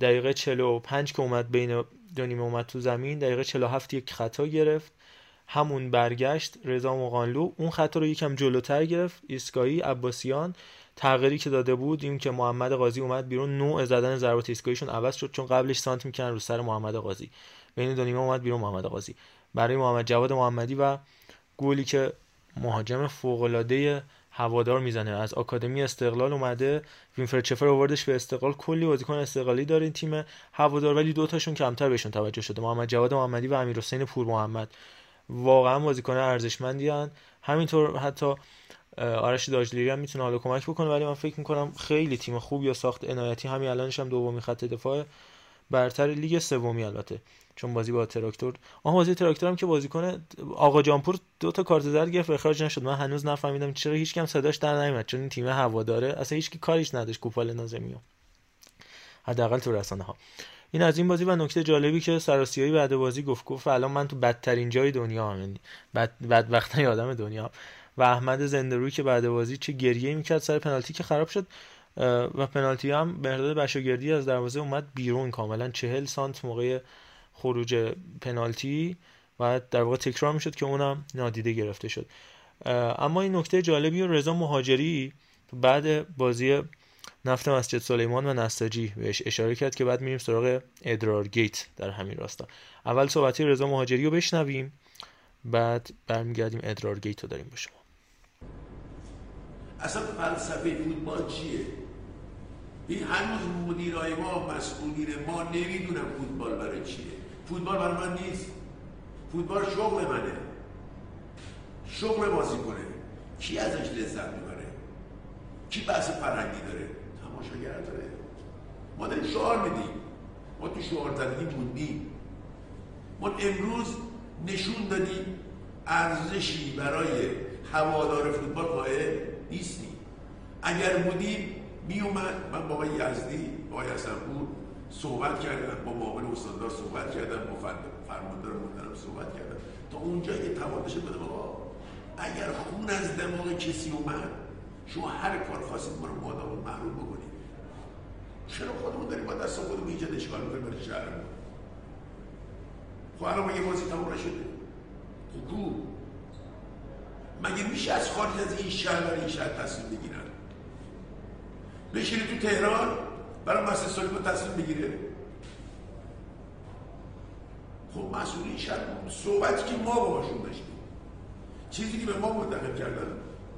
[0.00, 1.84] دقیقه 45 که اومد بین
[2.16, 4.92] دو نیمه اومد تو زمین دقیقه 47 یک خطا گرفت.
[5.46, 6.58] همون برگشت.
[6.64, 9.22] رضا مقانلو اون خطا رو یکم جلوتر گرفت.
[9.28, 10.54] ایسکایی عباسیان
[11.00, 15.16] تغییری که داده بود این که محمد قاضی اومد بیرون نوع زدن ضربات ایستگاهیشون عوض
[15.16, 17.30] شد چون قبلش سانت می‌کنن رو سر محمد قاضی.
[17.76, 19.16] بین دو نیمه اومد بیرون محمد قاضی.
[19.54, 20.98] برای محمد جواد محمدی و
[21.56, 22.12] گلی که
[22.56, 25.10] مهاجم فوق العاده هوادار می‌زنه.
[25.10, 26.82] از آکادمی استقلال اومده
[27.18, 28.52] وینفرد چفر آوردش به استقلال.
[28.52, 32.62] کلی بازیکن استقلالی داره این تیم هوادار ولی دو تاشون کمتر بهشون توجه شده.
[32.62, 34.74] محمد جواد محمدی و امیر حسین پور محمد
[35.28, 37.10] واقعا بازیکن ارزشمندی هن.
[37.42, 38.34] همینطور حتی
[38.98, 42.74] آرش داجلیری هم می‌تونه حالا کمک بکنه ولی من فکر می‌کنم خیلی تیم خوب یا
[42.74, 43.48] ساخت عنایتی.
[43.48, 45.04] همین الانش هم دومی خط دفاع
[45.70, 47.20] برتر لیگ سومی البته
[47.56, 48.54] چون بازی با تراکتور.
[48.82, 50.20] آها بازی تراکتور هم که بازی کنه
[50.54, 52.82] آقا جانپور دو تا کارت زرد گرفت اخراج نشد.
[52.82, 56.08] من هنوز نفهمیدم چرا هیچ کم صداش در نیومد چون این تیم هواداره.
[56.08, 57.94] اصلا هیچ کی کاریش نداشت کوپال نازمی
[59.22, 60.16] حداقل تو رسانه ها
[60.70, 64.08] این از این بازی و نکته جالبی که سراسیایی بعد بازی گفت گفت الان من
[64.08, 65.60] تو بدترین جای دنیا هم یعنی
[65.94, 67.50] بد بدبختن آدم دنیا
[68.00, 71.46] و احمد زندروی که بعد بازی چه گریه می‌کرد سر پنالتی که خراب شد
[72.34, 75.68] و پنالتی هم بهرداد بشاگردی از دروازه اومد بیرون کاملا.
[75.68, 76.80] چهل سانت موقع
[77.32, 77.74] خروج
[78.20, 78.96] پنالتی
[79.40, 82.06] و در واقع تکرار می‌شد که اونم نادیده گرفته شد.
[82.98, 85.12] اما این نکته جالبی رضا مهاجری
[85.52, 86.62] بعد بازی
[87.24, 91.90] نفت مسجد سلیمان و نساجی بهش اشاره کرد که بعد میریم سراغ ادرار گیت در
[91.90, 92.48] همین راستا.
[92.86, 94.72] اول صحبتی رضا مهاجری رو بشنویم
[95.44, 97.79] بعد برمیگردیم ادرار گیت رو داریم با شما.
[99.82, 101.60] اصلا فلسفه فوتبال چیه؟
[102.88, 107.04] این هنوز مدیرای ما مسئولین ما نمی‌دونن فوتبال برای چیه.
[107.48, 108.46] فوتبال برای من نیست.
[109.32, 110.32] فوتبال شغل منه.
[111.86, 112.84] شغل بازی کنه
[113.40, 114.66] کی ازش لذت می‌بره؟
[115.70, 116.86] کی بحث فرنگی داره؟
[117.22, 118.04] تماشاگر داره.
[118.98, 119.90] ما داریم شعار میدیم.
[120.60, 122.06] ما تو شعار زدگی بودیم
[123.20, 123.86] ما امروز
[124.46, 125.24] نشون دادیم
[125.86, 127.08] ارزشی برای
[127.72, 129.96] هوادار فوتبال قائل نیستیم
[130.62, 131.54] اگر بودیم
[131.88, 134.46] می اومد من با یزدی با آقای حسنپور
[134.90, 137.68] صحبت کردم با معاون استاندار صحبت کردم با
[138.08, 139.56] فرماندار محترم صحبت کردم.
[139.92, 141.56] تا اونجا که توانش بده بابا
[142.18, 144.28] اگر خون از دماغ کسی اومد
[144.86, 147.30] شما هر کار خواستید ما رو مادام محروم بکنید.
[148.48, 151.24] چرا خودمون داریم با دست خودمون اینجا اشکال می‌کنیم برای شهرمون؟
[153.18, 154.44] خب الان مگه بازی تموم نشده.
[155.32, 155.70] خب کو
[157.42, 160.20] مگه میشه از خارج از این شهر برای این شهر تصمیم بگیرن؟
[161.94, 162.88] بشینی تو تهران
[163.44, 164.92] برای مسئله سلیمان تصمیم بگیره.
[167.94, 168.78] خب مسئولین شهر
[169.08, 170.64] صحبتی که ما باهاشون داشتیم.
[171.70, 173.06] چیزی که به ما منتقل کردن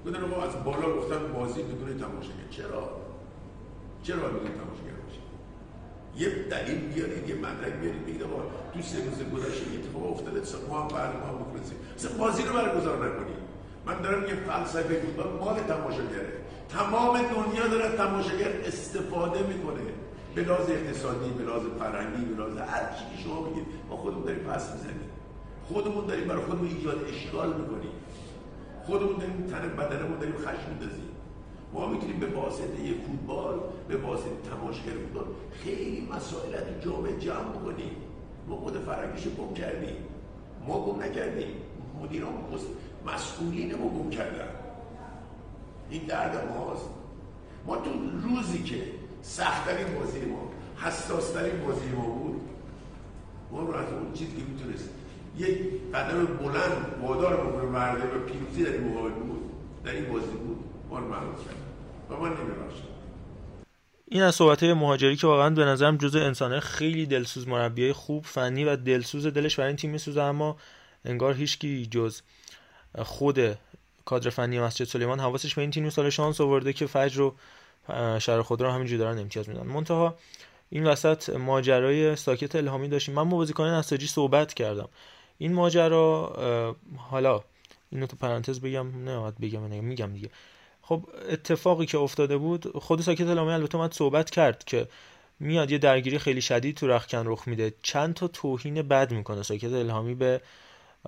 [0.06, 2.48] گفتن ما از بالا گفتن بازی بدون تماشاگر.
[2.50, 2.90] چرا؟
[4.02, 5.20] چرا بدون تماشاگر باشه؟
[6.16, 8.42] یه دلیل بیارید یه مدرک بیارید بگید آقا
[8.74, 11.44] تو سه روز گذشته اتفاق افتاده ما هم برنامه
[11.96, 13.41] مثلا بازی رو برگزار نکنید
[13.86, 16.32] من دارم یه فلسفه فوتبال مال تماشاگره.
[16.68, 19.80] تمام دنیا داره تماشاگر استفاده می‌کنه.
[20.34, 24.42] به لحاظ اقتصادی به لحاظ فرهنگی به لحاظ هر چیزی شما بگید ما خودمون داریم
[24.44, 25.10] پس می‌زنیم.
[25.68, 27.92] خودمون داریم برای خودمون ایجاد اشکال می‌کنیم.
[28.86, 31.08] خودمون داریم تن بدنمون داریم خشم میندازیم.
[31.72, 37.96] ما می‌تونیم به واسطه فوتبال به واسطه تماشاگر فوتبال خیلی مسائل تو جامعه جمع کنیم
[38.48, 39.96] ما خود فرهنگیش گم کردیم.
[40.66, 41.54] ما گم نکردیم.
[42.02, 42.32] مدیران
[43.06, 44.48] مسئولین ما گم کردن.
[45.90, 46.88] این درد ماست.
[47.66, 47.90] ما تو
[48.22, 48.82] روزی که
[49.22, 52.40] سختترین بازی ما حساسترین بازی ما بود
[53.50, 54.88] ما رو از اون چیزی که می‌تونست
[55.38, 55.58] یک
[55.94, 59.50] قدم بلند وادار بکنه مرده و پیروزی در این مقابل بود
[59.84, 61.56] در این بازی بود ما رو محروم کرد.
[62.10, 62.92] و من نمیراشتم
[64.08, 68.64] این از صحبت مهاجری که واقعا به نظرم جزء انسانه خیلی دلسوز مربیای خوب فنی
[68.64, 70.56] و دلسوز دلش برای این تیم میسوزه اما
[71.04, 72.20] انگار هیچکی جز
[72.98, 73.58] خود
[74.04, 77.34] کادر فنی مسجد سلیمان حواسش به این تیم سال شانس آورده که فجر رو
[78.18, 79.66] شهر خود رو همینجوری دارن امتیاز میدن.
[79.66, 80.14] منتها
[80.70, 83.14] این وسط ماجرای ساکت الهامی داشتیم.
[83.14, 84.88] من با بازیکن نساجی صحبت کردم.
[85.38, 87.40] این ماجرا حالا
[87.90, 90.30] اینو تو پرانتز بگم نه بگم نه میگم دیگه.
[90.82, 94.88] خب اتفاقی که افتاده بود خود ساکت الهامی البته اومد صحبت کرد که
[95.40, 97.74] میاد یه درگیری خیلی شدید تو رخکن رخ میده.
[97.82, 100.40] چند تا توهین بد می‌کنه ساکت الهامی به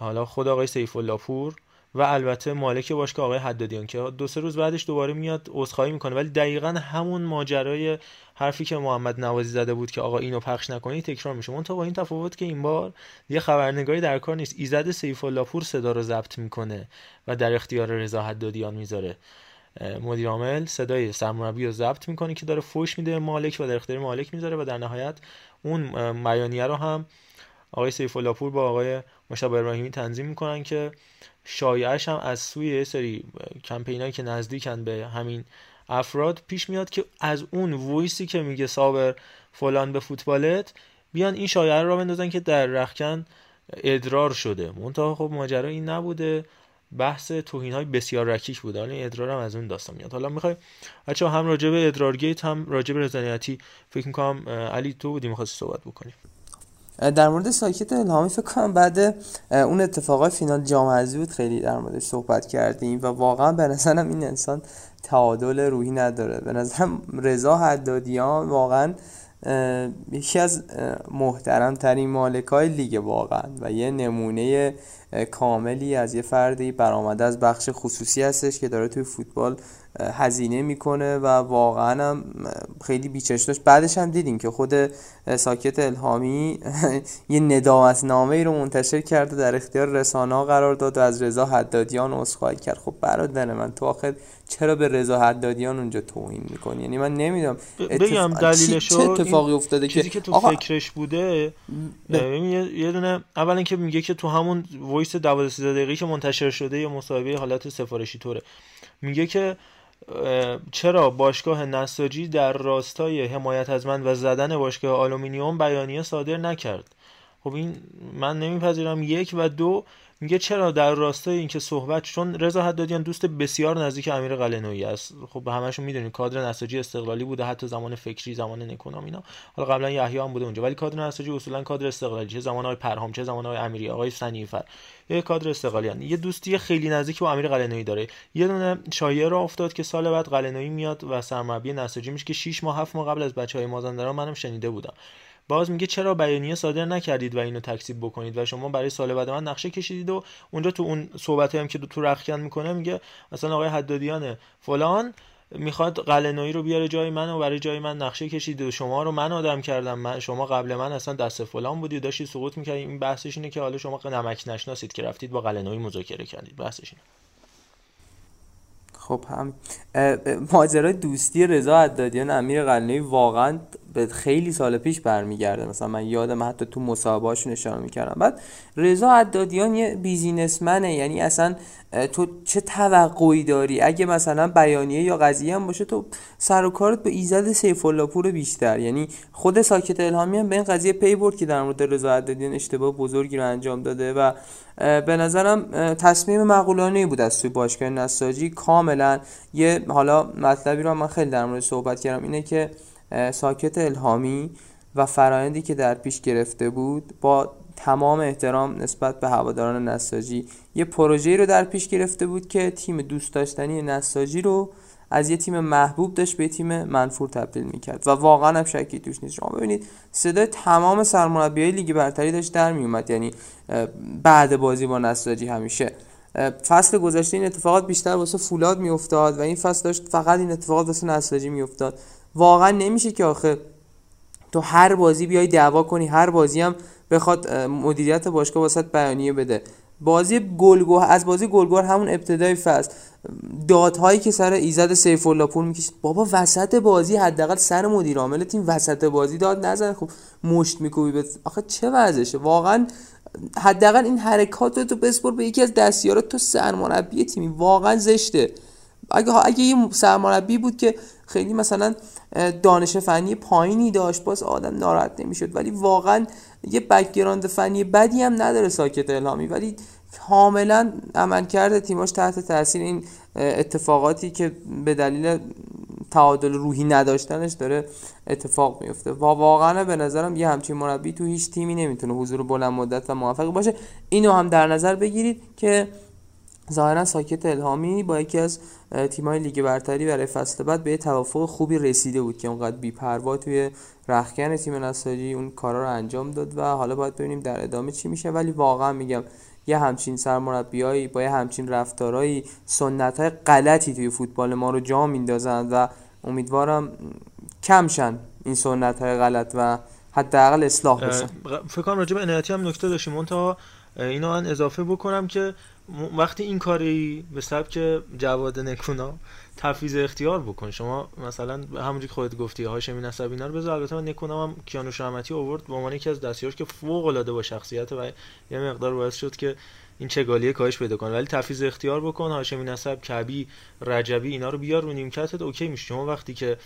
[0.01, 1.55] حالا خود آقای سیف الله پور.
[1.95, 6.15] و البته مالک باشگاه آقای حدادیان که دو سه روز بعدش دوباره میاد عذرخواهی می‌کنه.
[6.15, 7.99] ولی دقیقا همون ماجرای
[8.35, 11.63] حرفی که محمد نوازی زده بود که آقا اینو پخش نکنی تکرار میشه.
[11.63, 12.93] تا با این تفاوت که این بار
[13.29, 14.55] یه خبرنگاری در کار نیست.
[14.59, 16.89] ایزد سیف الله پور صدا رو ضبط می‌کنه
[17.27, 19.17] و در اختیار رضا حدادیان می‌ذاره.
[20.03, 23.99] مدیر عامل صدای سرمربی رو ضبط می‌کنه که داره فوش میده مالک و در اختیار
[23.99, 25.19] مالک می‌ذاره و در نهایت
[25.63, 25.93] اون
[26.25, 27.07] بیانیه رو هم
[27.73, 30.93] آقای سیف الله پور با آقای مشتاق ابراهیمی تنظیم می‌کنن که
[31.45, 33.25] شایعش هم از سوی سری
[33.65, 35.45] کمپینایی که نزدیکن به همین
[35.89, 39.15] افراد پیش میاد که از اون voice ی که میگه صابر
[39.53, 40.75] فلان به فوتبالت
[41.13, 43.27] بیان این شایعه رو بندازن که در رخکن
[43.77, 44.73] ادرار شده.
[44.73, 46.45] منتها خب ماجرا این نبوده.
[46.99, 48.81] بحث توهین های بسیار رکیک بوده.
[48.81, 50.13] حالا ادرار هم از اون داستان میاد.
[50.13, 50.57] حالا می‌خوای
[51.09, 53.59] بچه هم راجع به ادرارگیت هم راجع به رضانیتی
[53.91, 56.13] فکر می‌کنم علی تو بودی می‌خواستی صحبت بکنی.
[56.99, 59.15] در مورد ساکت الهامی فکر کنم بعد
[59.51, 64.09] اون اتفاقای فینال جام حذفی بود خیلی در موردش صحبت کردیم و واقعا به نظرم
[64.09, 64.63] این انسان
[65.03, 66.41] تعادل روحی نداره.
[66.41, 68.95] به نظرم رضا حدادیان واقعا
[70.13, 70.63] یکی از
[71.11, 74.75] محترم ترین مالک های لیگ واقعا و یه نمونه
[75.31, 79.57] کاملی از یه فردی برآمده از بخش خصوصی هستش که داره توی فوتبال
[80.01, 82.25] هزینه می‌کنه و واقعا هم
[82.85, 83.65] خیلی بیچش داشت.
[83.65, 84.75] بعدش هم دیدیم که خود
[85.37, 86.59] ساکت الهامی
[87.29, 91.23] یه ندامت نامه ای رو منتشر کرد و در اختیار رسانه قرار داد و از
[91.23, 92.79] رضا حدادیان عذرخواهی کرد.
[92.79, 94.15] خب برادر من تو آخر
[94.49, 97.57] چرا به رضا حدادیان اونجا توهین می‌کنی؟ یعنی من نمی‌دونم.
[97.79, 101.53] بگم دلیلش چه اتفاقی افتاده چیزی که تو فکرش بوده
[102.11, 104.65] یه دونه اولا که میگه که تو همون
[105.05, 108.43] voice 12 دقیقه‌ای که منتشر شده یه مصاحبه حالت سفارشی طوره.
[109.03, 109.57] میگه که
[110.73, 116.95] چرا باشگاه نساجی در راستای حمایت از من و زدن باشگاه آلومینیوم بیانیه صادر نکرد؟
[117.45, 117.77] خب این
[118.13, 119.03] من نمیپذیرم.
[119.03, 119.85] یک و دو
[120.21, 125.15] میگه چرا در راستای اینکه صحبت چون رضا حدادیان دوست بسیار نزدیک امیر قلنویی است.
[125.29, 129.23] خب همشون می‌دونید کادر نساجی استقلالی بوده حتی زمان فکری زمان نکونام اینا.
[129.57, 130.63] حالا قبلا یحیی هم بوده اونجا.
[130.63, 132.29] ولی کادر نساجی اصولا کادر استقلالی.
[132.29, 134.65] چه زمان های پرهام چه زمان های امیری آقای سنیفر.
[135.09, 136.07] یه کادر استقلالی.
[136.07, 138.07] یه دوستی خیلی نزدیک با امیر قلنویی داره.
[138.35, 142.33] یه دونه شایعه را افتاد که سال بعد قلنویی میاد و سرمربی نساجی میشه که
[142.33, 144.95] 6 ماه 7 ماه قبل از بچهای مازندران منم شنیده بودم.
[145.49, 149.31] باز میگه چرا بیانیه صادر نکردید و اینو تکذیب بکنید و شما برای سال بعد
[149.31, 153.01] من نقشه کشیدید و اونجا تو اون صحبت هم که تو رخکن می‌کنه میگه
[153.33, 155.15] مثلا آقای حدادیان فلان
[155.51, 159.13] می‌خواد قلنوی رو بیاره جای من و برای جای من نقشه کشید و شما رو
[159.13, 159.99] من آدم کردم.
[159.99, 163.61] من شما قبل من اصلا دست فلان بودی داشتی سقوط می‌کردید این بحثش اینه که
[163.61, 166.57] حالا شما نمک نشناسید که رفتید با قلنوی مذاکره کردید.
[166.57, 167.03] بحثش اینه.
[168.99, 169.55] خب هم
[170.53, 173.59] ماجرای دوستی رضا حدادیان امیر قلنوی واقعا
[173.95, 175.67] به خیلی سال پیش برمیگرده.
[175.67, 178.17] مثلا من یادم حتی تو مصاحبه‌هاشون اشاره می‌کردم.
[178.21, 178.41] بعد
[178.77, 180.95] رضا عدادیان یه بیزینسمنه.
[180.95, 181.55] یعنی اصلا
[182.13, 186.05] تو چه توقعی داری؟ اگه مثلا بیانیه یا قضیه هم باشه تو
[186.39, 188.79] سر و کارت به ایزد سیف پور بیشتر.
[188.79, 192.53] یعنی خود ساکت الهامی هم به این قضیه پی برد که در مورد رضا عدادیان
[192.53, 194.33] اشتباه بزرگی رو انجام داده و
[194.77, 199.21] به نظرم تصمیم معقولانه بود از سوی باشگاه نساجی کاملا
[199.55, 202.23] یه حالا مطلبی رو من خیلی در مورد صحبت کردم.
[202.23, 202.71] اینه که
[203.33, 204.51] ساکت الهامی
[204.95, 210.49] و فرایندی که در پیش گرفته بود با تمام احترام نسبت به هواداران نساجی.
[210.75, 214.71] یه پروژه رو در پیش گرفته بود که تیم دوست داشتنی نساجی رو
[215.11, 219.23] از یه تیم محبوب داشت به تیم منفور تبدیل می‌کرد و واقعا هم شکی توش
[219.23, 219.35] نیست.
[219.35, 223.31] شما ببینید صدای تمام سرمربیای لیگ برتری داشت در میومد یعنی
[224.23, 225.93] بعد بازی با نساجی همیشه.
[226.67, 230.87] فصل گذشته این اتفاقات بیشتر واسه فولاد میافتاد و این فصل داشت فقط این اتفاقات
[230.87, 231.99] واسه نساجی میافتاد.
[232.35, 233.59] واقعا نمیشه که آخه
[234.53, 236.75] تو هر بازی بیای دعوا کنی هر بازی هم
[237.11, 239.63] بخواد مدیریت باشگاه واسط بیانیه بده.
[240.01, 242.93] بازی گلگوه از بازی گلگوهر همون ابتدای فصل.
[243.69, 248.45] دادهایی که سر ایزد سیف الله پور می‌کشید بابا وسط بازی حداقل سر مدیر عامل
[248.45, 249.93] تیم وسط بازی داد نزن.
[249.93, 250.11] خب
[250.45, 252.87] مشت میکوبی به آخه چه وضعشه؟ واقعا
[253.59, 257.49] حداقل این حرکات رو تو بسپر به یکی از دستیارات تو سرمربی تیمی.
[257.49, 258.53] واقعا زشته.
[259.11, 260.95] اگه اگه یه سرمربی بود که
[261.27, 261.95] خیلی مثلا
[262.63, 265.57] دانش فنی پایینی داشت باز آدم ناراحت نمی‌شد.
[265.57, 266.27] ولی واقعا
[266.71, 269.77] یه background فنی بدی هم نداره ساکت الهامی ولی
[270.29, 273.05] کاملا عمل کرده تیماش تحت تاثیر این
[273.37, 274.53] اتفاقاتی که
[274.85, 275.39] به دلیل
[276.11, 277.85] تعادل روحی نداشتنش داره
[278.27, 282.73] اتفاق میفته و واقعا به نظرم یه همچین مربی تو هیچ تیمی نمی‌تونه حضور بلند
[282.73, 283.75] مدت و موفقی باشه.
[284.09, 285.89] اینو هم در نظر بگیرید که
[286.73, 288.59] ظاهرا ساکت الهامی با یکی از
[289.11, 293.71] تیمای لیگ برتری برای فصل بعد به توافق خوبی رسیده بود که اونقدر بی‌پروا توی
[294.09, 298.09] رخکن تیم نساجی اون کارا رو انجام داد و حالا باید ببینیم در ادامه چی
[298.09, 298.31] میشه.
[298.31, 299.25] ولی واقعا میگم
[299.67, 305.07] یه همچین سرمربیایی با یه همچین رفتارهایی سنت های غلطی توی فوتبال ما رو جا
[305.07, 305.89] میندازن و
[306.25, 306.93] امیدوارم
[307.63, 309.79] کمشن این سنت های غلط و
[310.13, 311.27] حداقل اصلاح بشن.
[311.69, 313.25] فکر کنم راجع به هم نکته داشتیم.
[313.25, 313.57] تا
[313.97, 315.55] اینو من اضافه بکنم که
[316.17, 319.19] وقتی این کاری به سبک جواد نکونا
[319.57, 323.75] تفیز اختیار بکن شما مثلا همونجوری که خودت گفتی هاشمی نسب اینا رو بذار.
[323.75, 327.33] البته من نکونا هم کیانوش رحمتی آورد به عنوان یکی از دستیارش که فوق العاده
[327.33, 328.11] با شخصیت و
[328.51, 329.57] یه مقدار باعث شد که
[329.99, 331.11] این چگالیه کاهش پیدا کنه.
[331.11, 333.49] ولی تفیز اختیار بکن هاشمی نسب کبی
[333.81, 335.43] رجبی اینا رو بیار رو نیمکتت.
[335.43, 335.87] اوکی میشه.
[335.87, 336.59] شما وقتی که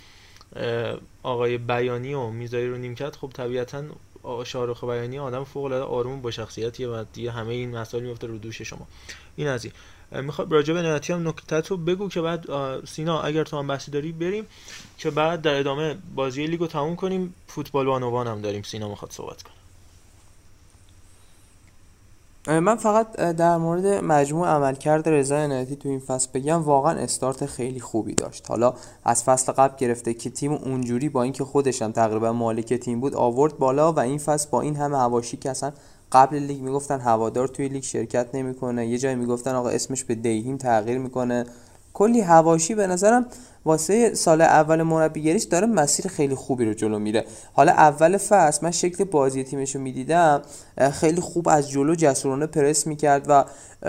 [1.22, 3.84] آقای بیانی و می‌ذاری رو نیمکت خب طبیعتا
[4.44, 8.38] شارخ بیانی آدم فوق العاده آروم با شخصیتیه و دیگه همه این مسائل میفته رو
[8.38, 8.86] دوش شما.
[9.36, 9.72] این از این.
[10.22, 12.46] می‌خواد راجع به نعمتی هم نکته بگو که بعد
[12.84, 14.46] سینا اگر تو هم بحثی داری بریم
[14.98, 17.34] که بعد در ادامه بازی لیگو تموم کنیم.
[17.46, 18.62] فوتبال بانوان هم داریم.
[18.62, 19.57] سینا می‌خواد صحبت کنه.
[22.48, 27.80] من فقط در مورد مجموع عملکرد رضا عنایتی تو این فصل بگم واقعا استارت خیلی
[27.80, 28.46] خوبی داشت.
[28.48, 33.00] حالا از فصل قبل گرفته که تیم اونجوری با اینکه خودش هم تقریبا مالک تیم
[33.00, 35.72] بود آورد بالا و این فصل با این همه هواشی که اصلا
[36.12, 40.56] قبل لیگ می‌گفتن هوادار توی لیگ شرکت نمی‌کنه یه جایی می‌گفتن آقا اسمش به دیهیم
[40.56, 41.44] تغییر می‌کنه.
[41.94, 43.26] کلی هواشی به نظرم
[43.64, 48.70] واسه سال اول مربیگریش داره مسیر خیلی خوبی رو جلو میره حالا اول فصل من
[48.70, 50.42] شکل بازی تیمش رو می‌دیدم
[50.92, 53.44] خیلی خوب از جلو جسورانه پرس می‌کرد و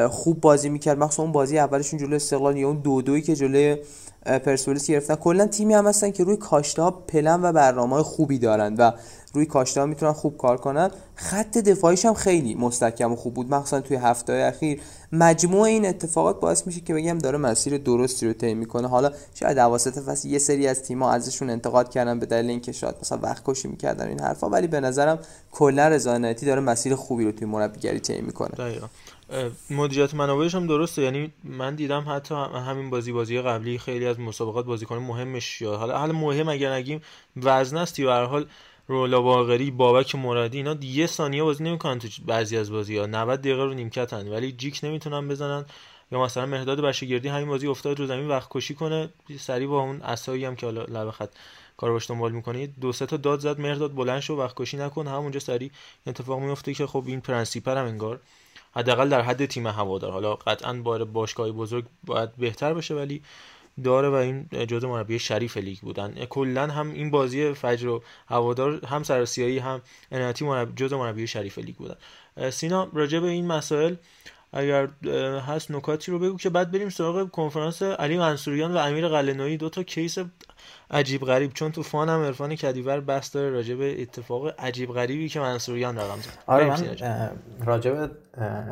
[0.07, 0.97] خوب بازی می‌کرد.
[0.97, 3.77] مخصوصا اون بازی اولشون جلو استقلال یا اون دو دوی که جلوی
[4.25, 5.15] پرسپولیس گرفتن.
[5.15, 8.91] کلا تیمی هم هستن که روی کاشته ها پلن و برنامه خوبی دارن و
[9.33, 10.91] روی کاشته ها می‌تونن خوب کار کنن.
[11.15, 13.53] خط دفاعیش هم خیلی مستحکم و خوب بود.
[13.53, 14.81] مخصوصا توی هفته اخیر.
[15.11, 18.87] مجموع این اتفاقات باعث میشه که بگم داره مسیر درستی رو طی می‌کنه.
[18.87, 22.95] حالا شاید اواسط فصل یه سری از تیم‌ها ازشون انتقاد کردن به دلیل اینکه شاید
[23.01, 25.19] مثلا وقت کشی می‌کردن این حرفا ولی به نظرم
[25.51, 28.51] کلا رضایتی داره مسیر خوبی رو توی مربیگری طی می‌کنه.
[29.69, 31.01] مدیریت منابعش هم درسته.
[31.01, 35.97] یعنی من دیدم حتی همین بازی بازی قبلی خیلی از مسابقات بازیکن مهمش یا حالا
[35.97, 37.01] حالا مهم اگر نگیم
[37.37, 38.45] وزن است به هر حال
[38.89, 43.05] رولا باقری بابک مرادی اینا یه ثانیه بازی نمی‌کنن تو بعضی از بازی ها.
[43.05, 45.65] 90 دقیقه رو نیمکتن ولی جیک نمی‌تونن بزنن.
[46.11, 49.09] یا مثلا مهداد بشگردی همین بازی افتاد رو زمین وقت کشی کنه.
[49.39, 51.29] سری با اون عصایی هم که حالا لب خط
[51.77, 55.07] کارو باش دنبال می‌کنه دو سه تا داد زد مهداد بلند شو وقت کشی نکن.
[55.07, 55.71] همونجا سری
[56.07, 58.19] اتفاق میفته که خب این پرنسیپر هم انگار
[58.75, 60.11] حداقل در حد تیم هوادار.
[60.11, 63.21] حالا قطعا بار باشگاه بزرگ باید بهتر بشه ولی
[63.83, 66.25] داره و این جزء مربی شریف لیگ بودن.
[66.25, 69.81] کلا هم این بازی فجر و هوادار هم سرسیایی هم
[70.11, 71.95] انعاتی مربی جزء مربی شریف لیگ بودن.
[72.49, 73.95] سینا راجع به این مسائل
[74.53, 74.87] اگر
[75.47, 79.69] هست نکاتی رو بگو که بعد بریم سراغ کنفرانس علی منصوریان و امیر قلنویی دو
[79.69, 80.17] تا کیس
[80.91, 81.53] عجیب غریب.
[81.53, 85.97] چون تو فان هم عرفان کدیور بحث داره راجع به اتفاق عجیب غریبی که منصوریان
[85.97, 86.29] رقم زد.
[86.47, 86.97] آره من
[87.65, 88.09] راجع به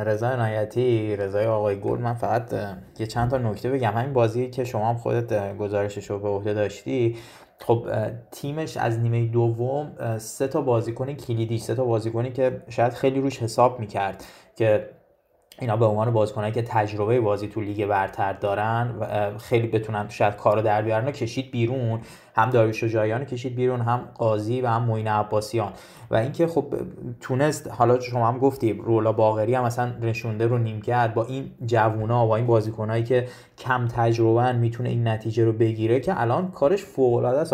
[0.03, 2.53] رضا عنایتی رضای آقای گل من فقط
[2.99, 3.91] یه چند تا نکته بگم.
[3.91, 7.17] همین بازی که شما هم خودت گزارشش رو به عهده داشتی.
[7.59, 7.87] خب
[8.31, 13.43] تیمش از نیمه دوم سه تا بازیکن کلیدی سه تا بازیکنی که شاید خیلی روش
[13.43, 14.23] حساب می‌کرد
[14.55, 14.89] که
[15.61, 18.93] اینا به عنوان بازیکنایی که تجربه بازی تو لیگ برتر دارن
[19.37, 22.01] خیلی بتونن شاید کارو در بیارن کشید بیرون.
[22.37, 25.71] هم داریوش جایان کشید بیرون هم قاضی و هم معین عباسیان.
[26.11, 26.65] و اینکه خب
[27.21, 32.25] تونست حالا شما هم گفتی رولا باغری هم مثلا نشونده رو نیمکت با این جوونا
[32.25, 33.27] با این بازیکنایی که
[33.57, 37.53] کم تجربه می‌تونه این نتیجه رو بگیره که الان کارش فوق العاده است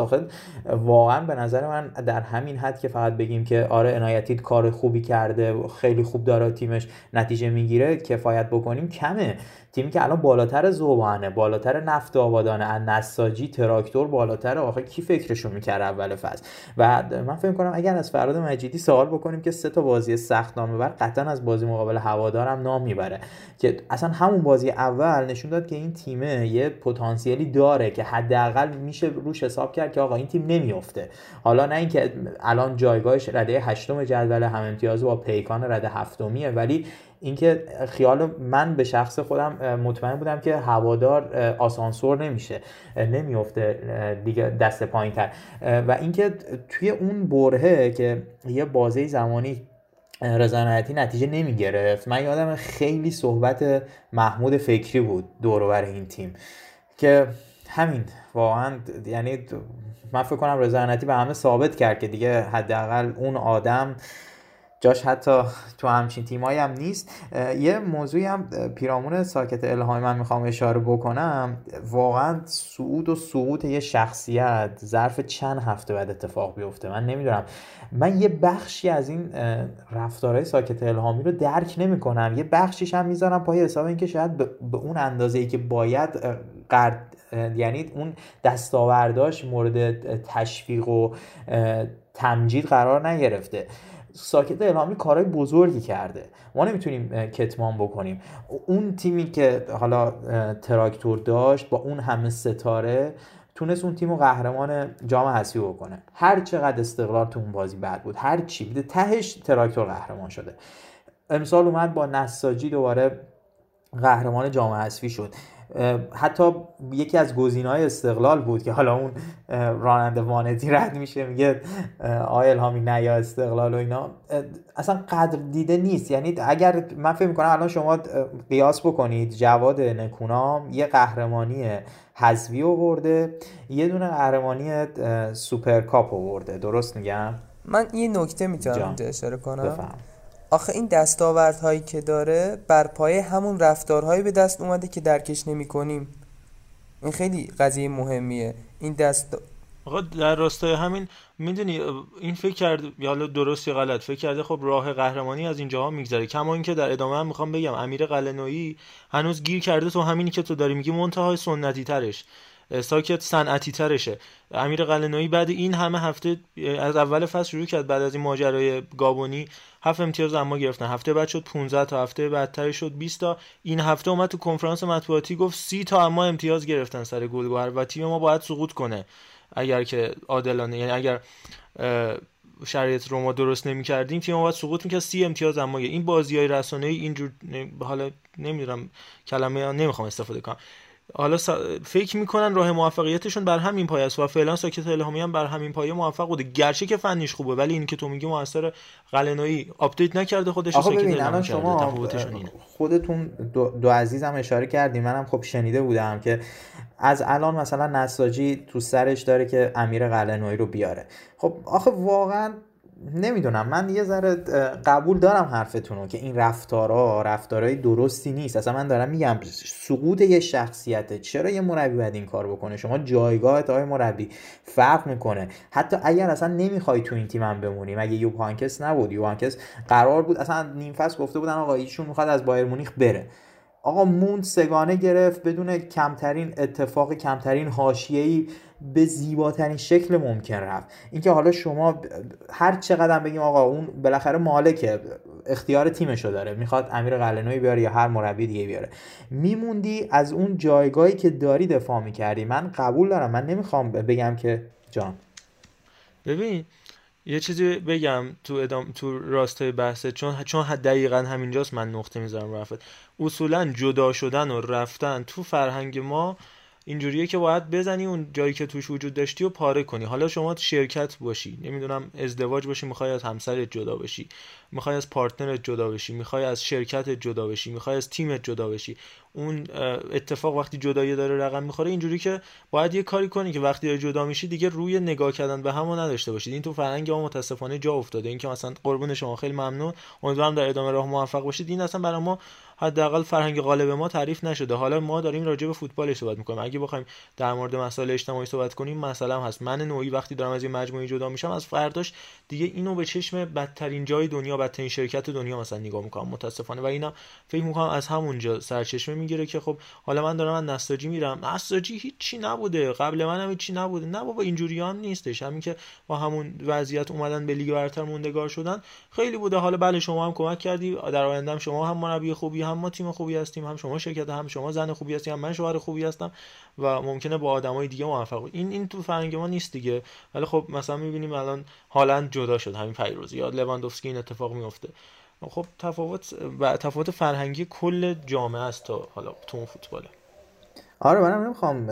[0.69, 5.01] واقعا به نظر من در همین حد که فقط بگیم که آره عنایتی کار خوبی
[5.01, 9.38] کرده خیلی خوب داره تیمش نتیجه می‌گیره کفایت بکنیم کمه.
[9.73, 15.49] تیمی که الان بالاتر زوبانه بالاتر نفت آبادانه از نساجی تراکتور بالاتر آخه کی فکرشو
[15.49, 16.43] می‌کرد اول فصل؟
[16.77, 20.57] و من فکر کنم اگر از فراد مجیدی سوال بکنیم که سه تا بازی سخت
[20.57, 23.19] نام بر قطعا از بازی مقابل هوادارم نام می‌بره.
[23.59, 28.67] که اصلا همون بازی اول نشون داد که این تیمه یه پتانسیلی داره که حداقل
[28.67, 31.09] میشه روش حساب کرد که آقا این تیم نمیافته.
[31.43, 36.85] حالا نه اینکه الان جایگاهش رده هشتم جدول هم امتیاز با پیکان رده هفتمیه ولی
[37.23, 42.61] اینکه خیال من به شخص خودم مطمئن بودم که هوادار آسانسور نمیشه
[42.97, 45.31] نمیفته دیگه دست پایین تر
[45.61, 46.33] و اینکه
[46.69, 49.61] توی اون برهه که یه بازه زمانی
[50.21, 53.83] رضانتی نتیجه نمی گرفت من یادم خیلی صحبت
[54.13, 56.33] محمود فکری بود دور این تیم
[56.97, 57.27] که
[57.69, 58.73] همین واقعا
[59.05, 59.39] یعنی
[60.13, 63.95] من فکر کنم رضا به همه ثابت کرد که دیگه حداقل اون آدم
[64.84, 65.41] جاش حتی
[65.77, 67.10] تو همچین تیمایی هم نیست.
[67.60, 71.57] یه موضوعی هم پیرامون ساکت الهامی من می‌خوام اشاره بکنم.
[71.91, 76.89] واقعا صعود و سقوط یه شخصیت ظرف چند هفته بعد اتفاق بیفته.
[76.89, 77.43] من نمی‌دونم.
[77.91, 79.30] من یه بخشی از این
[79.91, 82.34] رفتارهای ساکت الهامی رو درک نمی‌کنم.
[82.38, 84.38] یه بخشیش هم می‌ذارم پای حساب اینکه شاید
[84.72, 86.10] به اون اندازه ای که باید
[86.69, 87.15] قرد
[87.55, 91.15] یعنی اون دستاورداش مورد تشویق و
[92.14, 93.68] تمجید قرار نگرفته.
[94.14, 96.26] ساکت الهامی کارهای بزرگی کرده.
[96.56, 98.22] ما نمی‌تونیم کتمان بکنیم.
[98.65, 100.11] اون تیمی که حالا
[100.61, 103.15] تراکتور داشت با اون همه ستاره
[103.56, 106.03] تونست اون تیم رو قهرمان جام حسی بکنه.
[106.14, 110.56] هر چقدر استقلال تو اون بازی بد بود هر چی بوده تهش تراکتور قهرمان شده.
[111.30, 113.19] امسال اومد با نساجی دوباره
[114.02, 115.34] قهرمان جام حذفی شد.
[116.11, 116.51] حتی
[116.91, 119.11] یکی از های استقلال بود که حالا اون
[119.81, 121.61] راننده وانتی رد میشه میگه
[122.27, 124.09] آیل هامی نیا استقلال و اینا.
[124.75, 126.11] اصلا قدر دیده نیست.
[126.11, 127.97] یعنی اگر من فکر می‌کنم الان شما
[128.49, 131.79] قیاس بکنید جواد نکونام یه قهرمانی
[132.13, 133.35] حذوی آورده
[133.69, 134.85] یه دونه قهرمانی
[135.33, 136.57] سوپر کاپ آورده.
[136.57, 137.33] درست میگم؟
[137.65, 139.63] من یه نکته می‌تونم اشاره کنم.
[139.63, 139.97] بفهم.
[140.53, 145.67] آخه این دستاوردهایی که داره بر پایه همون رفتارهایی به دست اومده که درکش نمی
[145.67, 146.07] کنیم.
[147.01, 148.55] این خیلی قضیه مهمیه.
[148.80, 149.38] این دست
[149.85, 151.07] آقا در راستای همین
[151.39, 151.81] می‌دونی
[152.21, 156.25] این فکر کرد یا درست یا غلط فکر کرده خب راه قهرمانی از اینجاها میگذره.
[156.25, 158.77] کما اینکه در ادامه هم می‌خوام بگم امیر قلنویی
[159.11, 162.25] هنوز گیر کرده تو همینی که تو داری میگی منتهای سنتی ترش
[162.81, 164.19] ساکت صنعتی ترشه.
[164.52, 166.40] امیر قلنویی بعد این همه هفته
[166.80, 169.48] از اول فصل شروع کرد بعد از این ماجرای گابونی
[169.84, 170.85] هفت امتیاز اما گرفتن.
[170.85, 173.38] هفته بعد شد 15 تا هفته بعدتر شد 20 تا.
[173.64, 177.85] این هفته اومد تو کنفرانس مطبوعاتی گفت 30 تا اما امتیاز گرفتن سر گلگهر و
[177.85, 179.06] تیم ما باید سقوط کنه.
[179.56, 181.19] اگر که عادلانه یعنی اگر
[182.65, 184.99] شرایط رو ما درست نمی کردیم تیم باید سقوط می‌کرد.
[184.99, 187.31] سی امتیاز اما این بازی های رسانه اینجور
[187.80, 188.90] حالا نمی‌دونم
[189.27, 190.57] کلمه نمی‌خوام استفاده کنم.
[191.15, 191.38] حالا
[191.84, 195.73] فکر می‌کنن راه موفقیتشون بر همین پایه است و فعلا ساکت الهامی هم بر همین
[195.73, 196.44] پایه موفق بوده.
[196.44, 198.73] گرچه که فنیش خوبه ولی این که تو میگی موثر
[199.11, 201.94] قلعه‌نویی update نکرده خودش ساکت الان شما
[202.77, 206.40] خودتون دو, دو عزیزم اشاره کردیم منم خب شنیده بودم که
[206.99, 211.06] از الان مثلا نساجی تو سرش داره که امیر قلعه‌نویی رو بیاره.
[211.38, 212.53] خب آخه واقعا
[213.13, 213.69] نمی‌دونم.
[213.69, 214.35] من یه ذره
[214.85, 218.55] قبول دارم حرفتون رو که این رفتارها رفتارهای درستی نیست.
[218.55, 222.97] اصلا من دارم میگم سقوط یه شخصیته چرا یه مربی باید این کار بکنه؟ شما
[222.97, 224.29] جایگاهت های مربی
[224.63, 225.47] فرق می‌کنه.
[225.71, 229.57] حتی اگر اصلا نمی‌خوای تو این تیم هم بمونی مگه یوهانکس نبود؟ یوهانکس
[229.87, 233.27] قرار بود اصلا نیم فصل گفته بودن آقا ایشون می‌خواد از بایر مونیخ بره.
[233.85, 238.47] آقا مون سگانه گرفت بدون کمترین اتفاق کمترین حاشیه‌ای.
[238.93, 240.88] به زیباترین شکل ممکن رفت.
[241.11, 242.01] اینکه حالا شما
[242.51, 244.99] هر چقدر بگیم آقا اون بالاخره مالک
[245.45, 246.53] اختیار تیمشو داره.
[246.53, 248.89] می‌خواد امیر قلنوی بیاره یا هر مربی دیگه بیاره.
[249.31, 252.45] میموندی از اون جایگاهی که داری دفاع می‌کردی.
[252.45, 253.31] من قبول دارم.
[253.31, 255.14] من نمی‌خوام بگم که جان.
[256.26, 256.65] ببین
[257.26, 262.53] یه چیزی بگم تو ادام تو راستای بحثه چون چون دقیقا همینجاست من نقطه می‌ذارم
[262.53, 262.81] رفت
[263.19, 266.38] اصولا جدا شدن و رفتن تو فرهنگ ما
[266.85, 270.05] اینجوریه که باید بزنی اون جایی که توش وجود داشتی و پاره کنی.
[270.05, 271.57] حالا شما شرکت باشی.
[271.61, 274.30] نمی‌دونم ازدواج باشی می‌خوای از همسرت جدا بشی.
[274.72, 276.14] می‌خوای از پارتنرت جدا بشی.
[276.14, 277.72] می‌خوای از شرکتت جدا بشی.
[277.72, 278.97] می‌خوای از تیمت جدا بشی.
[279.34, 279.68] اون
[280.11, 282.41] اتفاق وقتی جدایی داره رقم می‌خوره اینجوری که
[282.72, 286.31] باید یه کاری کنی که وقتی جدا میشی دیگه روی نگاه کردن به همون نداشته
[286.31, 288.30] باشید این تو فرهنگ ما متاسفانه جا افتاده.
[288.30, 289.93] اینکه مثلا قربون شما خیلی ممنون.
[290.23, 291.69] امیدوارم در ادامه راه موفق باشید.
[291.69, 292.39] این اصلا برای ما
[292.84, 294.76] حداقل فرهنگ غالب ما تعریف نشده.
[294.76, 296.60] حالا ما داریم راجع به فوتبال صحبت می‌کنیم.
[296.60, 297.05] اگه بخوایم
[297.38, 299.61] در مورد مسائل اجتماعی صحبت کنیم مثلا هست.
[299.61, 302.14] من نوعی وقتی دارم از این مجموعه جدا میشم از فرداش
[302.47, 306.30] دیگه اینو به چشم بدترین جای دنیا بدترین شرکت دنیا مثلا نگاه می‌کنم.
[306.30, 306.81] متاسفانه.
[306.81, 307.14] و اینا
[307.47, 311.45] فکر می‌کنم از همونجا سرچشمه می‌گیره که خب حالا من دارم از نساجی میرم.
[311.45, 312.93] نساجی هیچی نبوده.
[312.93, 314.05] قبل من هم هیچی نبوده.
[314.05, 315.43] نه بابا اینجوری هم نیستش.
[315.43, 315.76] همین که
[316.07, 318.81] با همون وضعیت اومدن به لیگ برتر موندگار شدن
[319.11, 319.57] خیلی بوده.
[319.57, 320.95] حالا بله شما هم کمک کردی.
[320.95, 324.71] در آینده شما هم مربی خوبی ما تیم خوبی هستیم هم شما شرکت هم شما
[324.71, 326.31] زن خوبی هستی هم من شوهر خوبی هستم
[326.77, 330.01] و ممکنه با آدمای دیگه موفق این این تو فرهنگ ما نیست دیگه.
[330.35, 334.89] ولی خب مثلا می‌بینیم الان هالند جدا شد همین پیروزی یاد لواندوفسکی این اتفاق میفته
[335.49, 340.07] خب تفاوت و تفاوت فرهنگی کل جامعه است تا حالا تو اون فوتباله.
[340.99, 341.85] آره منم نمی‌خوام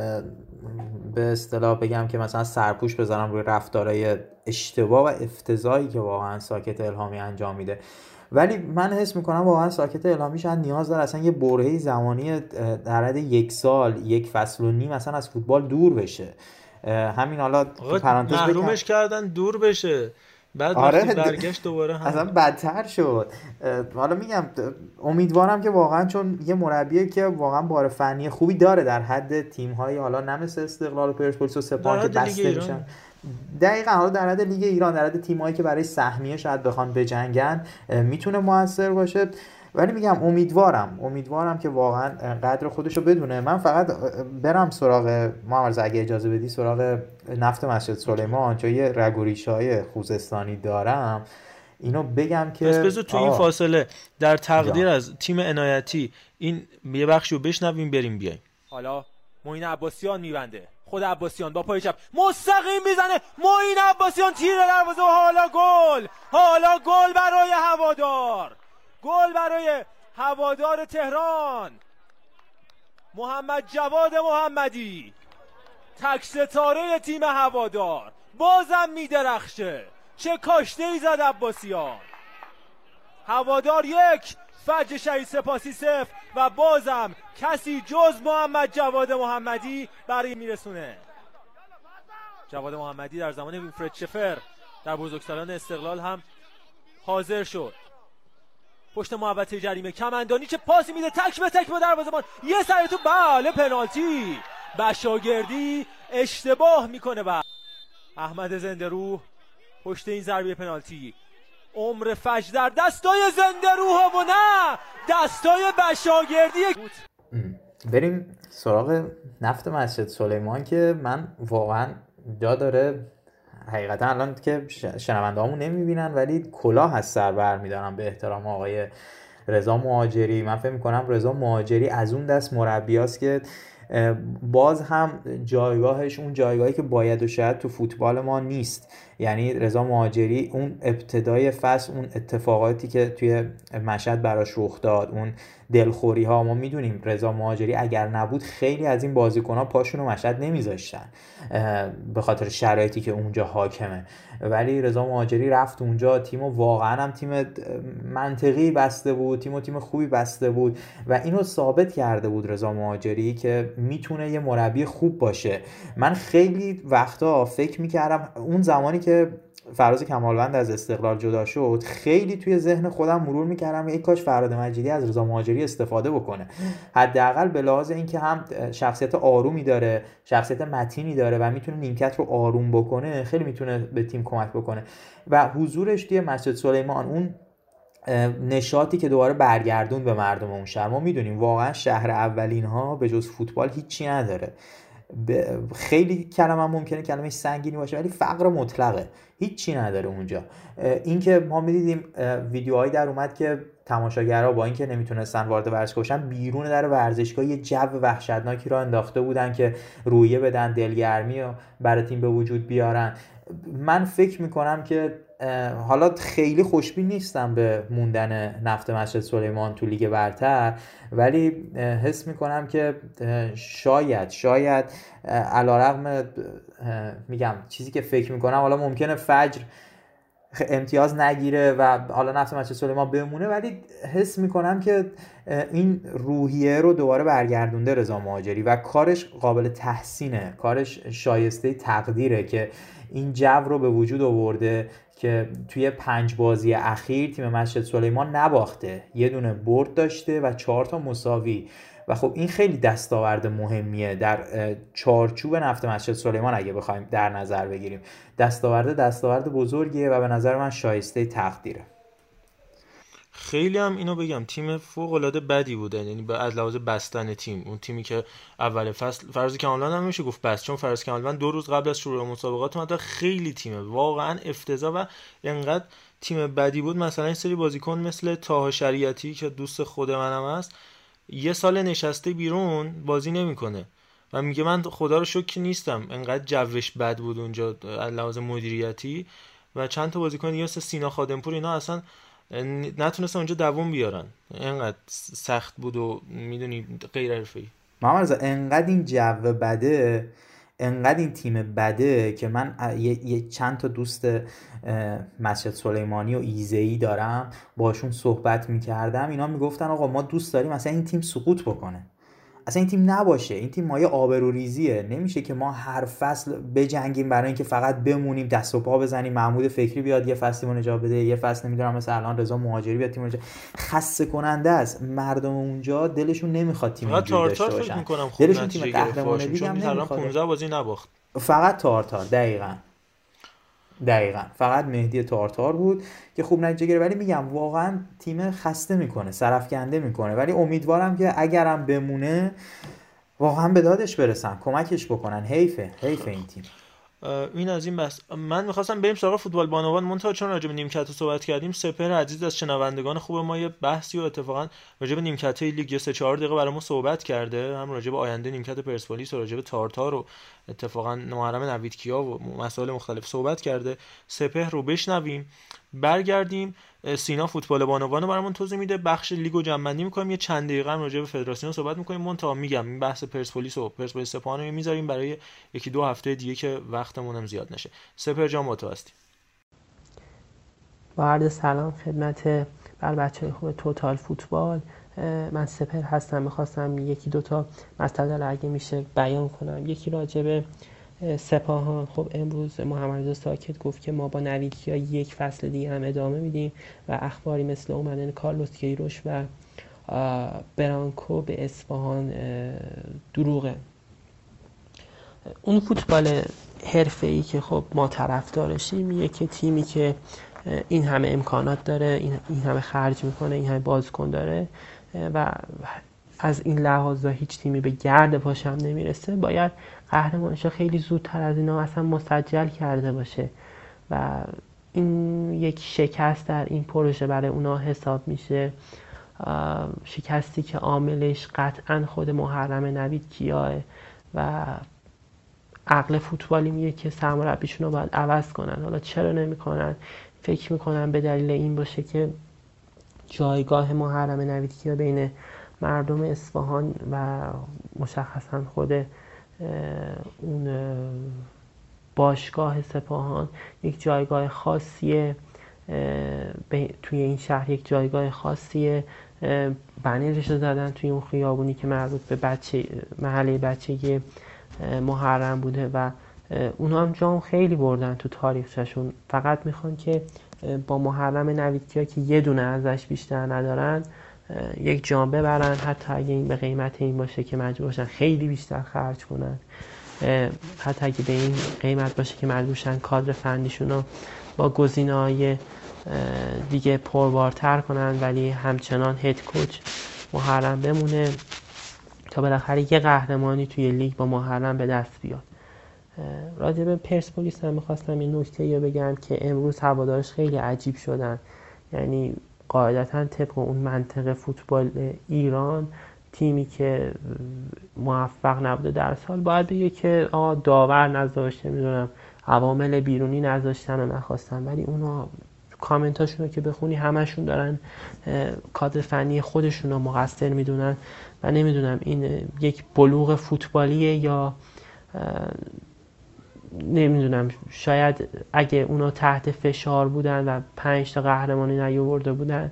[1.16, 6.82] به اصطلاح بگم که مثلا سرپوش بذارم روی رفتارهای اشتباه و افتضاحی که واقعا ساکت
[6.82, 7.80] الهامی انجام میده.
[8.32, 12.40] ولی من حس می‌کنم واقعا ساکت اعلامی شاید نیاز داره اصلا یه برهه زمانی
[12.86, 16.34] در حد یک سال یک فصل و نیم اصلا از فوتبال دور بشه.
[16.88, 17.64] همین حالا
[18.04, 20.12] پرانتز محرومش کردن دور بشه.
[20.56, 23.28] بعد آره برگشت دوباره هم اصلا بدتر شد.
[23.96, 24.46] حالا میگم
[25.04, 29.72] امیدوارم که واقعا چون یه مربیه که واقعا بار فنی خوبی داره در حد تیم
[29.72, 32.86] های حالا نه مثل استقلال و پرسپولیس و سپاهان که بسته میشن.
[33.62, 37.66] دقیقا حالا در حد لیگ ایران در حد تیمایی که برای سهمیه شاید بخوان بجنگن
[37.90, 39.28] می‌تونه موثر باشه.
[39.76, 42.10] ولی میگم امیدوارم امیدوارم که واقعا
[42.44, 43.42] قدر خودش رو بدونه.
[43.42, 43.88] من فقط
[44.42, 47.00] برم سراغ محمد اگه اجازه بدی سراغ
[47.38, 51.26] نفت مسجد سلیمان چون یه رگوریش های خوزستانی دارم.
[51.80, 53.88] اینو بگم که پس تو این فاصله
[54.20, 58.40] در تقدیر از تیم عنایتی این یه بخشی رو بشنویم بریم بیایم.
[58.70, 59.06] حالا
[59.46, 60.68] موین عباسیان میبنده.
[60.92, 61.96] خود عباسیان با پای چپ.
[62.14, 63.22] مستقیم می‌زنه.
[63.38, 66.08] موین عباسیان تیر دروازه و حالا گل.
[66.32, 68.56] حالا گل برای هوادار.
[69.04, 69.86] گل برای
[70.18, 71.80] هوادار تهران.
[73.14, 75.14] محمد جواد محمدی.
[76.02, 78.12] تک ستاره تیم هوادار.
[78.38, 79.86] بازم میدرخشه.
[80.18, 82.00] چه کاشته ای زد عباسیان.
[83.28, 84.36] هوادار یک.
[84.66, 90.98] فج شهید سپاسی صفر و بازم کسی جز محمد جواد محمدی برای میرسونه.
[92.52, 94.38] جواد محمدی در زمان وینفرد شفر
[94.86, 96.24] در بزرگسالان استقلال هم
[97.06, 97.74] حاضر شد.
[98.96, 102.24] پشت محوطه جریمه کمندانی چه پاسی میده؟ تک به تک به دروازه‌بان.
[102.44, 104.40] یه سر تو بله پنالتی.
[104.80, 107.24] بشاگردی اشتباه می‌کنه.
[107.24, 107.42] با
[108.18, 109.20] احمد زنده روح
[109.84, 111.14] پشت این ضربه پنالتی.
[111.76, 114.78] عمر فج در دستای زنده روح و نه
[115.10, 116.90] دستای بشاگردی
[117.92, 119.06] بریم سراغ
[119.42, 121.88] نفت مسجد سلیمان که من واقعا
[122.42, 123.12] جا داره.
[123.68, 124.66] حقیقتا الان که
[124.98, 128.88] شنونده همون نمی‌بینن ولی کلاه از سر بر میدارم به احترام آقای
[129.48, 130.42] رضا مهاجری.
[130.42, 133.42] من فکر می‌کنم رضا مهاجری از اون دست مربیاست که
[134.42, 138.94] باز هم جایگاهش اون جایگاهی که باید و شاید تو فوتبال ما نیست.
[139.22, 143.44] یعنی رضا مهاجری اون ابتدای فصل اون اتفاقاتی که توی
[143.86, 145.34] مشهد براش رخ داد اون
[145.74, 150.10] دلخوری ها ما می‌دونیم رضا مهاجری اگر نبود خیلی از این بازیکن ها پاشون رو
[150.10, 151.06] مشهد نمیذاشتن
[152.14, 154.06] به خاطر شرایطی که اونجا حاکمه.
[154.42, 157.46] ولی رضا مهاجری رفت اونجا تیم واقعا هم تیم
[158.14, 162.74] منطقی بسته بود تیم و تیم خوبی بسته بود و اینو ثابت کرده بود رضا
[162.74, 165.60] مهاجری که می‌تونه یه مربی خوب باشه.
[165.98, 169.30] من خیلی وقتا فکر می‌کردم اون زمانی که
[169.74, 174.54] فراز کمالوند از استقلال جدا شد خیلی توی ذهن خودم مرور می‌کردم ای کاش فراد
[174.54, 176.48] مجیدی از رضا مهاجری استفاده بکنه.
[176.96, 182.26] حداقل به لحاظ اینکه هم شخصیت آرومی داره شخصیت متینی داره و می‌تونه نیمکت رو
[182.26, 184.84] آروم بکنه خیلی می‌تونه به تیم کمک بکنه.
[185.28, 187.36] و حضورش توی مسجد سلیمان اون
[188.50, 193.10] نشاطی که دوباره برگردون به مردم اون شهر ما می‌دونیم واقعا شهر اولین ها به
[193.10, 194.54] جز فوتبال هیچی نداره.
[195.76, 199.08] خیلی کلمه ممکنه کلمه سنگینی باشه ولی فقر مطلقه.
[199.40, 200.44] هیچی نداره اونجا.
[201.04, 202.04] اینکه ما می‌دیدیم
[202.52, 207.58] ویدیوهایی در اومد که تماشاگرها با اینکه نمی‌تونستن وارد ورزشگاه بشن بیرون در ورزشگاه یه
[207.58, 209.76] جو وحشتناکی را انداخته بودن که
[210.06, 213.14] رویه بدن دلگرمی و برای تیم به وجود بیارن.
[213.74, 215.20] من فکر می‌کنم که
[215.88, 220.74] حالا خیلی خوشبین نیستم به موندن نفت مسجد سلیمان تو لیگ برتر
[221.12, 222.96] ولی حس می‌کنم که
[223.56, 224.86] شاید شاید
[225.26, 226.24] علا رقم
[227.28, 229.62] میگم چیزی که فکر می‌کنم حالا ممکنه فجر
[230.70, 235.06] امتیاز نگیره و حالا نفت مسجد سلیمان بمونه ولی حس می‌کنم که
[235.72, 242.70] این روحیه رو دوباره برگردونده رضا مهاجری و کارش قابل تحسینه کارش شایسته تقدیره که
[243.12, 249.04] این جو رو به وجود آورده که توی پنج بازی اخیر تیم مسجد سلیمان نباخته.
[249.16, 251.68] یه دونه برد داشته و چهار تا مساوی.
[252.08, 254.40] و خب این خیلی دستاورد مهمیه در
[254.94, 258.00] چارچوب نفت مسجد سلیمان اگه بخوایم در نظر بگیریم.
[258.38, 261.82] دستاورد دستاورد بزرگیه و به نظر من شایسته تقدیره.
[263.34, 267.64] خیلی هم اینو بگم تیم فوق العاده بدی بوده یعنی از لحاظ بستن تیم.
[267.66, 268.26] اون تیمی که
[268.60, 272.00] اول فصل فرض کمالوند هم میشه گفت بس چون فرض کمالوند دو روز قبل از
[272.00, 273.82] شروع مسابقات اومد خیلی تیمه.
[273.82, 275.06] واقعا افتضاح و
[275.44, 275.86] انقدر
[276.22, 276.98] تیم بدی بود.
[276.98, 280.76] مثلا این سری بازیکن مثل تاه شریعتی که دوست خود منم هست
[281.30, 283.86] یه سال نشسته بیرون بازی نمی‌کنه.
[284.34, 286.08] و میگه من خدا رو شکر نیستم.
[286.10, 289.26] انقدر جوش بد بود اونجا از لحاظ مدیریتی.
[289.76, 292.02] و چند تا بازیکن دیگه سینا خادمپور اینا اصلا
[292.98, 294.26] نتونستن اونجا دووم بیارن.
[294.54, 294.98] اینقدر
[295.34, 297.68] سخت بود و می‌دونی غیر حرفه‌ای.
[298.02, 300.30] محمد انقدر این جو بده
[300.80, 304.28] انقدر این تیم بده که من یه, یه چند تا دوست
[305.40, 309.30] مسجد سلیمانی و ایزهی دارم باشون صحبت می‌کردم.
[309.30, 312.06] اینا می‌گفتن آقا ما دوست داریم مثلا این تیم سقوط بکنه.
[312.68, 313.56] اصلا این تیم نباشه.
[313.56, 315.08] این تیم مایه آبروریزیه.
[315.10, 319.68] نمیشه که ما هر فصل بجنگیم برای اینکه فقط بمونیم دست و پا بزنیم محمود
[319.68, 323.20] فکری بیاد یه فصل تیمو نجات بده یه فصل نمی‌دونم مثلا الان رضا مهاجری بیاد
[323.20, 323.42] نجات
[323.78, 325.02] خسته کننده است.
[325.02, 328.06] مردم اونجا دلشون نمی‌خواد تیم اینجوری داشته باشن.
[328.40, 330.20] دلشون تیم قهرمان لیگ هم نمی‌خواد.
[330.20, 331.10] 15 بازی نباخت.
[331.40, 332.74] فقط تارتار دقیقاً.
[334.08, 334.44] دقیقا.
[334.56, 336.04] فقط مهدی تارتار بود
[336.36, 337.02] که خوب نتیجه گرفت.
[337.06, 340.36] ولی میگم واقعا تیم خسته می‌کنه سرفکنده می‌کنه.
[340.36, 342.52] ولی امیدوارم که اگرم بمونه
[343.40, 345.44] واقعا به دادش برسن کمکش بکنن.
[345.44, 346.64] حیفه حیف این تیم.
[347.24, 348.20] این از این بس.
[348.32, 349.68] من می‌خواستم بریم سراغ فوتبال.
[349.68, 353.68] بانوان مونتا چون راجع به نیمکت صحبت کردیم سپر عزیز از شنوندگان خوب ما یه
[353.68, 354.68] بحثی و اتفاقا
[355.02, 357.78] راجع به نیمکت لیگ 3 4 دقیقه برای ما صحبت کرده.
[357.78, 360.26] هم راجع به آینده نیمکت پرسپولیس و راجع به تارتار و
[360.68, 363.98] اتفاقا محرم نویدکیا و مسائل مختلف صحبت کرده.
[364.28, 365.50] سپه رو بشنویم.
[365.94, 366.76] برگردیم.
[367.18, 368.98] سینا فوتبال بانوان برامون توضیح میده.
[368.98, 370.32] بخش لیگو جمع می‌کنیم.
[370.32, 372.22] یه چند دقیقه هم راجع به فدراسیون صحبت می‌کنیم.
[372.22, 375.38] مون تا میگم این بحث پرسپولیس و پرسپولیس سپاهان می‌ذاریم برای
[375.74, 377.90] یکی دو هفته دیگه که وقتمون هم زیاد نشه.
[378.16, 379.14] سپر جان با تو هستیم
[381.16, 382.68] با سلام خدمت
[383.00, 384.82] بر بچه خوب توتال فوتبال.
[385.52, 386.42] من سپر هستم.
[386.42, 387.66] می‌خواستم یکی دوتا
[388.00, 389.88] مسئله اگه میشه بیان کنم.
[389.88, 390.64] یکی راجبه
[391.38, 392.06] سپاهان.
[392.06, 396.72] خب امروز محمد ساکت گفت که ما با نویدکیا یک فصل دیگه هم ادامه میدیم
[397.08, 399.44] و اخباری مثل اومدن کارلوس کیروش و
[400.76, 402.34] برانکو به اصفهان
[403.34, 403.76] دروغه.
[405.62, 406.42] اون فوتبال
[406.86, 410.16] حرفه ای که خب ما طرف دارشیم یه تیمی که
[410.90, 412.20] این همه امکانات داره
[412.50, 414.68] این همه خرج می‌کنه این همه بازیکن داره
[415.34, 415.52] و
[416.44, 419.72] از این لحاظ هیچ تیمی به گرد پاش هم نمی‌رسه باید
[420.12, 423.50] قهرمانش خیلی زودتر از اینا اصلا مسجل کرده باشه
[424.12, 424.42] و
[424.94, 428.74] این یک شکست در این پروژه برای اونا حساب میشه.
[430.04, 433.74] شکستی که عاملش قطعا خود محرم نوید کیاه
[434.34, 434.66] و
[435.88, 438.84] عقل فوتبالی میگه که سرمربیشون رو باید عوض کنن.
[438.84, 439.96] حالا چرا نمی‌کنن؟
[440.42, 442.30] فکر می‌کنن به دلیل این باشه که
[443.28, 445.32] جایگاه محرم نوید کیا بین
[445.82, 447.38] مردم اصفهان و
[448.00, 448.94] مشخصا خود
[450.42, 450.70] اون
[452.16, 453.50] باشگاه سپاهان
[453.84, 455.36] یک جایگاه خاصیه
[457.02, 459.04] توی این شهر یک جایگاه خاصیه
[460.04, 462.84] بنرش زدن توی اون خیابونی که مربوط به بچه
[463.20, 464.22] محله بچگی
[465.02, 466.10] محرم بوده و
[466.78, 470.22] اونا هم جام خیلی بردن تو تاریخشون فقط می‌خوان که
[470.88, 474.04] با محرم نویدکیا که یه دونه ازش بیشتر ندارن
[474.78, 475.76] یک جام ببرن.
[475.76, 479.60] حتی اگه این به قیمت این باشه که مجبور خیلی بیشتر خرج کنن.
[480.78, 484.04] حتی اگه به این قیمت باشه که مجبور باشن کادر فنیشون رو
[484.58, 485.58] با گزینه های
[486.70, 489.78] دیگه پربارتر کنن ولی همچنان هد کوچ
[490.34, 491.30] محرم بمونه
[492.32, 495.44] تا بالاخره یه قهرمانی توی لیگ با محرم به دست بیاد.
[496.58, 501.40] راجع به پرسپولیس هم می‌خواستم این نکته رو بگم که امروز هوادارش خیلی عجیب شدن.
[501.94, 502.36] یعنی
[502.72, 504.90] قاعدتا طبق اون منطق فوتبال
[505.28, 505.88] ایران
[506.32, 507.12] تیمی که
[507.98, 512.10] موفق نبوده در سال باید بگه که آ داور نذاشته می‌دونم
[512.48, 514.66] عوامل بیرونی نذاشتن و نخواستن.
[514.66, 515.28] ولی اونا
[515.82, 517.80] کامنتاشون رو که بخونی همشون دارن
[518.74, 520.98] کادر فنی خودشون رو مقصر می‌دونن
[521.44, 524.54] و نمی‌دونم این یک بلوغ فوتبالیه یا
[526.72, 532.72] نمی‌دونم شاید اگه اونا تحت فشار بودن و پنج تا قهرمانی نیاورده بودن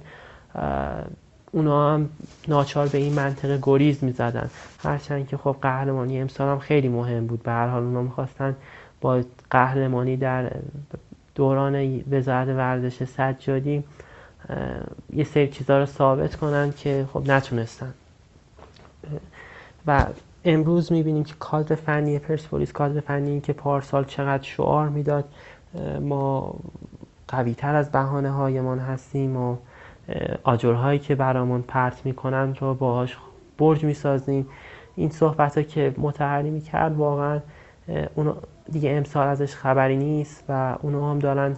[1.52, 2.10] اونا هم
[2.48, 4.50] ناچار به این منطقه گریز می‌زدن.
[4.84, 7.44] هرچند که خب قهرمانی امسال هم خیلی مهم بود.
[7.44, 8.56] به هر حال اونا می‌خواستن
[9.02, 9.22] با
[9.52, 10.52] قهرمانی در
[11.36, 13.84] دوران وزارت ورزش سجادی
[15.14, 17.94] یه سری چیزها رو ثابت کنن که خب نتونستن.
[19.88, 20.06] و
[20.46, 25.26] امروز می‌بینیم که کادر فنی پرسپولیس کادر فنی که پارسال چقدر شعار می‌داد
[26.02, 26.56] ما
[27.28, 29.58] قوی تر از بهانه هایمان هستیم و
[30.44, 33.18] آجرهایی که برامون پرت می‌کنن رو باهاش
[33.58, 34.48] برج می‌سازیم.
[34.96, 37.40] این صحبت ها که متحری می‌کرد واقعا
[38.16, 38.34] اون
[38.72, 41.58] دیگه امسال ازش خبری نیست و اونو هم دارن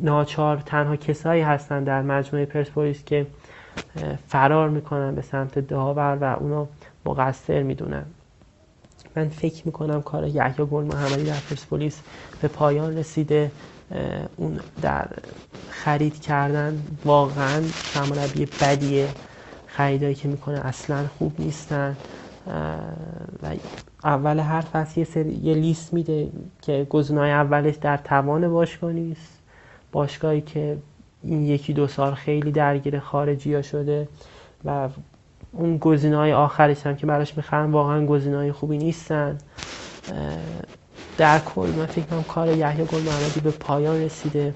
[0.00, 3.26] ناچار تنها کسایی هستن در مجموعه پرسپولیس که
[4.28, 6.68] فرار می‌کنن به سمت داور و اونا
[7.04, 8.04] مقصر می‌دونن
[9.16, 12.00] من فکر می‌کنم کار یحیی گل محمدی در پرسپولیس
[12.42, 13.50] به پایان رسیده.
[14.36, 15.08] اون در
[15.68, 17.62] خرید کردن واقعا
[17.94, 19.08] سرمربی بدیه
[19.66, 21.96] خریدایی که می‌کنه اصلا خوب نیستن.
[23.42, 23.54] و
[24.04, 26.28] اول هر فصل یه, سری، یه لیست میده
[26.62, 29.38] که گزینه‌های اولش در توان باشگاه نیست.
[29.92, 30.78] باشگاهی که
[31.22, 34.08] این یکی دو سال خیلی درگیر خارجی ها شده
[34.64, 34.88] و
[35.52, 39.38] اون گزینه های آخرش هم که براش می‌خرن واقعا گزینه های خوبی نیستن.
[41.18, 44.54] در کل من فکر کنم کار یحیی گل محمدی به پایان رسیده.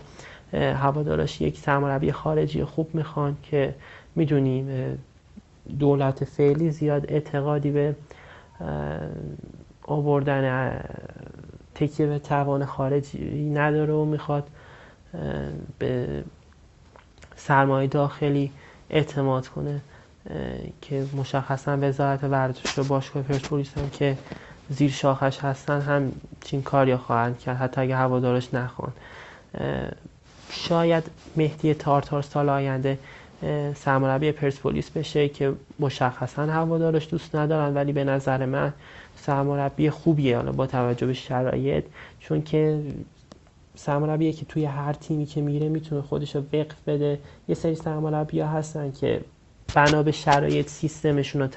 [0.53, 3.75] هوادارش یک سرمربی خارجی خوب می‌خوان که
[4.15, 4.99] می‌دونیم
[5.79, 7.95] دولت فعلی زیاد اعتقادی به
[9.87, 10.75] آوردن
[11.75, 14.47] تکیه به توان خارجی نداره و می‌خواد
[15.79, 16.25] به
[17.37, 18.53] سرمایه داخلی
[18.91, 19.81] اعتماد کنه.
[20.81, 24.19] که مشخصا وزارت ورزش و باشگاه پرسپولیس هم که
[24.71, 26.13] زیر شاخش هستن هم
[26.45, 28.93] چین کاری خواهند کرد حتی اگه هوادارش نخوان.
[30.51, 31.05] شاید
[31.37, 32.99] مهدی تارتار سال آینده
[33.75, 38.73] سرمربی پرسپولیس بشه که مشخصا هوادارش دوست ندارن ولی به نظر من
[39.17, 41.85] سرمربی خوبیه حالا با توجه به شرایط
[42.21, 42.81] چون که
[43.75, 47.19] سرمربیه که توی هر تیمی که میره می‌تونه خودش رو وقف بده.
[47.49, 49.21] یه سری سرمربی هستن که
[49.77, 51.49] بنا به شرایط سیستمشون رو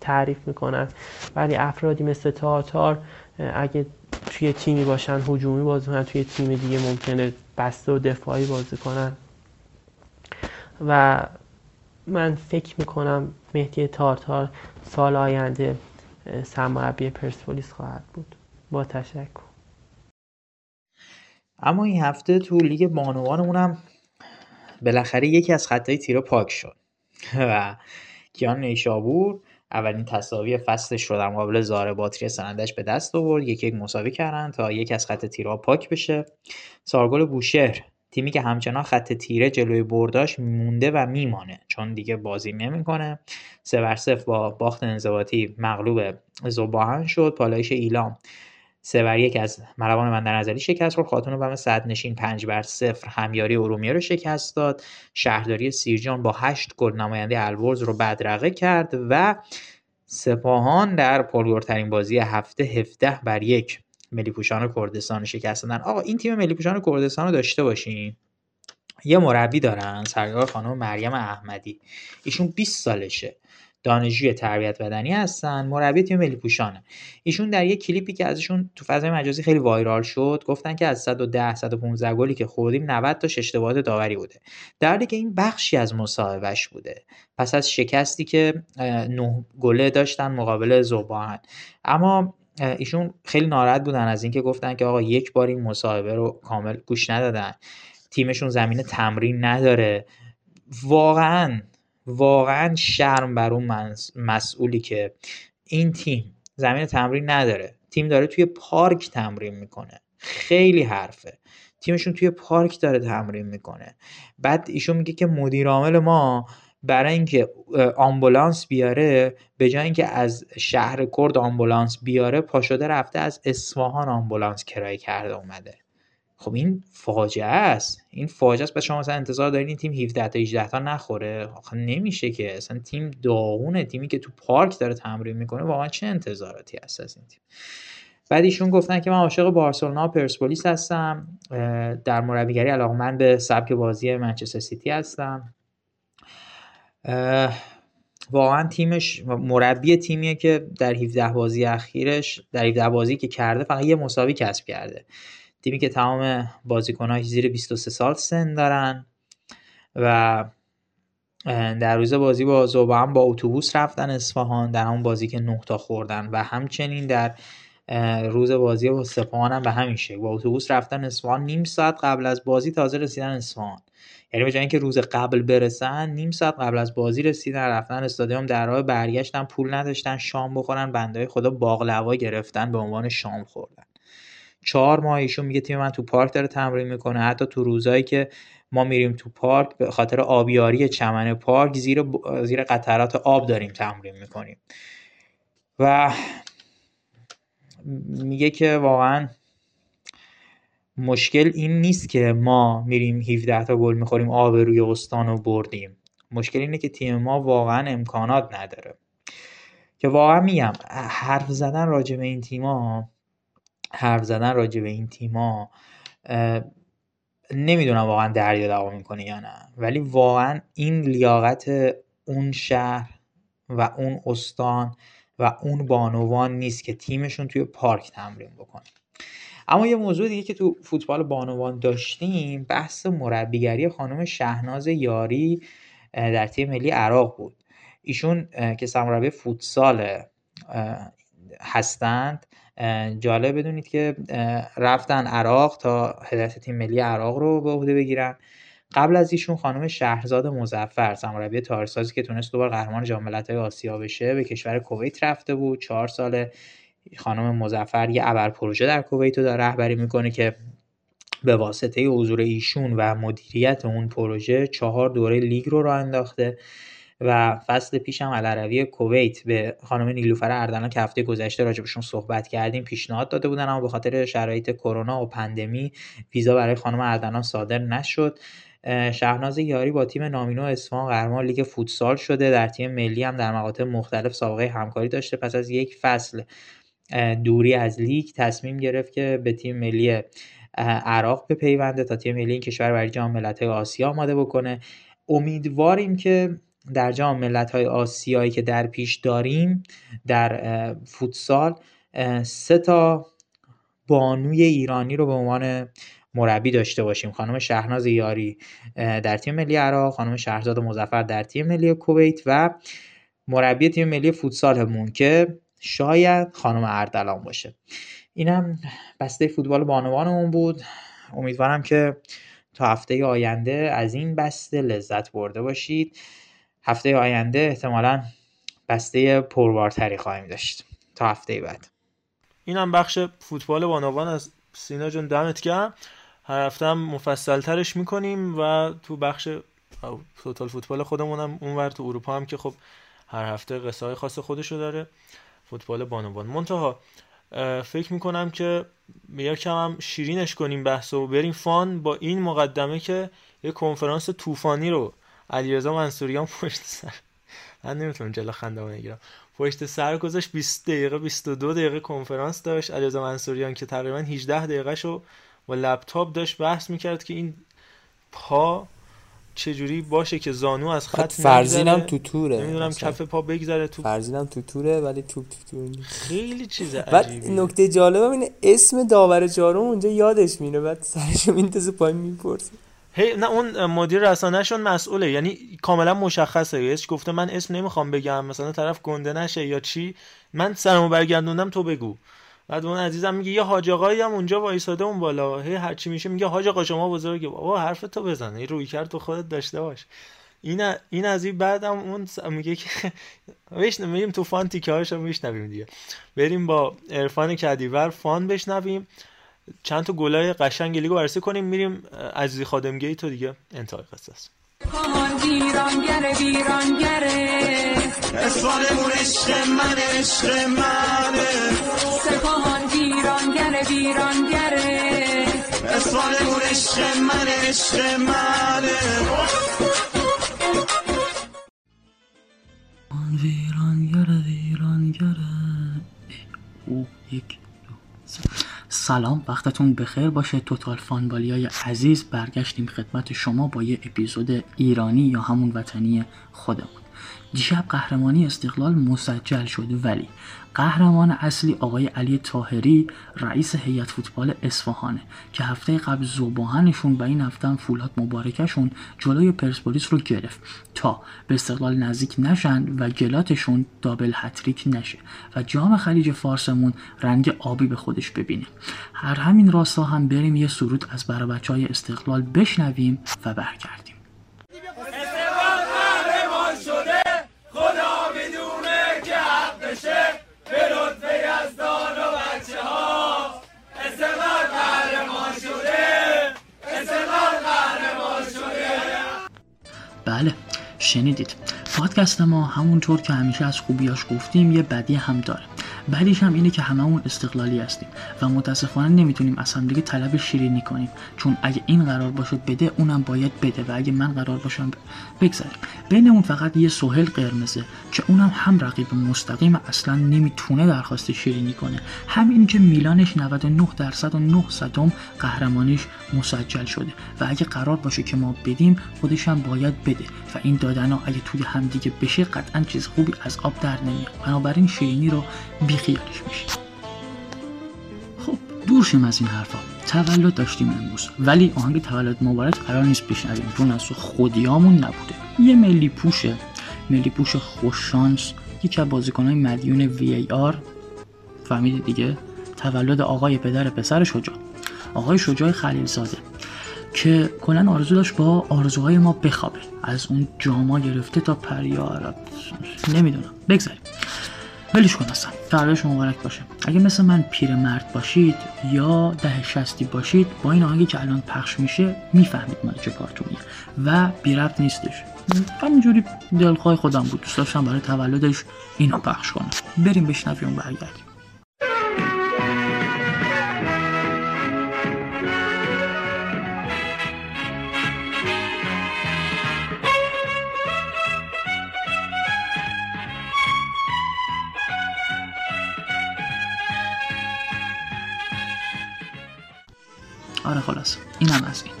[0.00, 0.88] تعریف می‌کنن.
[1.36, 2.98] ولی افرادی مثل تاتار
[3.38, 3.86] اگه
[4.30, 9.12] توی تیمی باشن هجومی بازی کنن توی تیم دیگه ممکنه بسته و دفاعی بازی کنن.
[10.86, 11.22] و
[12.06, 14.50] من فکر می‌کنم مهدی تارتار
[14.82, 15.76] سال آینده
[16.44, 18.34] سرمربی پرسپولیس خواهد بود.
[18.70, 19.42] با تشکر.
[21.62, 23.78] اما این هفته تو لیگ بانوانمونم
[24.82, 26.76] بالاخره یکی از خطای تیرا پاک شد.
[27.38, 27.76] و
[28.32, 29.40] کیان نیشابور
[29.72, 33.48] اولین تصاوی فصلش رو در مقابل زاره باتری سنندش به دست آورد.
[33.48, 36.24] یکی یک مساوی کردن تا یکی از خط تیرا پاک بشه.
[36.84, 42.52] سارگل بوشهر تیمی که همچنان خط تیره جلوی برداش مونده و میمانه چون دیگه بازی
[42.52, 43.18] نمی‌کنه.
[43.62, 46.14] سه بر با باخت انضباطی مغلوب
[46.48, 47.34] زباهن شد.
[47.38, 48.16] پالایش ایلام.
[48.84, 51.08] سه بر یک از مروان بندر نظری شکست خورد.
[51.08, 53.08] خاتون بم صد نشین پنج بر صفر.
[53.08, 54.82] همیاری ارومیه رو شکست داد.
[55.14, 59.34] شهرداری سیرجان با هشت گل نماینده الورز رو بدرقه کرد و
[60.06, 63.80] سپاهان در پرگورترین بازی هفته 17 بر یک
[64.12, 65.80] ملی پوشان کردستان شکست دادن.
[65.80, 68.16] آقا این تیم ملی پوشان کردستان رو داشته باشین.
[69.04, 71.80] یه مربی دارن سرکار خانم مریم احمدی.
[72.24, 73.36] ایشون 20 سالشه.
[73.82, 76.84] دانشجوی تربیت بدنی هستن مربی تیم ملی پوشانه.
[77.22, 81.02] ایشون در یک کلیپی که ازشون تو فضای مجازی خیلی وایرال شد گفتن که از
[81.02, 84.40] 110 115 گلی که خوردیم 90 تا اشتباهات داوری بوده.
[84.80, 87.02] در حالی که این بخشی از مصاحبهش بوده.
[87.38, 88.62] پس از شکستی که
[89.08, 91.38] نه گله داشتن مقابل زوبان
[91.84, 92.34] اما
[92.78, 96.76] ایشون خیلی ناراحت بودن از اینکه گفتن که آقا یک بار این مصاحبه رو کامل
[96.86, 97.52] گوش ندادن.
[98.10, 100.06] تیمشون زمین تمرین نداره.
[100.82, 101.60] واقعا
[102.06, 105.14] واقعا شرم بر اون مسئولی که
[105.64, 107.74] این تیم زمین تمرین نداره.
[107.90, 110.00] تیم داره توی پارک تمرین می‌کنه.
[110.18, 111.38] خیلی حرفه.
[111.80, 113.96] تیمشون توی پارک داره تمرین می‌کنه.
[114.38, 116.46] بعد ایشون میگه که مدیر عامل ما
[116.82, 117.48] برای اینکه
[117.96, 124.64] آمبولانس بیاره به جای اینکه از شهر کرد آمبولانس بیاره پاشده رفته از اصفهان آمبولانس
[124.64, 125.81] کرایه کرده اومده.
[126.42, 128.02] خب این فاجعه است.
[128.10, 128.74] این فاجعه است.
[128.74, 132.56] پس شما مثلا انتظار دارین این تیم 17 تا 18 تا نخوره؟ آخه نمیشه که.
[132.56, 133.84] اصلا تیم داغونه.
[133.84, 137.40] تیمی که تو پارک داره تمرین می‌کنه واقعا چه انتظاراتی هست از این تیم؟
[138.30, 141.38] بعد ایشون گفتن که من عاشق بارسلونا و پرسپولیس هستم.
[142.04, 145.54] در مربیگری علاقمند به سبک بازی منچستر سیتی هستم.
[148.30, 153.84] واقعا تیمش مربی تیمیه که در 17 بازی اخیرش در 17 بازی که کرده فقط
[153.84, 155.04] یه مساوی کسب کرده.
[155.62, 159.06] تیمی که تمام بازیکناش زیر 23 سال سن دارن
[159.96, 160.44] و
[161.80, 165.60] در روز بازی با زوبا هم با اتوبوس رفتن اصفهان در همون بازی که نه
[165.66, 167.34] تا خوردن و همچنین در
[168.28, 170.16] روز بازی با سپاهان هم به همین شکل.
[170.16, 173.78] با اتوبوس رفتن اصفهان نیم ساعت قبل از بازی تازه رسیدن اصفهان.
[174.32, 178.46] یعنی به جای اینکه روز قبل برسن نیم ساعت قبل از بازی رسیدن رفتن استادیوم
[178.46, 183.84] در راه برگشتن پول نداشتن شام بخورن بنده خدا باقلوا گرفتن به عنوان شام خوردن.
[184.64, 187.20] چهار ماه ایشون میگه تیم من تو پارک داره تمرین می‌کنه.
[187.20, 188.28] حتی تو روزایی که
[188.72, 192.04] ما میریم تو پارک به خاطر آبیاری چمن پارک زیر
[192.44, 194.56] زیر قطرات آب داریم تمرین می‌کنیم.
[195.78, 196.12] و
[198.08, 199.28] میگه که واقعا
[200.96, 205.96] مشکل این نیست که ما میریم 17 تا گل می‌خوریم آب روی استان رو بردیم.
[206.30, 208.94] مشکل اینه که تیم ما واقعا امکانات نداره.
[209.98, 213.08] که واقعا میگم حرف زدن راجع به این تیما
[213.94, 215.70] حرف زدن راجع به این تیما
[217.50, 219.68] نمی‌دونم واقعا دریا دوا می‌کنه یا نه.
[219.76, 221.70] ولی واقعا این لیاقت
[222.24, 223.10] اون شهر
[223.68, 224.94] و اون استان
[225.38, 228.82] و اون بانوان نیست که تیمشون توی پارک تمرین بکنه.
[229.68, 235.62] اما یه موضوع دیگه که تو فوتبال بانوان داشتیم بحث مربیگری خانم شهناز یاری
[236.12, 237.56] در تیم ملی عراق بود.
[238.02, 238.48] ایشون
[238.78, 240.22] که سرمربی فوتسال
[241.60, 242.46] هستند
[243.18, 244.16] جالب بدونید که
[244.76, 248.36] رفتن عراق تا هدایت تیم ملی عراق رو به عهده بگیرن.
[248.94, 253.98] قبل از ایشون خانم شهرزاد مزفر سرمربی تارسازی که تونست دوبار قهرمان جام ملت‌های آسیا
[253.98, 255.80] بشه به کشور کویت رفته بود.
[255.80, 256.46] چهار سال
[257.16, 260.56] خانم مزفر یه ابر پروژه در کویت رو داره رهبری می‌کنه که
[261.44, 266.58] به واسطه حضور ایشون و مدیریت اون پروژه چهار دوره لیگ رو راه انداخته.
[267.24, 272.48] و فصل پیش هم العربی کویت به خانم نیلوفر اردلان که هفته گذشته راجبشون صحبت
[272.48, 275.92] کردیم پیشنهاد داده بودن اما به خاطر شرایط کرونا و پندمی
[276.34, 278.38] ویزا برای خانم اردلان صادر نشد.
[279.12, 282.50] شهناز یاری با تیم نامینو اصفهان قهرمان لیگ فوتسال شده.
[282.50, 285.36] در تیم ملی هم در مقاطع مختلف سابقه همکاری داشته.
[285.36, 286.42] پس از یک فصل
[287.44, 290.22] دوری از لیگ تصمیم گرفت که به تیم ملی
[291.04, 294.80] عراق بپیونده تا تیم ملی این کشور برای جام ملت‌های آسیا آماده بکنه.
[295.28, 296.60] امیدواریم که
[296.94, 299.82] در جام ملت‌های آسیایی که در پیش داریم
[300.26, 301.74] در فوتسال
[302.42, 303.26] سه تا
[304.06, 305.88] بانوی ایرانی رو به عنوان
[306.34, 307.32] مربی داشته باشیم.
[307.32, 308.58] خانم شهناز یاری
[308.96, 312.70] در تیم ملی عراق خانم شهرزاد مزفر در تیم ملی کویت و
[313.48, 317.74] مربی تیم ملی فوتسالمون که شاید خانم اردلان باشه.
[318.34, 318.78] اینم
[319.20, 320.82] بسته فوتبال بانوانمون بود.
[321.32, 322.16] امیدوارم که
[322.74, 326.16] تا هفته آینده از این بسته لذت برده باشید.
[326.84, 328.22] هفته آینده احتمالا
[328.88, 330.84] بسته پربارتری خواهیم داشت
[331.14, 331.88] تا هفته بعد.
[332.64, 335.94] اینم بخش فوتبال بانوان از سینا جون دمت گرم.
[336.44, 339.48] هر هفته هم مفصل ترش می‌کنیم و تو بخش
[340.42, 342.74] توتال فوتبال خودمونم اونور تو اروپا هم که خب
[343.28, 345.06] هر هفته قصه های خاص خودشو داره
[345.70, 346.46] فوتبال بانوان.
[346.46, 347.00] منتها
[347.84, 348.84] فکر می‌کنم که
[349.36, 353.30] یکم هم شیرینش کنیم بحث و بریم فان با این مقدمه که
[353.62, 355.14] یه کنفرانس طوفانی رو
[355.52, 357.14] علیرضا منصوریان پشت سر.
[357.84, 359.18] من نمی‌تونم جلو خنده نگیرم
[359.58, 362.90] پشت سر گذاشت 20 دقیقه 22 دقیقه کنفرانس داشت.
[362.90, 365.22] علیرضا منصوریان که تقریبا 18 دقیقه شو
[365.66, 367.54] با لپتاپ داشت بحث می‌کرد که این
[368.32, 368.86] پا
[369.54, 374.46] چجوری باشه که زانو از خط فرزینم تو توره نمی‌دونم کف پا بگذره تو فرزینم
[374.46, 379.80] تو توره ولی توپ تو تور خیلی چیز عجیبی نکته جالب اینه اسم داور جارو
[379.80, 382.70] اونجا یادش میره بعد سرش میندازه پای می‌پرسه.
[383.14, 386.78] هی نه اون مدیر رسانهشون مسئوله یعنی کاملا مشخصه.
[386.78, 390.14] هیچ گفته من اسم نمی‌خوام بگم مثلا طرف گنده نشه یا چی
[390.52, 392.16] من سرمو برگردوندم تو بگو.
[392.68, 395.60] بعد اون عزیزم میگه یه حاج آقایی هم اونجا وایساده اون بالا.
[395.60, 398.56] هی هر چی میشه میگه حاج آقا شما بزرگه بابا حرف تو بزن.
[398.56, 400.06] این روی کرد تو خودت داشته باش.
[400.62, 403.12] این این از این بعدم اون میگه که
[404.06, 405.86] میریم تو فان تیکه هاشو میشنویم دیگه.
[406.36, 409.06] بریم با عرفان کدیور فان بشنویم.
[409.82, 412.02] چند تا گلای قشنگ لیگو بررسی کنیم میریم
[412.36, 413.54] عزیزی خادمگی تو دیگه.
[413.74, 414.50] انتهای قصه است
[416.38, 417.32] ویرانگره
[419.20, 421.48] عشق من عشق منه
[422.24, 423.82] سپاهان ویرانگره
[426.70, 428.98] عشق من عشق منه
[439.04, 440.60] سلام وقتتون بخیر باشه.
[440.60, 447.02] توتال فانبالی های عزیز برگشتیم خدمت شما با یه اپیزود ایرانی یا همون وطنی خودمون.
[447.52, 450.28] دیشب قهرمانی استقلال مسجل شد ولی
[450.74, 455.20] قهرمان اصلی آقای علی تاهری رئیس هیئت فوتبال اصفهانه
[455.52, 460.60] که هفته قبل زوباهنشون و این هفته هم فولاد مبارکشون جلوی پرسپولیس رو گرفت
[460.94, 465.18] تا به استقلال نزدیک نشن و گلاتشون دابل هتریک نشه
[465.56, 466.92] و جام خلیج فارسمون
[467.22, 468.66] رنگ آبی به خودش ببینه.
[469.14, 474.01] هر همین راستا هم بریم یه سرود از برای بچه های استقلال بشنویم و برگردیم.
[491.12, 491.54] شنیدید.
[491.96, 495.62] پادکست ما همونطور که همیشه از خوبیاش گفتیم یه بدی هم داره.
[496.08, 498.08] بعدیش هم اینه که هممون استقلالی هستیم
[498.42, 501.08] و متاسفانه نمی‌تونیم از هم دیگه طلب شیرینی کنیم.
[501.36, 504.90] چون اگه این قرار باشه بده اونم باید بده و اگه من قرار باشم
[505.40, 505.72] بگذاریم.
[506.08, 511.72] بین اون فقط یه سهل قرمزه که اونم هم رقیب مستقیم اصلا نمی‌تونه درخواست شیرینی
[511.72, 512.00] کنه.
[512.28, 516.00] همین که میلانش 99 درصد و 9 صدم قهرمانیش
[516.34, 520.76] مسجل شده و اگه قرار باشه که ما بدیم خودش هم باید بده و این
[520.76, 524.32] دادن ها اگه توی همدیگه بشه قطعا چیز خوبی از آب در نمیاد.
[524.46, 525.44] بنابراین شیرینی رو
[525.86, 526.66] بیخیالش میشه
[528.46, 529.78] خب دور شیم از این حرفا.
[530.06, 531.28] تولد داشتیم امروز.
[531.38, 533.72] ولی آهنگ تولد مبارک قرار نیست بشنویم.
[533.76, 535.34] چون از خودیامون نبوده.
[535.58, 536.54] یه ملی پوشه.
[537.10, 538.52] ملی پوش خوششانس.
[538.82, 542.38] یکی از بازیکنهای مدیون وی ای دیگه؟
[542.76, 544.56] تولد آقای پدر پسر شجاع
[545.14, 546.36] آقای شجاع خلیلزاده
[547.14, 549.78] که کلا آرزو داشت با آرزوهای ما بخوابه.
[550.02, 552.34] از اون جاما گرفته تا پریار
[553.14, 553.50] نمی‌دونم.
[553.68, 554.00] بگذاریم.
[554.94, 555.52] ولش کن اصلا.
[555.70, 556.60] تولدش مبارک باشه.
[556.86, 558.54] اگه مثل من پیرمرد باشید
[558.92, 563.58] یا ده شستی باشید با این آهنگی که الان پخش میشه می‌فهمید من چه کارتونیه
[564.04, 565.22] و بی ربط نیستش.
[565.80, 566.24] همینجوری
[566.58, 567.40] دلخواه خودم بود.
[567.40, 568.64] دوست داشتم برای تولدش
[568.98, 569.70] اینو پخش کنم.
[569.98, 571.21] بریم بشنویم و برگردیم
[590.64, 591.94] آره خلاص اینم از این.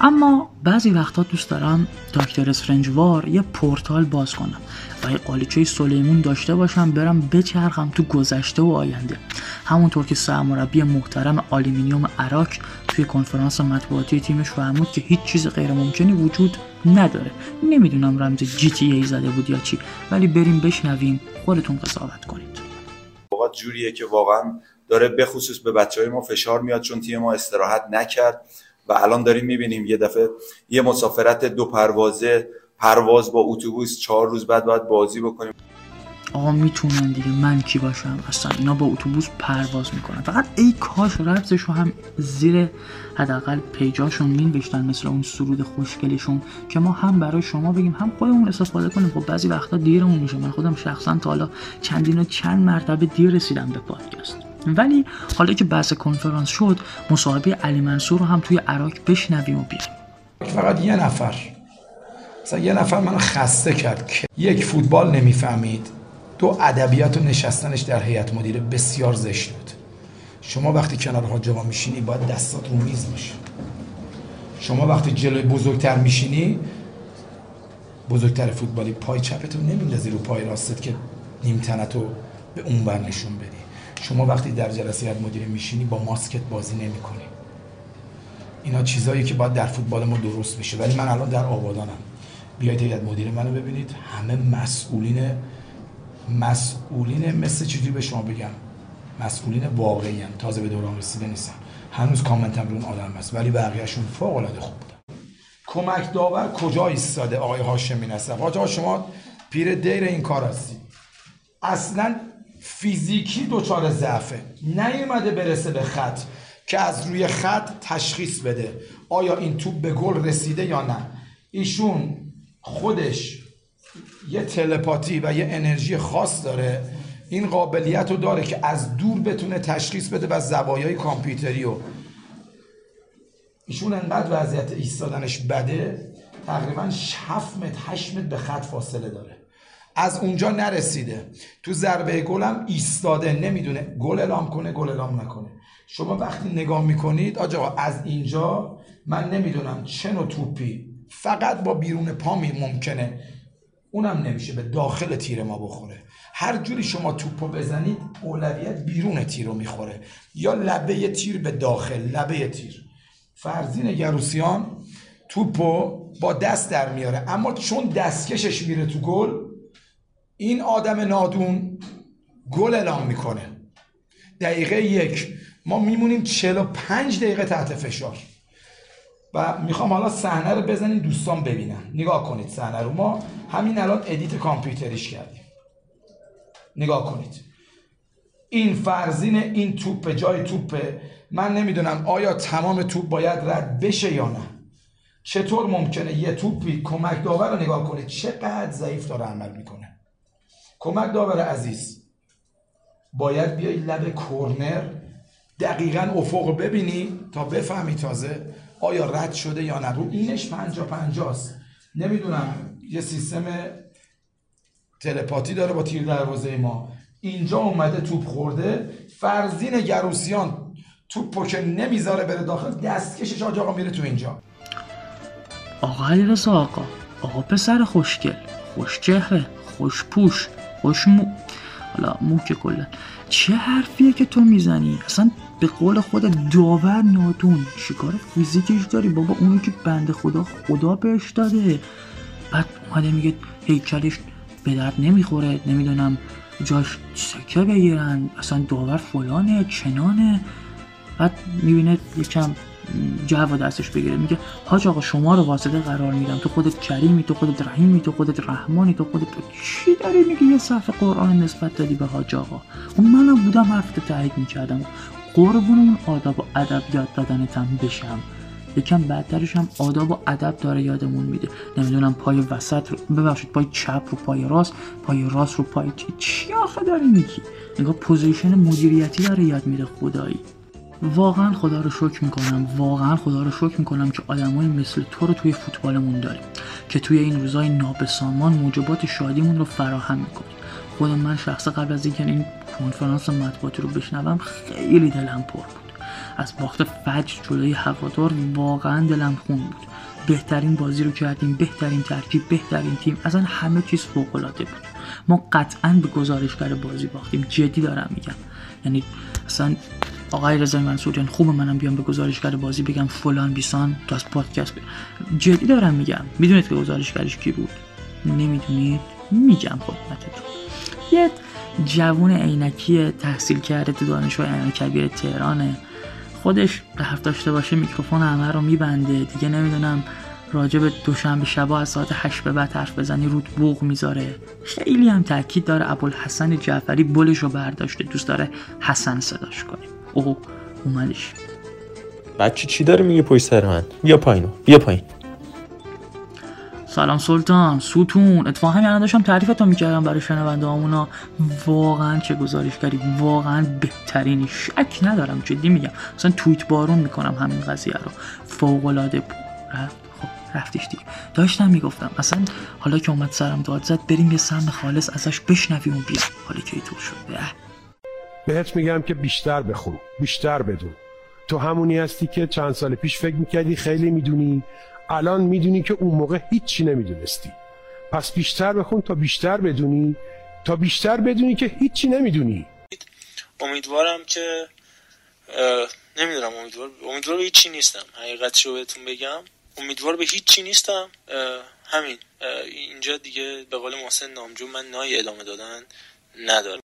[0.00, 4.60] اما بعضی وقتا دوست دارم دکتر Strange وار یه پورتال باز کنم
[5.04, 9.16] و یه قالیچه سلیمون داشته باشم برم بچرخم تو گذشته و آینده.
[9.64, 12.48] همونطور که سرمربی محترم آلومینیوم اراک
[12.88, 16.56] توی کنفرانس مطبوعاتی تیمش فرمود که هیچ چیز غیر ممکنی وجود
[16.86, 17.30] نداره.
[17.62, 19.78] نمی‌دونم رمز GTA زده بود یا چی
[20.10, 22.62] ولی بریم بشنویم خودتون قضاوت کنید.
[23.52, 24.60] جوریه که واقعا
[24.92, 28.40] داره به خصوص به بچه های ما فشار میاد چون تیم ما استراحت نکرد
[28.88, 30.28] و الان داریم می‌بینیم یه دفعه
[30.68, 32.48] یه مسافرت دو پروازه
[32.78, 35.52] پرواز با اتوبوس چهار روز بعد باید بازی بکنیم.
[36.32, 40.20] آقا می‌تونن دیگه من کی باشم؟ اصلا اینا با اتوبوس پرواز می‌کنن.
[40.20, 42.68] فقط ای کاش ربزش رو هم زیر
[43.14, 48.48] حداقل پیجاشون مینوشتن مثل اون سرود خوشگلشون که ما هم برای شما بگیم هم خودمون
[48.48, 49.12] استفاده کنیم.
[49.14, 50.36] خب بعضی وقتا دیرمون میشه.
[50.36, 51.50] من خودم شخصا تا حالا
[51.80, 54.51] چندین و چند مرتبه دیر رسیدم به پادکست.
[54.66, 55.04] ولی
[55.38, 56.78] حالا که بحث کنفرانس شد
[57.10, 60.02] مصاحبه علی منصور رو هم توی عراق بشنویم و بیایم
[60.54, 61.34] فقط یه نفر.
[62.44, 64.06] مثلا یه نفر منو خسته کرد.
[64.06, 65.86] که یک فوتبال نمی‌فهمید.
[66.38, 69.70] دو ادبیات و نشستنش در هیئت مدیره بسیار زشت بود.
[70.42, 73.32] شما وقتی کنار حاجبا میشینی باید دستات رو میز باشه.
[74.60, 76.58] شما وقتی جلوی بزرگتر میشینی
[78.10, 80.94] بزرگتر فوتبالی پای چپتو نمیندازی رو پای راستت که
[81.44, 82.04] نیم تنتو
[82.54, 83.71] به اون بر نشون بدی.
[84.02, 87.22] شما وقتی در جلسه هیئت مدیره میشینی با ماسکت بازی نمی‌کنی.
[88.62, 90.76] اینا چیزایی که باید در فوتبال ما درست بشه.
[90.76, 91.98] ولی من الان در آبادانم.
[92.58, 93.90] بیایید هیئت مدیره منو ببینید.
[93.90, 95.30] همه مسئولین
[96.40, 98.50] مسئولین مثل چیزی به شما بگم.
[99.20, 100.30] مسئولین واقعی هم.
[100.38, 101.54] تازه به دوران رسیده نیستن.
[101.92, 103.34] هنوز کامنتم رو اون آدم هست.
[103.34, 105.18] ولی بقیهشون فوق العاده خوب بودن.
[105.66, 109.06] کمک داور کجا ایستاده آقای هاشمی نصر؟ آقا شما
[109.50, 110.76] پیر دیر این کار هستی.
[111.62, 112.16] اصلا
[112.62, 114.40] فیزیکی دچار ضعفه.
[114.62, 116.20] نیومده برسه به خط
[116.66, 121.10] که از روی خط تشخیص بده آیا این توپ به گل رسیده یا نه.
[121.50, 122.16] ایشون
[122.60, 123.38] خودش
[124.30, 126.84] یه تلپاتی و یه انرژی خاص داره.
[127.28, 131.80] این قابلیت رو داره که از دور بتونه تشخیص بده و زوایای کامپیوتری رو.
[133.66, 136.12] ایشون انقدر وضعیت ایستادنش بده
[136.46, 136.90] تقریبا
[137.26, 139.41] 7 متر 8 متر به خط فاصله داره.
[139.96, 141.30] از اونجا نرسیده.
[141.62, 143.32] تو ضربه گلم ایستاده.
[143.32, 143.96] نمی‌دونه.
[143.98, 145.48] گل اعلام کنه گل اعلام نکنه.
[145.86, 150.86] شما وقتی نگاه می‌کنید آجا از اینجا من نمی‌دونم چه نوع توپی.
[151.10, 153.20] فقط با بیرون پا می ممکنه.
[153.90, 156.02] اونم نمیشه به داخل تیر ما بخوره.
[156.34, 160.00] هر جوری شما توپو بزنید اولویت بیرون تیر رو می‌خوره.
[160.34, 162.84] یا لبه تیر به داخل لبه تیر.
[163.34, 164.66] فرزین گروسیان
[165.28, 167.24] توپو با دست در میاره.
[167.28, 169.51] اما چون دستکشش میره تو گل
[170.42, 171.78] این آدم نادون
[172.50, 173.42] گل اعلام می‌کنه.
[174.40, 175.34] دقیقه یک.
[175.66, 178.18] ما میمونیم 45 دقیقه تحت فشار.
[179.34, 181.82] و می‌خوام حالا صحنه رو بزنین دوستان ببینن.
[181.94, 182.92] نگاه کنید صحنه رو.
[182.92, 185.40] ما همین الان ادیت کامپیوتریش کردیم.
[186.76, 187.40] نگاه کنید.
[188.48, 191.00] این فرزین این توپ جای توپه.
[191.30, 194.42] من نمی‌دونم آیا تمام توپ باید رد بشه یا نه.
[195.22, 199.81] چطور ممکنه یه توپی کمک داور رو نگاه کنید چقدر ضعیف داره عمل می‌کنه.
[200.84, 202.02] کمک داور عزیز.
[203.12, 204.82] باید بیای لب کورنر
[205.60, 209.92] دقیقا افق ببینی تا بفهمی تازه آیا رد شده یا نه.
[209.92, 211.54] رو اینش پنجا پنجاست.
[211.94, 213.44] نمی‌دونم یه سیستم
[215.00, 216.92] تلپاتی داره با تیر دروازه ما.
[217.20, 220.74] اینجا اومده توپ خورده فرزین گروسیان
[221.08, 224.42] توپو که نمی‌ذاره بره داخل دستکشش حاج آقا میره تو اینجا.
[225.80, 226.84] آقا علیرضا آقا
[227.22, 228.34] آقا پسر خوشگل
[228.74, 229.46] خوش چهره
[230.82, 231.26] خوش پوش خوش مو.
[231.96, 232.86] حالا مو که کلا.
[233.28, 235.30] چه حرفیه که تو می‌زنی؟ اصلا
[235.60, 241.30] به قول خود داور نادون چیکار فیزیکش داری؟ بابا اونو که بنده خدا خدا بهش
[241.30, 241.80] داده.
[242.52, 243.34] بعد اومده میگه
[243.66, 244.18] هیکلش
[244.64, 245.60] به درد نمی‌خوره.
[245.66, 246.18] نمی‌دونم
[246.64, 248.30] جاش سکه بگیرن.
[248.38, 250.40] اصلا داور فلانه چنانه.
[251.18, 252.54] بعد می‌بینه یکم
[253.26, 254.16] جو دستش بگیره.
[254.16, 256.38] میگه حاج آقا شما رو واسطه قرار میدم.
[256.38, 259.26] تو خودت کریمی تو خودت رحیمی تو خودت رحمانی تو خودت
[259.64, 262.62] چی داری میگه یه صفحه قرآن نسبت دادی به حاج آقا.
[262.96, 264.80] اون منم بودم حرفت تایید می‌کردم.
[265.34, 268.18] قربون اون آداب و ادب یاد دادنتم بشم.
[268.76, 271.48] یکم بعدترش هم آداب و ادب داره یادمون میده.
[271.76, 274.72] نمی‌دونم پای وسط رو ببخشید پای چپ رو پای راست
[275.06, 277.42] پای راست رو پای چی؟ آخه داری میگی؟
[277.78, 280.40] نگاه position مدیریتی داره یاد میده خدایی.
[281.02, 285.34] واقعا خدا رو شکر می‌کنم واقعا خدا رو شکر می‌کنم که آدمایی مثل تو رو
[285.34, 286.42] توی فوتبالمون داریم
[286.88, 290.56] که توی این روزای نابسامان موجبات شادیمون رو فراهم می‌کنیم.
[290.98, 292.44] خود من شخصا قبل از اینکه این
[292.78, 295.92] کنفرانس مطبوعاتی رو بشنوم خیلی دلم پر بود.
[296.36, 299.76] از باخت فجر جلوی هوادار واقعا دلم خون بود.
[300.26, 304.82] بهترین بازی رو کردیم بهترین ترکیب بهترین تیم اصلا همه چیز فوق العاده بود.
[305.28, 308.34] ما قطعا به گزارشگر بازی باختیم جدی دارم میگم.
[308.84, 309.04] یعنی
[309.46, 309.76] اصلا
[310.34, 314.74] آقای رضا منصور خوب منم بیام به گزارشگر بازی بگم فلان بیسان تو از پادکست
[315.38, 316.24] جدی دارم میگم.
[316.38, 317.70] می‌دونید که گزارشگرش کی بود؟
[318.26, 319.00] نمی‌دونید؟
[319.30, 320.44] میگم خدمتتون.
[321.12, 321.30] یه
[321.84, 325.76] جوون عینکی تحصیل کرده تو دانشگاه عین کبیر تهرانه.
[326.42, 329.24] خودش حرف داشته باشه میکروفون همه رو میبنده.
[329.24, 330.04] دیگه نمی‌دونم
[330.52, 334.34] راجع به دوشنبه شبا از ساعت 8 به بعد حرف بزنی رود بوق می‌ذاره.
[334.64, 338.04] خیلی هم تاکید داره ابوالحسن جعفری بلش رو برداشته.
[338.04, 338.50] دوست داره
[338.80, 339.88] حسن صداش کنیم.
[340.14, 340.36] اوه
[340.84, 341.32] اومدش.
[342.38, 345.02] بچه چی داره میگه پشت سر من؟ بیا پایین بیا پایین.
[346.86, 351.08] سلام سلطان ستون اتفاقا همین الان داشتم تعریفتو می‌کردم برای شنونده همونا
[351.66, 355.90] واقعا چه گزارشگری واقعا بهترینی شک ندارم جدی میگم.
[356.16, 358.10] اصلا توییت بارون می‌کنم همین قضیه رو.
[358.46, 359.36] فوق العاده بود
[359.74, 359.96] رفت.
[360.20, 361.02] خب رفتش دیگه.
[361.34, 362.38] داشتم می‌گفتم اصلا
[362.78, 366.60] حالا که اومد سرم داد زد بریم یه سم خالص ازش بشنویم و بیا حالا
[366.60, 367.38] که طور شد؟
[368.46, 370.96] بهت میگم که بیشتر بخون بیشتر بدون.
[371.48, 374.62] تو همونی هستی که چند سال پیش فکر می‌کردی خیلی می‌دونی
[375.10, 377.52] الان می‌دونی که اون موقع هیچی نمی‌دونستی.
[378.12, 380.16] پس بیشتر بخون تا بیشتر بدونی
[380.64, 382.66] تا بیشتر بدونی که هیچی نمی‌دونی.
[383.60, 384.66] امیدوارم که
[386.16, 388.04] نمی‌دونم امیدوار امیدوار به هیچی نیستم.
[388.12, 389.42] حقیقتشو رو بهتون بگم.
[389.76, 391.08] امیدوار به هیچی نیستم.
[391.84, 392.18] همین.
[392.64, 395.82] اینجا دیگه به قول محسن نامجو من نای ادامه دادن
[396.46, 396.80] ندارم.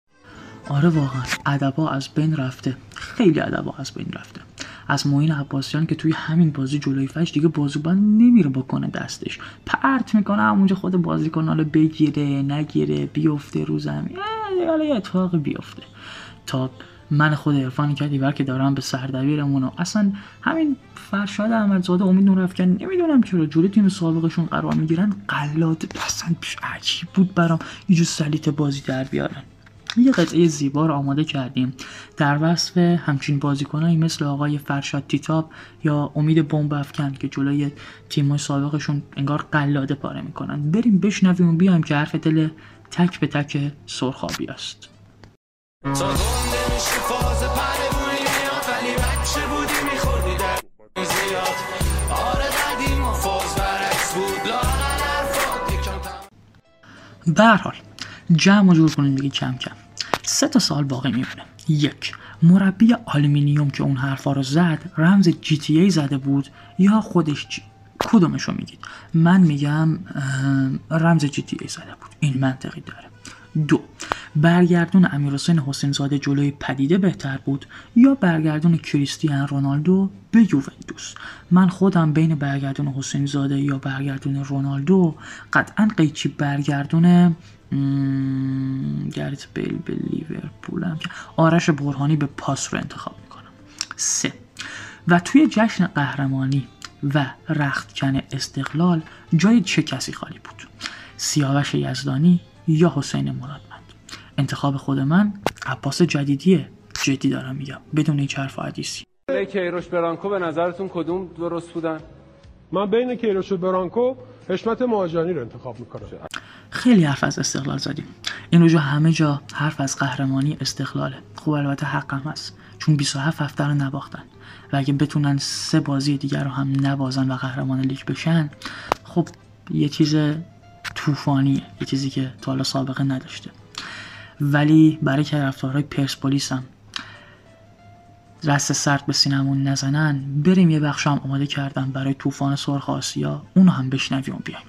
[0.68, 1.22] آره واقعا.
[1.46, 2.76] ادبا از بین رفته.
[2.94, 4.40] خیلی ادبا از بین رفته.
[4.88, 9.38] از معین عباسیان که توی همین بازی جلوی فش دیگه بازوبند نمیره بکنه دستش.
[9.66, 14.18] پرت می‌کنه همونجا خود بازیکن حالا بگیره نگیره بیفته رو زمین
[14.68, 15.82] حالا یه اتفاق بیفته.
[16.46, 16.70] تا
[17.10, 20.12] من خود عرفانی کردی که دارم به سردبیرمون و اصلا
[20.42, 20.76] همین
[21.10, 27.34] فرشاد احمدزاده امید نورافکن نمی‌دونم چرا جلوی تیم سابقشون قرار می‌گیرن قلاده اصلا عجیب بود
[27.34, 27.58] برام.
[27.88, 29.42] یه جو سلیت بازی در بیارن.
[29.96, 31.74] یه قطعه زیبا رو آماده کردیم.
[32.16, 35.50] در وصف همچین بازیکنایی مثل آقای فرشاد تیتاب
[35.84, 37.72] یا امید بمب افکن که جلوی
[38.08, 40.70] تیم‌های سابقشون انگار قلاده پاره می‌کنن.
[40.70, 42.48] بریم بشنویم و بیایم که حرف دل
[42.90, 44.88] تک به تک سرخابی است.
[57.26, 57.74] به حال
[58.32, 59.83] جمع جور کنیم دیگه کم کم.
[60.26, 61.42] سه تا سال باقی میمونه.
[61.68, 66.48] یک مربی آلومینیوم که اون حرفا رو زد رمز GTA زده بود
[66.78, 67.62] یا خودش جی
[67.98, 68.78] کدومشو میگید؟
[69.14, 69.98] من میگم
[70.90, 72.10] رمز GTA زده بود.
[72.20, 73.04] این منطقی داره.
[73.68, 73.80] دو
[74.36, 81.14] برگردون امیرحسین حسین زاده جلوی پدیده بهتر بود یا برگردون کریستیان رونالدو به یوونتوس؟
[81.50, 85.14] من خودم بین برگردون حسین زاده یا برگردون رونالدو
[85.52, 87.36] قطعا قیچی برگردون
[89.14, 93.50] گرت بیل به لیورپول هم که آرش برهانی به پاس رو انتخاب می‌کنم.
[93.96, 94.32] سه.
[95.08, 96.68] و توی جشن قهرمانی
[97.14, 99.02] و رختکن استقلال
[99.36, 100.68] جای چه کسی خالی بود؟
[101.16, 103.92] سیاوش یزدانی یا حسین مرادمند؟
[104.38, 105.32] انتخاب خود من
[105.66, 106.68] عباس جدیدیه.
[107.02, 107.80] جدی دارم میگم.
[107.96, 109.04] بدون هیچ حرف حدیثی.
[109.52, 111.98] کیروش برانکو به نظرتون کدوم درست بودن؟
[112.72, 114.14] من بین کیروش و برانکو
[114.48, 116.02] حشمت مهاجرانی رو انتخاب می‌کنم
[116.70, 118.06] خیلی حرف از استقلال زدیم.
[118.50, 121.16] این روزا همه جا حرف از قهرمانی استقلاله.
[121.36, 122.56] خوب البته حقم هست.
[122.78, 124.22] چون 27 هفته رو نباختن.
[124.72, 128.50] و اگه بتونن سه بازی دیگر رو هم نبازن و قهرمان لیگ بشن
[129.04, 129.28] خب
[129.70, 130.16] یه چیز
[130.94, 131.62] طوفانیه.
[131.80, 133.50] یه چیزی که تا حالا سابقه نداشته.
[134.40, 136.64] ولی برای که رفتارهای پرسپولیس هم
[138.48, 143.42] دست سرد به سینمون نزنن بریم یه بخش هم آماده کردم برای طوفان سرخ آسیا.
[143.56, 144.64] اونو هم بشنویم بیایم.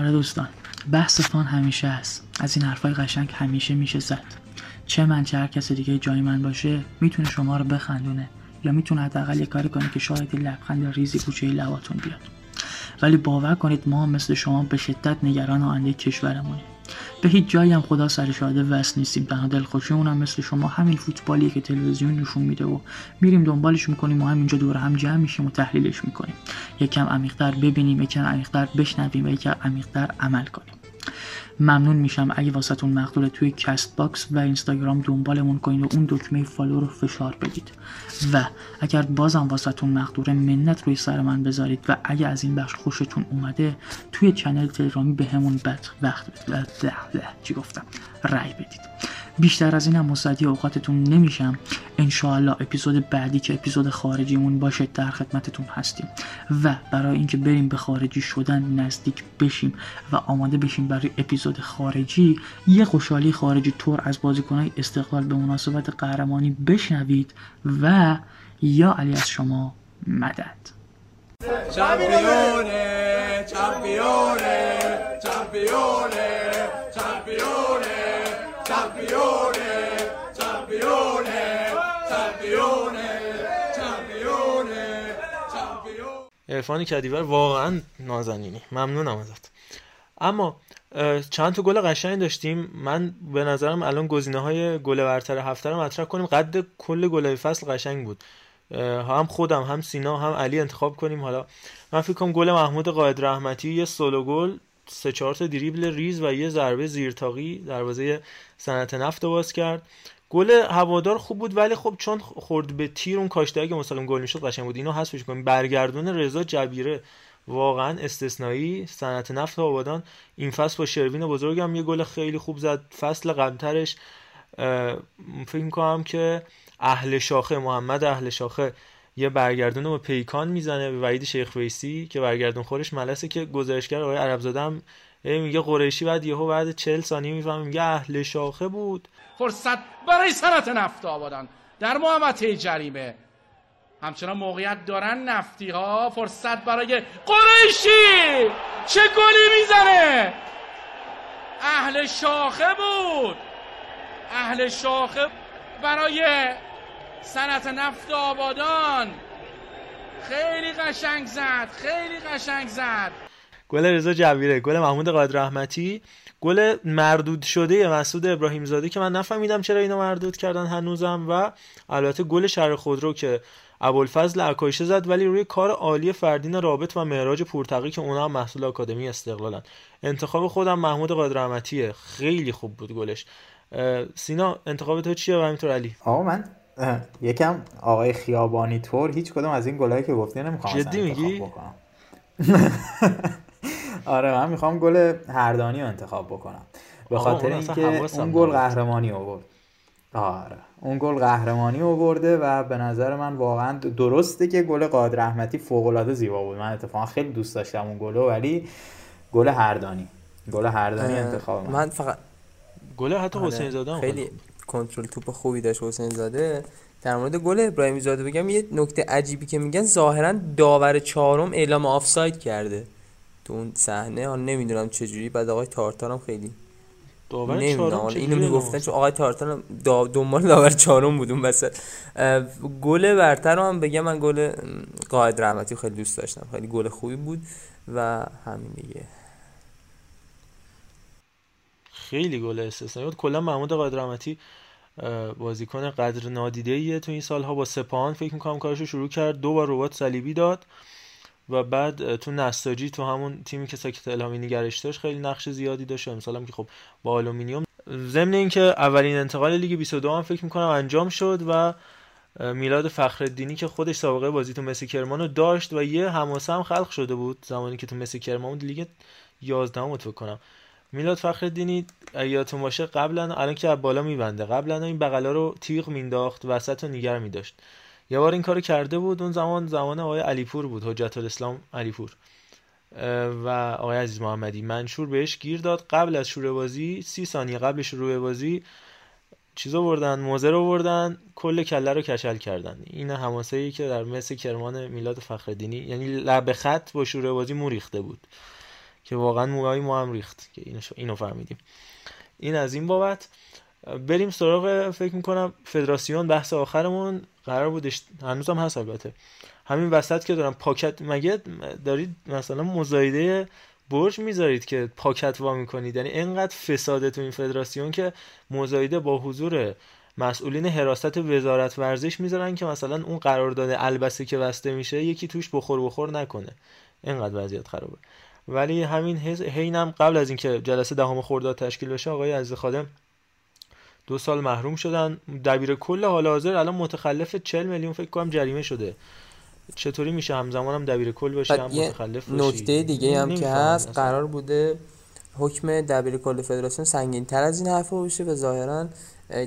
[0.00, 0.48] آره دوستان
[0.92, 2.28] بحث فان همیشه هست.
[2.40, 4.24] از این حرفای قشنگ همیشه میشه زد.
[4.86, 8.28] چه من چه هر کس دیگه جای من باشه می‌تونه شما رو بخندونه
[8.64, 12.20] یا می‌تونه حداقل یه کاری کنه که شاید لبخند ریزی کوچه لباتون بیاد.
[13.02, 16.64] ولی باور کنید ما مثل شما به شدت نگران آینده کشورمونیم.
[17.22, 19.24] به هیچ جایی هم خدا سر شاهده وصل نیستیم.
[19.24, 22.78] تنها دلخوشیمون هم مثل شما همین فوتبالیه که تلویزیون نشون میده و
[23.20, 26.34] میریم دنبالش می‌کنیم و همینجا دور هم جمع میشیم و تحلیلش می‌کنیم.
[26.80, 30.74] یکم عمیقتر ببینیم یکم عمیقتر بشنویم و یکم عمیقتر عمل کنیم.
[31.60, 36.80] ممنون میشم اگه واسهتون مقدور توی Castbox و اینستاگرام دنبالمون کنید و اون دکمه follow
[36.80, 37.70] رو فشار بدید.
[38.32, 38.44] و
[38.80, 43.26] اگر بازم واسهتون مقدور منت روی سر من بذارید و اگه از این بخش خوشتون
[43.30, 43.76] اومده
[44.12, 47.82] توی channel تلگرامی به همون بد وقت ده ده چی گفتم؟
[48.22, 48.80] رای بدید.
[49.40, 51.58] بیشتر از اینم مصدع اوقاتتون نمیشم.
[51.98, 56.08] انشاءالله اپیزود بعدی که اپیزود خارجیمون باشه در خدمتتون هستیم.
[56.64, 59.74] و برای اینکه بریم به خارجی شدن نزدیک بشیم
[60.12, 65.90] و آماده بشیم برای اپیزود خارجی یه خوشحالی خارجی طور از بازیکنهای استقلال به مناسبت
[65.98, 67.34] قهرمانی بشنوید
[67.82, 68.16] و
[68.62, 69.74] یا علی از شما
[70.06, 70.80] مدد.
[71.76, 74.58] Campione, campione,
[75.24, 76.28] campione,
[76.96, 77.89] campione,
[78.80, 79.72] campione,
[80.38, 81.40] campione,
[83.78, 84.80] campione.
[86.48, 88.62] عرفان کدیور واقعا نازنینی.
[88.72, 89.50] ممنونم ازت.
[90.20, 90.56] اما
[91.30, 92.70] چند تا گل قشنگ داشتیم.
[92.74, 96.26] من به نظرم الان گزینه های گل برتر هفته رو مطرح کنیم.
[96.26, 98.24] قد کل گل فصل قشنگ بود.
[99.08, 101.20] هم خودم هم سینا هم علی انتخاب کنیم.
[101.20, 101.46] حالا
[101.92, 104.58] من فکر کنم گل محمود قائد رحمتی یه سولو گل.
[104.92, 108.22] سه چهار تا دریبل ریز و یه ضربه زیرتاقی دروازه
[108.58, 109.82] صنعت نفت باز کرد.
[110.30, 114.20] گل هوادار خوب بود ولی خب چون خورد به تیر اون کاشته اگه مستقیم گل
[114.20, 114.76] می‌شد قشنگ بود.
[114.76, 117.02] اینو حذفش کنیم برگردون رضا جبیره.
[117.48, 118.86] واقعا استثنایی.
[118.86, 120.02] صنعت نفت آبادان
[120.36, 122.80] این فصل با شروین بزرگم یه گل خیلی خوب زد.
[123.00, 123.96] فصل قبلترش
[125.46, 126.42] فکر می‌کنم که
[126.80, 128.72] اهل شاخه محمد اهل شاخه
[129.16, 134.02] یه برگردون با پیکان می‌زنه به وحید شیخ ویسی که برگردون خورش ملسه که گزارشگر
[134.02, 134.82] آقای عربزاده هم
[135.24, 139.08] میگه قریشی بعد یهو بعد 40 ثانیه می‌فهمه میگه اهل شاخه بود.
[139.38, 139.78] فرصت
[140.08, 141.48] برای صنعت نفت آبادان.
[141.80, 143.14] در محمد جریمه.
[144.02, 148.50] همچنان موقعیت دارن نفتی ها فرصت برای قریشی.
[148.86, 150.32] چه گلی می‌زنه؟
[151.60, 153.36] اهل شاخه بود.
[154.32, 155.26] اهل شاخه
[155.82, 156.48] برای
[157.22, 159.08] صنعت نفت آبادان.
[160.22, 163.12] خیلی قشنگ زد خیلی قشنگ زد.
[163.68, 166.02] گل رضا جبیره گل محمود قائد رحمتی
[166.40, 171.50] گل مردود شده مسعود ابراهیم زاده که من نفهمیدم چرا اینو مردود کردن هنوزم و
[171.88, 173.40] البته گل شهر خودرو که
[173.80, 178.32] ابوالفضل عکایشه زد ولی روی کار عالی فردین رابط و معراج پورتقی که اونا هم
[178.32, 179.62] محصول آکادمی استقلالن.
[180.02, 183.26] انتخاب خودم محمود قائد رحمتیه خیلی خوب بود گلش.
[184.14, 186.44] سینا انتخاب تو چیه و همینطور علی؟ آقا من
[187.20, 191.40] یکم آقای خیابانی طور هیچ کدوم از این گلایی که گفتی نمی‌خوام جدی انتخاب میگی؟
[191.40, 191.74] بکنم.
[194.16, 196.62] آره من می‌خوام گل هردانی رو انتخاب بکنم.
[197.10, 198.50] به خاطر اینکه اون گل.
[198.50, 199.44] قهرمانی آورد.
[200.14, 205.58] آره اون گل قهرمانی آورده و به نظر من واقعا درسته که گل قائد رحمتی
[205.58, 206.58] فوق العاده زیبا بود.
[206.58, 208.68] من اتفاقا خیلی دوست داشتم اون گلو ولی
[209.32, 210.08] گل هردانی.
[210.52, 211.72] گل هردانی انتخاب من.
[211.72, 212.18] من فقط
[212.96, 214.30] گل حتی آره، حسین زاده خیلی
[214.72, 216.64] کنترل توپ خوبی داشت حسین زاده.
[217.02, 221.86] در مورد گل ابراهیمی زاده بگم یه نکته عجیبی که میگن ظاهرا داور چهارم اعلام
[221.86, 222.86] آفساید کرده
[223.44, 224.28] تو اون صحنه.
[224.28, 225.28] حالا نمی‌دونم چجوری.
[225.28, 226.50] بعد آقای تارتار هم خیلی
[227.30, 231.52] داور چهارم اینو می‌گفتن چون آقای تارتار هم دا دنبال داور چهارم بود اون
[232.16, 232.40] اه،
[232.80, 236.46] گل برتر هم بگم من گل ام، قائد رحمتی خیلی دوست داشتم.
[236.52, 237.42] خیلی گل خوبی بود
[237.94, 239.04] و همین دیگه.
[241.92, 243.16] خیلی گل استثنایی بود.
[243.16, 244.38] کلا محمود قائد رحمتی
[245.38, 248.14] بازیکن قدر نادیده ایه تو این سالها با سپاهان.
[248.14, 249.40] فکر می‌کنم کارشو شروع کرد.
[249.40, 250.66] دو بار رباط صلیبی داد
[251.48, 256.08] و بعد تو نساجی تو همون تیمی که ساکت الهامی نگرش خیلی نقش زیادی داشت.
[256.08, 256.68] امسال که خب
[257.02, 257.64] با آلومینیوم.
[257.88, 261.74] ضمن اینکه اولین انتقال لیگ 22 هم فکر می‌کنم انجام شد و
[262.54, 266.62] میلاد فخرالدینی که خودش سابقه بازی تو مس کرمان رو داشت و یه حماسه هم
[266.62, 268.64] خلق شده بود زمانی که تو مس کرمان بود.
[268.64, 268.86] لیگ
[269.42, 270.38] 11 هم فکر کنم.
[270.92, 274.44] میلاد فخرالدینی یادتون باشه قبلا الان که بالا میبنده.
[274.44, 277.54] قبلا این بغلا رو تیغ مینداخت وسط رو نیگر میداشت.
[278.10, 282.16] یه بار این کارو کرده بود اون زمان زمان آقای علیپور بود حجت الاسلام علیپور
[283.44, 283.48] و
[283.78, 284.62] آقای عزیز محمدی.
[284.62, 285.86] منشور بهش گیر داد.
[285.90, 288.62] قبل از شروع بازی سی ثانیه قبل شروع بازی
[289.54, 292.82] چیزا بردن موزه رو بردن کل کله رو کچل کردن.
[292.86, 297.68] این حماسه که در مس کرمان میلاد فخردینی یعنی لب خط با شروع بازی مو
[297.68, 298.26] ریخته بود.
[299.04, 301.58] که واقعا موهای ما هم ریخت که اینو, اینو فهمیدیم.
[302.38, 303.28] این از این بابت
[304.06, 308.02] بریم سراغ فکر می‌کنم فدراسیون بحث آخرمون قرار بودش.
[308.22, 309.12] هنوزم هست البته.
[309.64, 311.42] همین وسط که دارم پاکت مگه
[311.84, 313.48] دارید مثلا مزایده
[313.90, 318.12] برج می‌ذارید که پاکت وا می‌کنید؟ یعنی انقدر فساده تو این فدراسیون که
[318.50, 319.74] مزایده با حضور
[320.18, 325.50] مسئولین حراست وزارت ورزش می‌ذارن که مثلا اون قرارداد البسه که بسته میشه یکی توش
[325.52, 326.52] بخور بخور نکنه.
[327.04, 327.96] انقدر وضعیت خرابه.
[328.48, 332.86] ولی همین هینم قبل از اینکه جلسه دهم خرداد تشکیل بشه آقای عزیز خادم
[334.06, 335.20] دو سال محروم شدن.
[335.44, 338.94] دبیر کل حال حاضر الان متخلف 40 میلیون فکر کنم جریمه شده.
[339.74, 343.88] چطوری میشه همزمان هم دبیر کل باشه هم متخلف باشی نکته دیگه هم که هست
[343.88, 344.02] اصلا.
[344.02, 344.78] قرار بوده
[345.38, 348.88] حکم دبیر کل فدراسیون سنگین تر از این حرفا باشه و ظاهرا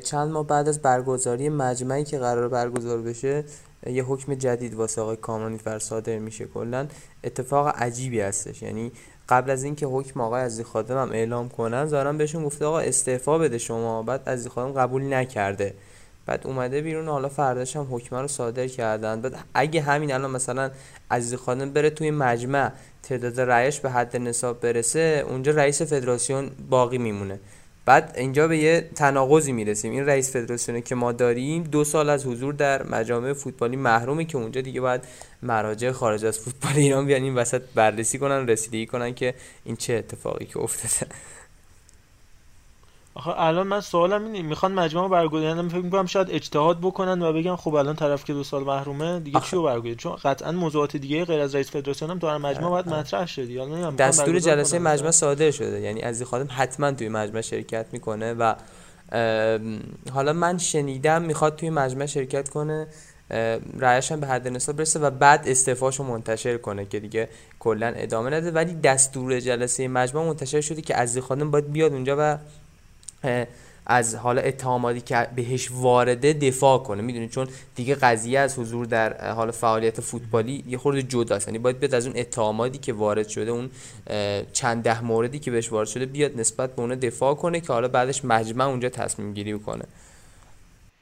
[0.03, 3.43] چند ماه بعد از برگزاری مجمعی که قرار برگزار بشه
[3.87, 6.45] یه حکم جدید واسه آقای کامرانی فر صادر میشه.
[6.45, 6.87] کلا
[7.23, 8.61] اتفاق عجیبی هستش.
[8.61, 8.91] یعنی
[9.29, 13.37] قبل از اینکه حکم آقای عزیز خادم هم اعلام کنن ظاهرا بهشون گفته آقا استعفا
[13.37, 14.03] بده شما.
[14.03, 15.73] بعد عزیز خادم قبول نکرده.
[16.25, 19.21] بعد اومده بیرون حالا فرداش هم حکمه رو صادر کردن.
[19.21, 20.71] بعد اگه همین الان مثلا
[21.11, 22.71] عزیز خانم بره توی مجمع
[23.03, 27.39] تعداد رأیش به حد نصاب برسه اونجا رئیس فدراسیون باقی میمونه.
[27.85, 29.91] بعد اینجا به یه تناقضی می‌رسیم.
[29.91, 34.37] این رئیس فدراسیونی که ما داریم دو سال از حضور در مجامع فوتبالی محرومه که
[34.37, 35.01] اونجا دیگه باید
[35.41, 39.33] مراجع خارج از فوتبال ایران بیان این وسط بررسی کنن رسیدگی کنن که
[39.63, 41.11] این چه اتفاقی که افتاده.
[43.15, 47.55] آخه الان من سوالم اینه می‌خوان مجمع برگزار فکر می‌کنم شاید اجتهاد بکنن و بگن
[47.55, 51.39] خب الان طرف که دو سال محرومه دیگه چی رو چون قطعا موضوعات دیگه غیر
[51.39, 55.81] از رئیس فدراسیون هم تو مجمع باید مطرح شد حالا دستور جلسه مجمع صادر شده.
[55.81, 58.55] یعنی از خادم حتما توی مجمع شرکت می‌کنه و
[60.13, 62.87] حالا من شنیدم می‌خواد توی مجمع شرکت کنه
[63.79, 67.29] رأیش هم به حد نصاب برسه و بعد استعفاشو منتشر کنه که دیگه
[67.59, 68.51] کلا ادامه نده.
[68.51, 72.37] ولی دستور جلسه مجمع منتشر شده که عزیز خانم باید بیاد اونجا و
[73.85, 77.01] از حالا اتهاماتی که بهش وارده دفاع کنه.
[77.01, 81.47] می‌دونید چون دیگه قضیه از حضور در حال فعالیت فوتبالی یه خورده جداست.
[81.47, 83.69] یعنی باید بیاد از اون اتهاماتی که وارد شده اون
[84.53, 87.87] چند ده موردی که بهش وارد شده بیاد نسبت به اون دفاع کنه که حالا
[87.87, 89.85] بعدش مجمع اونجا تصمیم گیری کنه.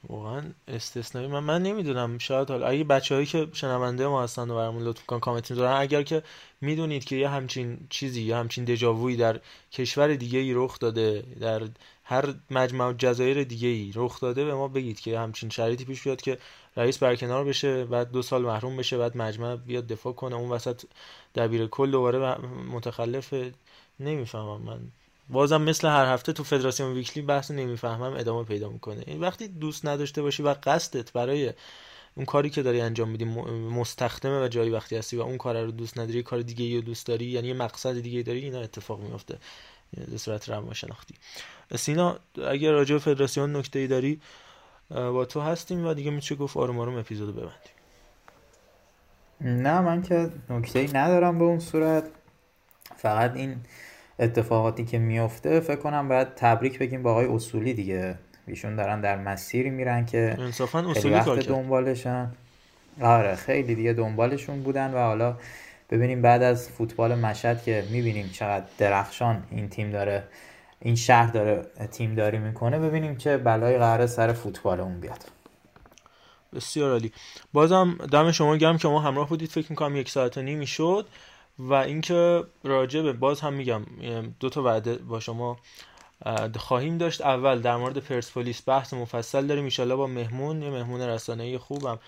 [0.08, 1.28] واقعا استثنایی.
[1.28, 2.18] من من نمی‌دونم.
[2.18, 6.02] شاید حالا اگه بچههایی که شنونده ما هستن و برامون لطف کن کامنت می‌ذارن اگر
[6.02, 6.22] که
[6.60, 9.40] می‌دونید که یه همچین چیزی یه همچین دژاوویی در
[9.72, 11.62] کشور دیگه ای رخ داده در
[12.04, 16.20] هر مجمع جزایر دیگه ای رخ داده به ما بگید که همچین شرایطی پیش بیاد
[16.20, 16.38] که
[16.76, 20.34] رئیس برکنار بشه بعد دو سال محروم بشه بعد مجمع بیاد دفاع کنه.
[20.36, 20.82] اون وسط
[21.34, 22.38] دبیر کل دوباره
[22.72, 23.34] متخلف.
[24.00, 24.62] نمی‌فهمم.
[24.62, 24.80] من
[25.32, 29.04] بازم مثل هر هفته تو فدراسیون ویکلی بحث نمی‌فهمم ادامه پیدا می‌کنه.
[29.06, 31.52] این وقتی دوست نداشته باشی و قصدت برای
[32.14, 35.70] اون کاری که داری انجام میدی مستخدمه و جایی وقتی هستی و اون کار رو
[35.70, 39.38] دوست نداری کار دیگه رو دوست داری یعنی یه مقصد دیگه داری اینا اتفاق میفته
[40.10, 41.14] به صورت روانشناختی.
[41.76, 42.18] سینا
[42.48, 44.20] اگر راجع به فدراسیون نکته ای داری
[44.90, 47.72] با تو هستیم و دیگه میشه گفت آروم آروم اپیزودو ببندیم.
[49.40, 52.04] نه من که نکته ای ندارم به اون صورت.
[52.96, 53.56] فقط این
[54.18, 58.14] اتفاقاتی که میفته فکر کنم باید تبریک بگیم با آقای اصولی دیگه.
[58.46, 62.30] ایشون دارن در مسیری میرن که انصافا اصولی کار دنبالشن.
[63.00, 65.36] آره خیلی دیگه دنبالشون بودن و حالا
[65.90, 70.24] ببینیم بعد از فوتبال مشهد که می‌بینیم چقدر درخشان این تیم داره
[70.80, 75.24] این شهر داره تیم داری می‌کنه ببینیم چه بلایی قراره سر فوتبال اون بیاد.
[76.54, 77.12] بسیار عالی.
[77.52, 79.50] بازم دم شما گرم که ما همراه بودید.
[79.50, 81.06] فکر می‌کنم یک ساعت و نیمی شد
[81.58, 83.82] و اینکه راجع به باز هم میگم
[84.40, 85.56] دو تا وعده با شما
[86.56, 87.20] خواهیم داشت.
[87.20, 89.68] اول در مورد پرسپولیس بحث مفصل داریم.
[89.78, 91.98] ان با مهمون یه مهمون رسانه‌ای خوبم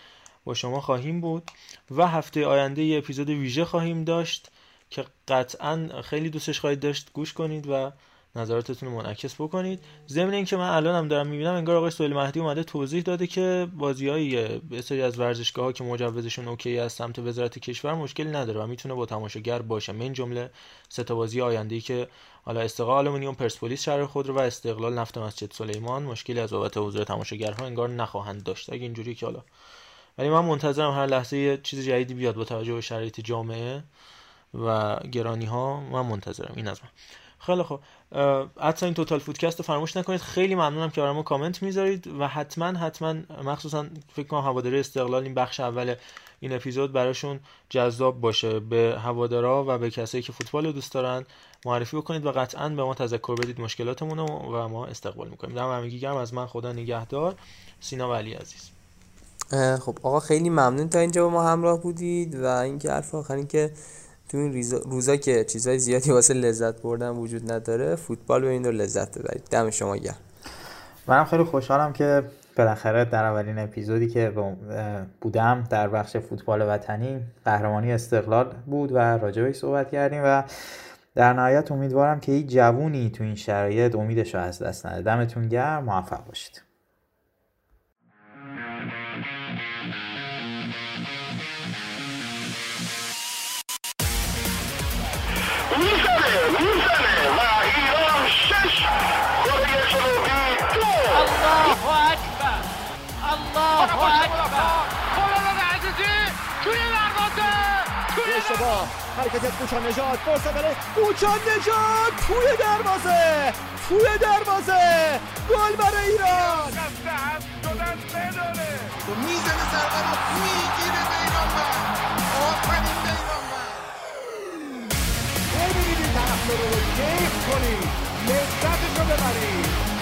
[0.44, 1.50] با شما خواهیم بود.
[1.90, 4.50] و هفته آینده یه اپیزود ویژه خواهیم داشت
[4.90, 7.10] که قطعا خیلی دوستش خواهید داشت.
[7.12, 7.92] گوش کنید و
[8.36, 9.80] نظراتتون رو منعکس بکنید.
[10.08, 14.58] ضمن اینکه من الانم دارم می‌بینم انگار آقای سهیل مهدی اومده توضیح داده که بازیای
[14.58, 18.66] به سری از ورزشگاه ها که مجوزشون اوکی از سمت وزارت کشور مشکلی نداره و
[18.66, 19.92] می‌تونه با تماشاگر باشه.
[19.92, 20.50] من جمله
[20.88, 22.08] سه تا بازی آینده که
[22.42, 27.04] حالا استقلال آلومینیوم پرسپولیس شهر خودرو و استقلال نفت مسجد سلیمان مشکلی از بابت حضور
[27.04, 28.72] تماشاگرها انگار نخواهند داشت.
[28.72, 29.42] اگه اینجوری که حالا.
[30.18, 33.82] ولی من منتظرم هر لحظه یه چیز جدیدی بیاد با توجه به شرایط جامعه
[34.54, 36.52] و گرانی ها من منتظرم.
[36.56, 36.90] این از من.
[37.46, 37.80] خیلی خوب.
[38.60, 40.20] حتی این Total Footcast رو فراموش نکنید.
[40.20, 43.14] خیلی ممنونم که برای کامنت می‌ذارید و حتما حتما
[43.44, 45.94] مخصوصا فکر کنم هوادارای استقلال این بخش اول
[46.40, 48.60] این اپیزود براشون جذاب باشه.
[48.60, 51.26] به هوادارا و به کسایی که فوتبال رو دوست دارن
[51.66, 55.56] معرفی بکنید و قطعا به ما تذکر بدید مشکلاتمون رو و ما استقبال می‌کنیم.
[55.56, 56.16] دم همگی گرم.
[56.16, 57.34] از من خدا نگهدار.
[57.80, 58.70] سینا ولی عزیز.
[59.80, 63.70] خب آقا خیلی ممنون تا اینجا با ما همراه بودید و اینکه حرف آخرین که
[64.34, 68.70] تو این روزا که چیزهای زیادی واسه لذت بردن وجود نداره فوتبال به این رو
[68.70, 69.42] لذت ببرید.
[69.50, 70.16] دم شما گرم.
[71.06, 72.22] منم خیلی خوشحالم که
[72.56, 74.32] بالاخره در اولین اپیزودی که
[75.20, 80.42] بودم در بخش فوتبال وطنی قهرمانی استقلال بود و راجع صحبت کردیم و
[81.14, 85.02] در نهایت امیدوارم که هیچ جوونی تو این شرایط امیدش رو از دست نده.
[85.02, 86.62] دمتون گرم موفق باشید.
[108.50, 108.88] اشتباه.
[109.16, 113.52] حرکت کوچان نجات فرصت برای کوچان نجات توی دروازه.
[113.88, 115.20] توی دروازه.
[115.50, 116.72] گل برای ایران.
[119.26, 121.98] می‌زنه ضربه رو می‌گیره بیرانوند
[122.44, 123.74] آفرین بیرانوند
[125.54, 127.88] ببینید این طرفدار رو کیف کنید
[128.28, 129.93] لذتش رو ببرید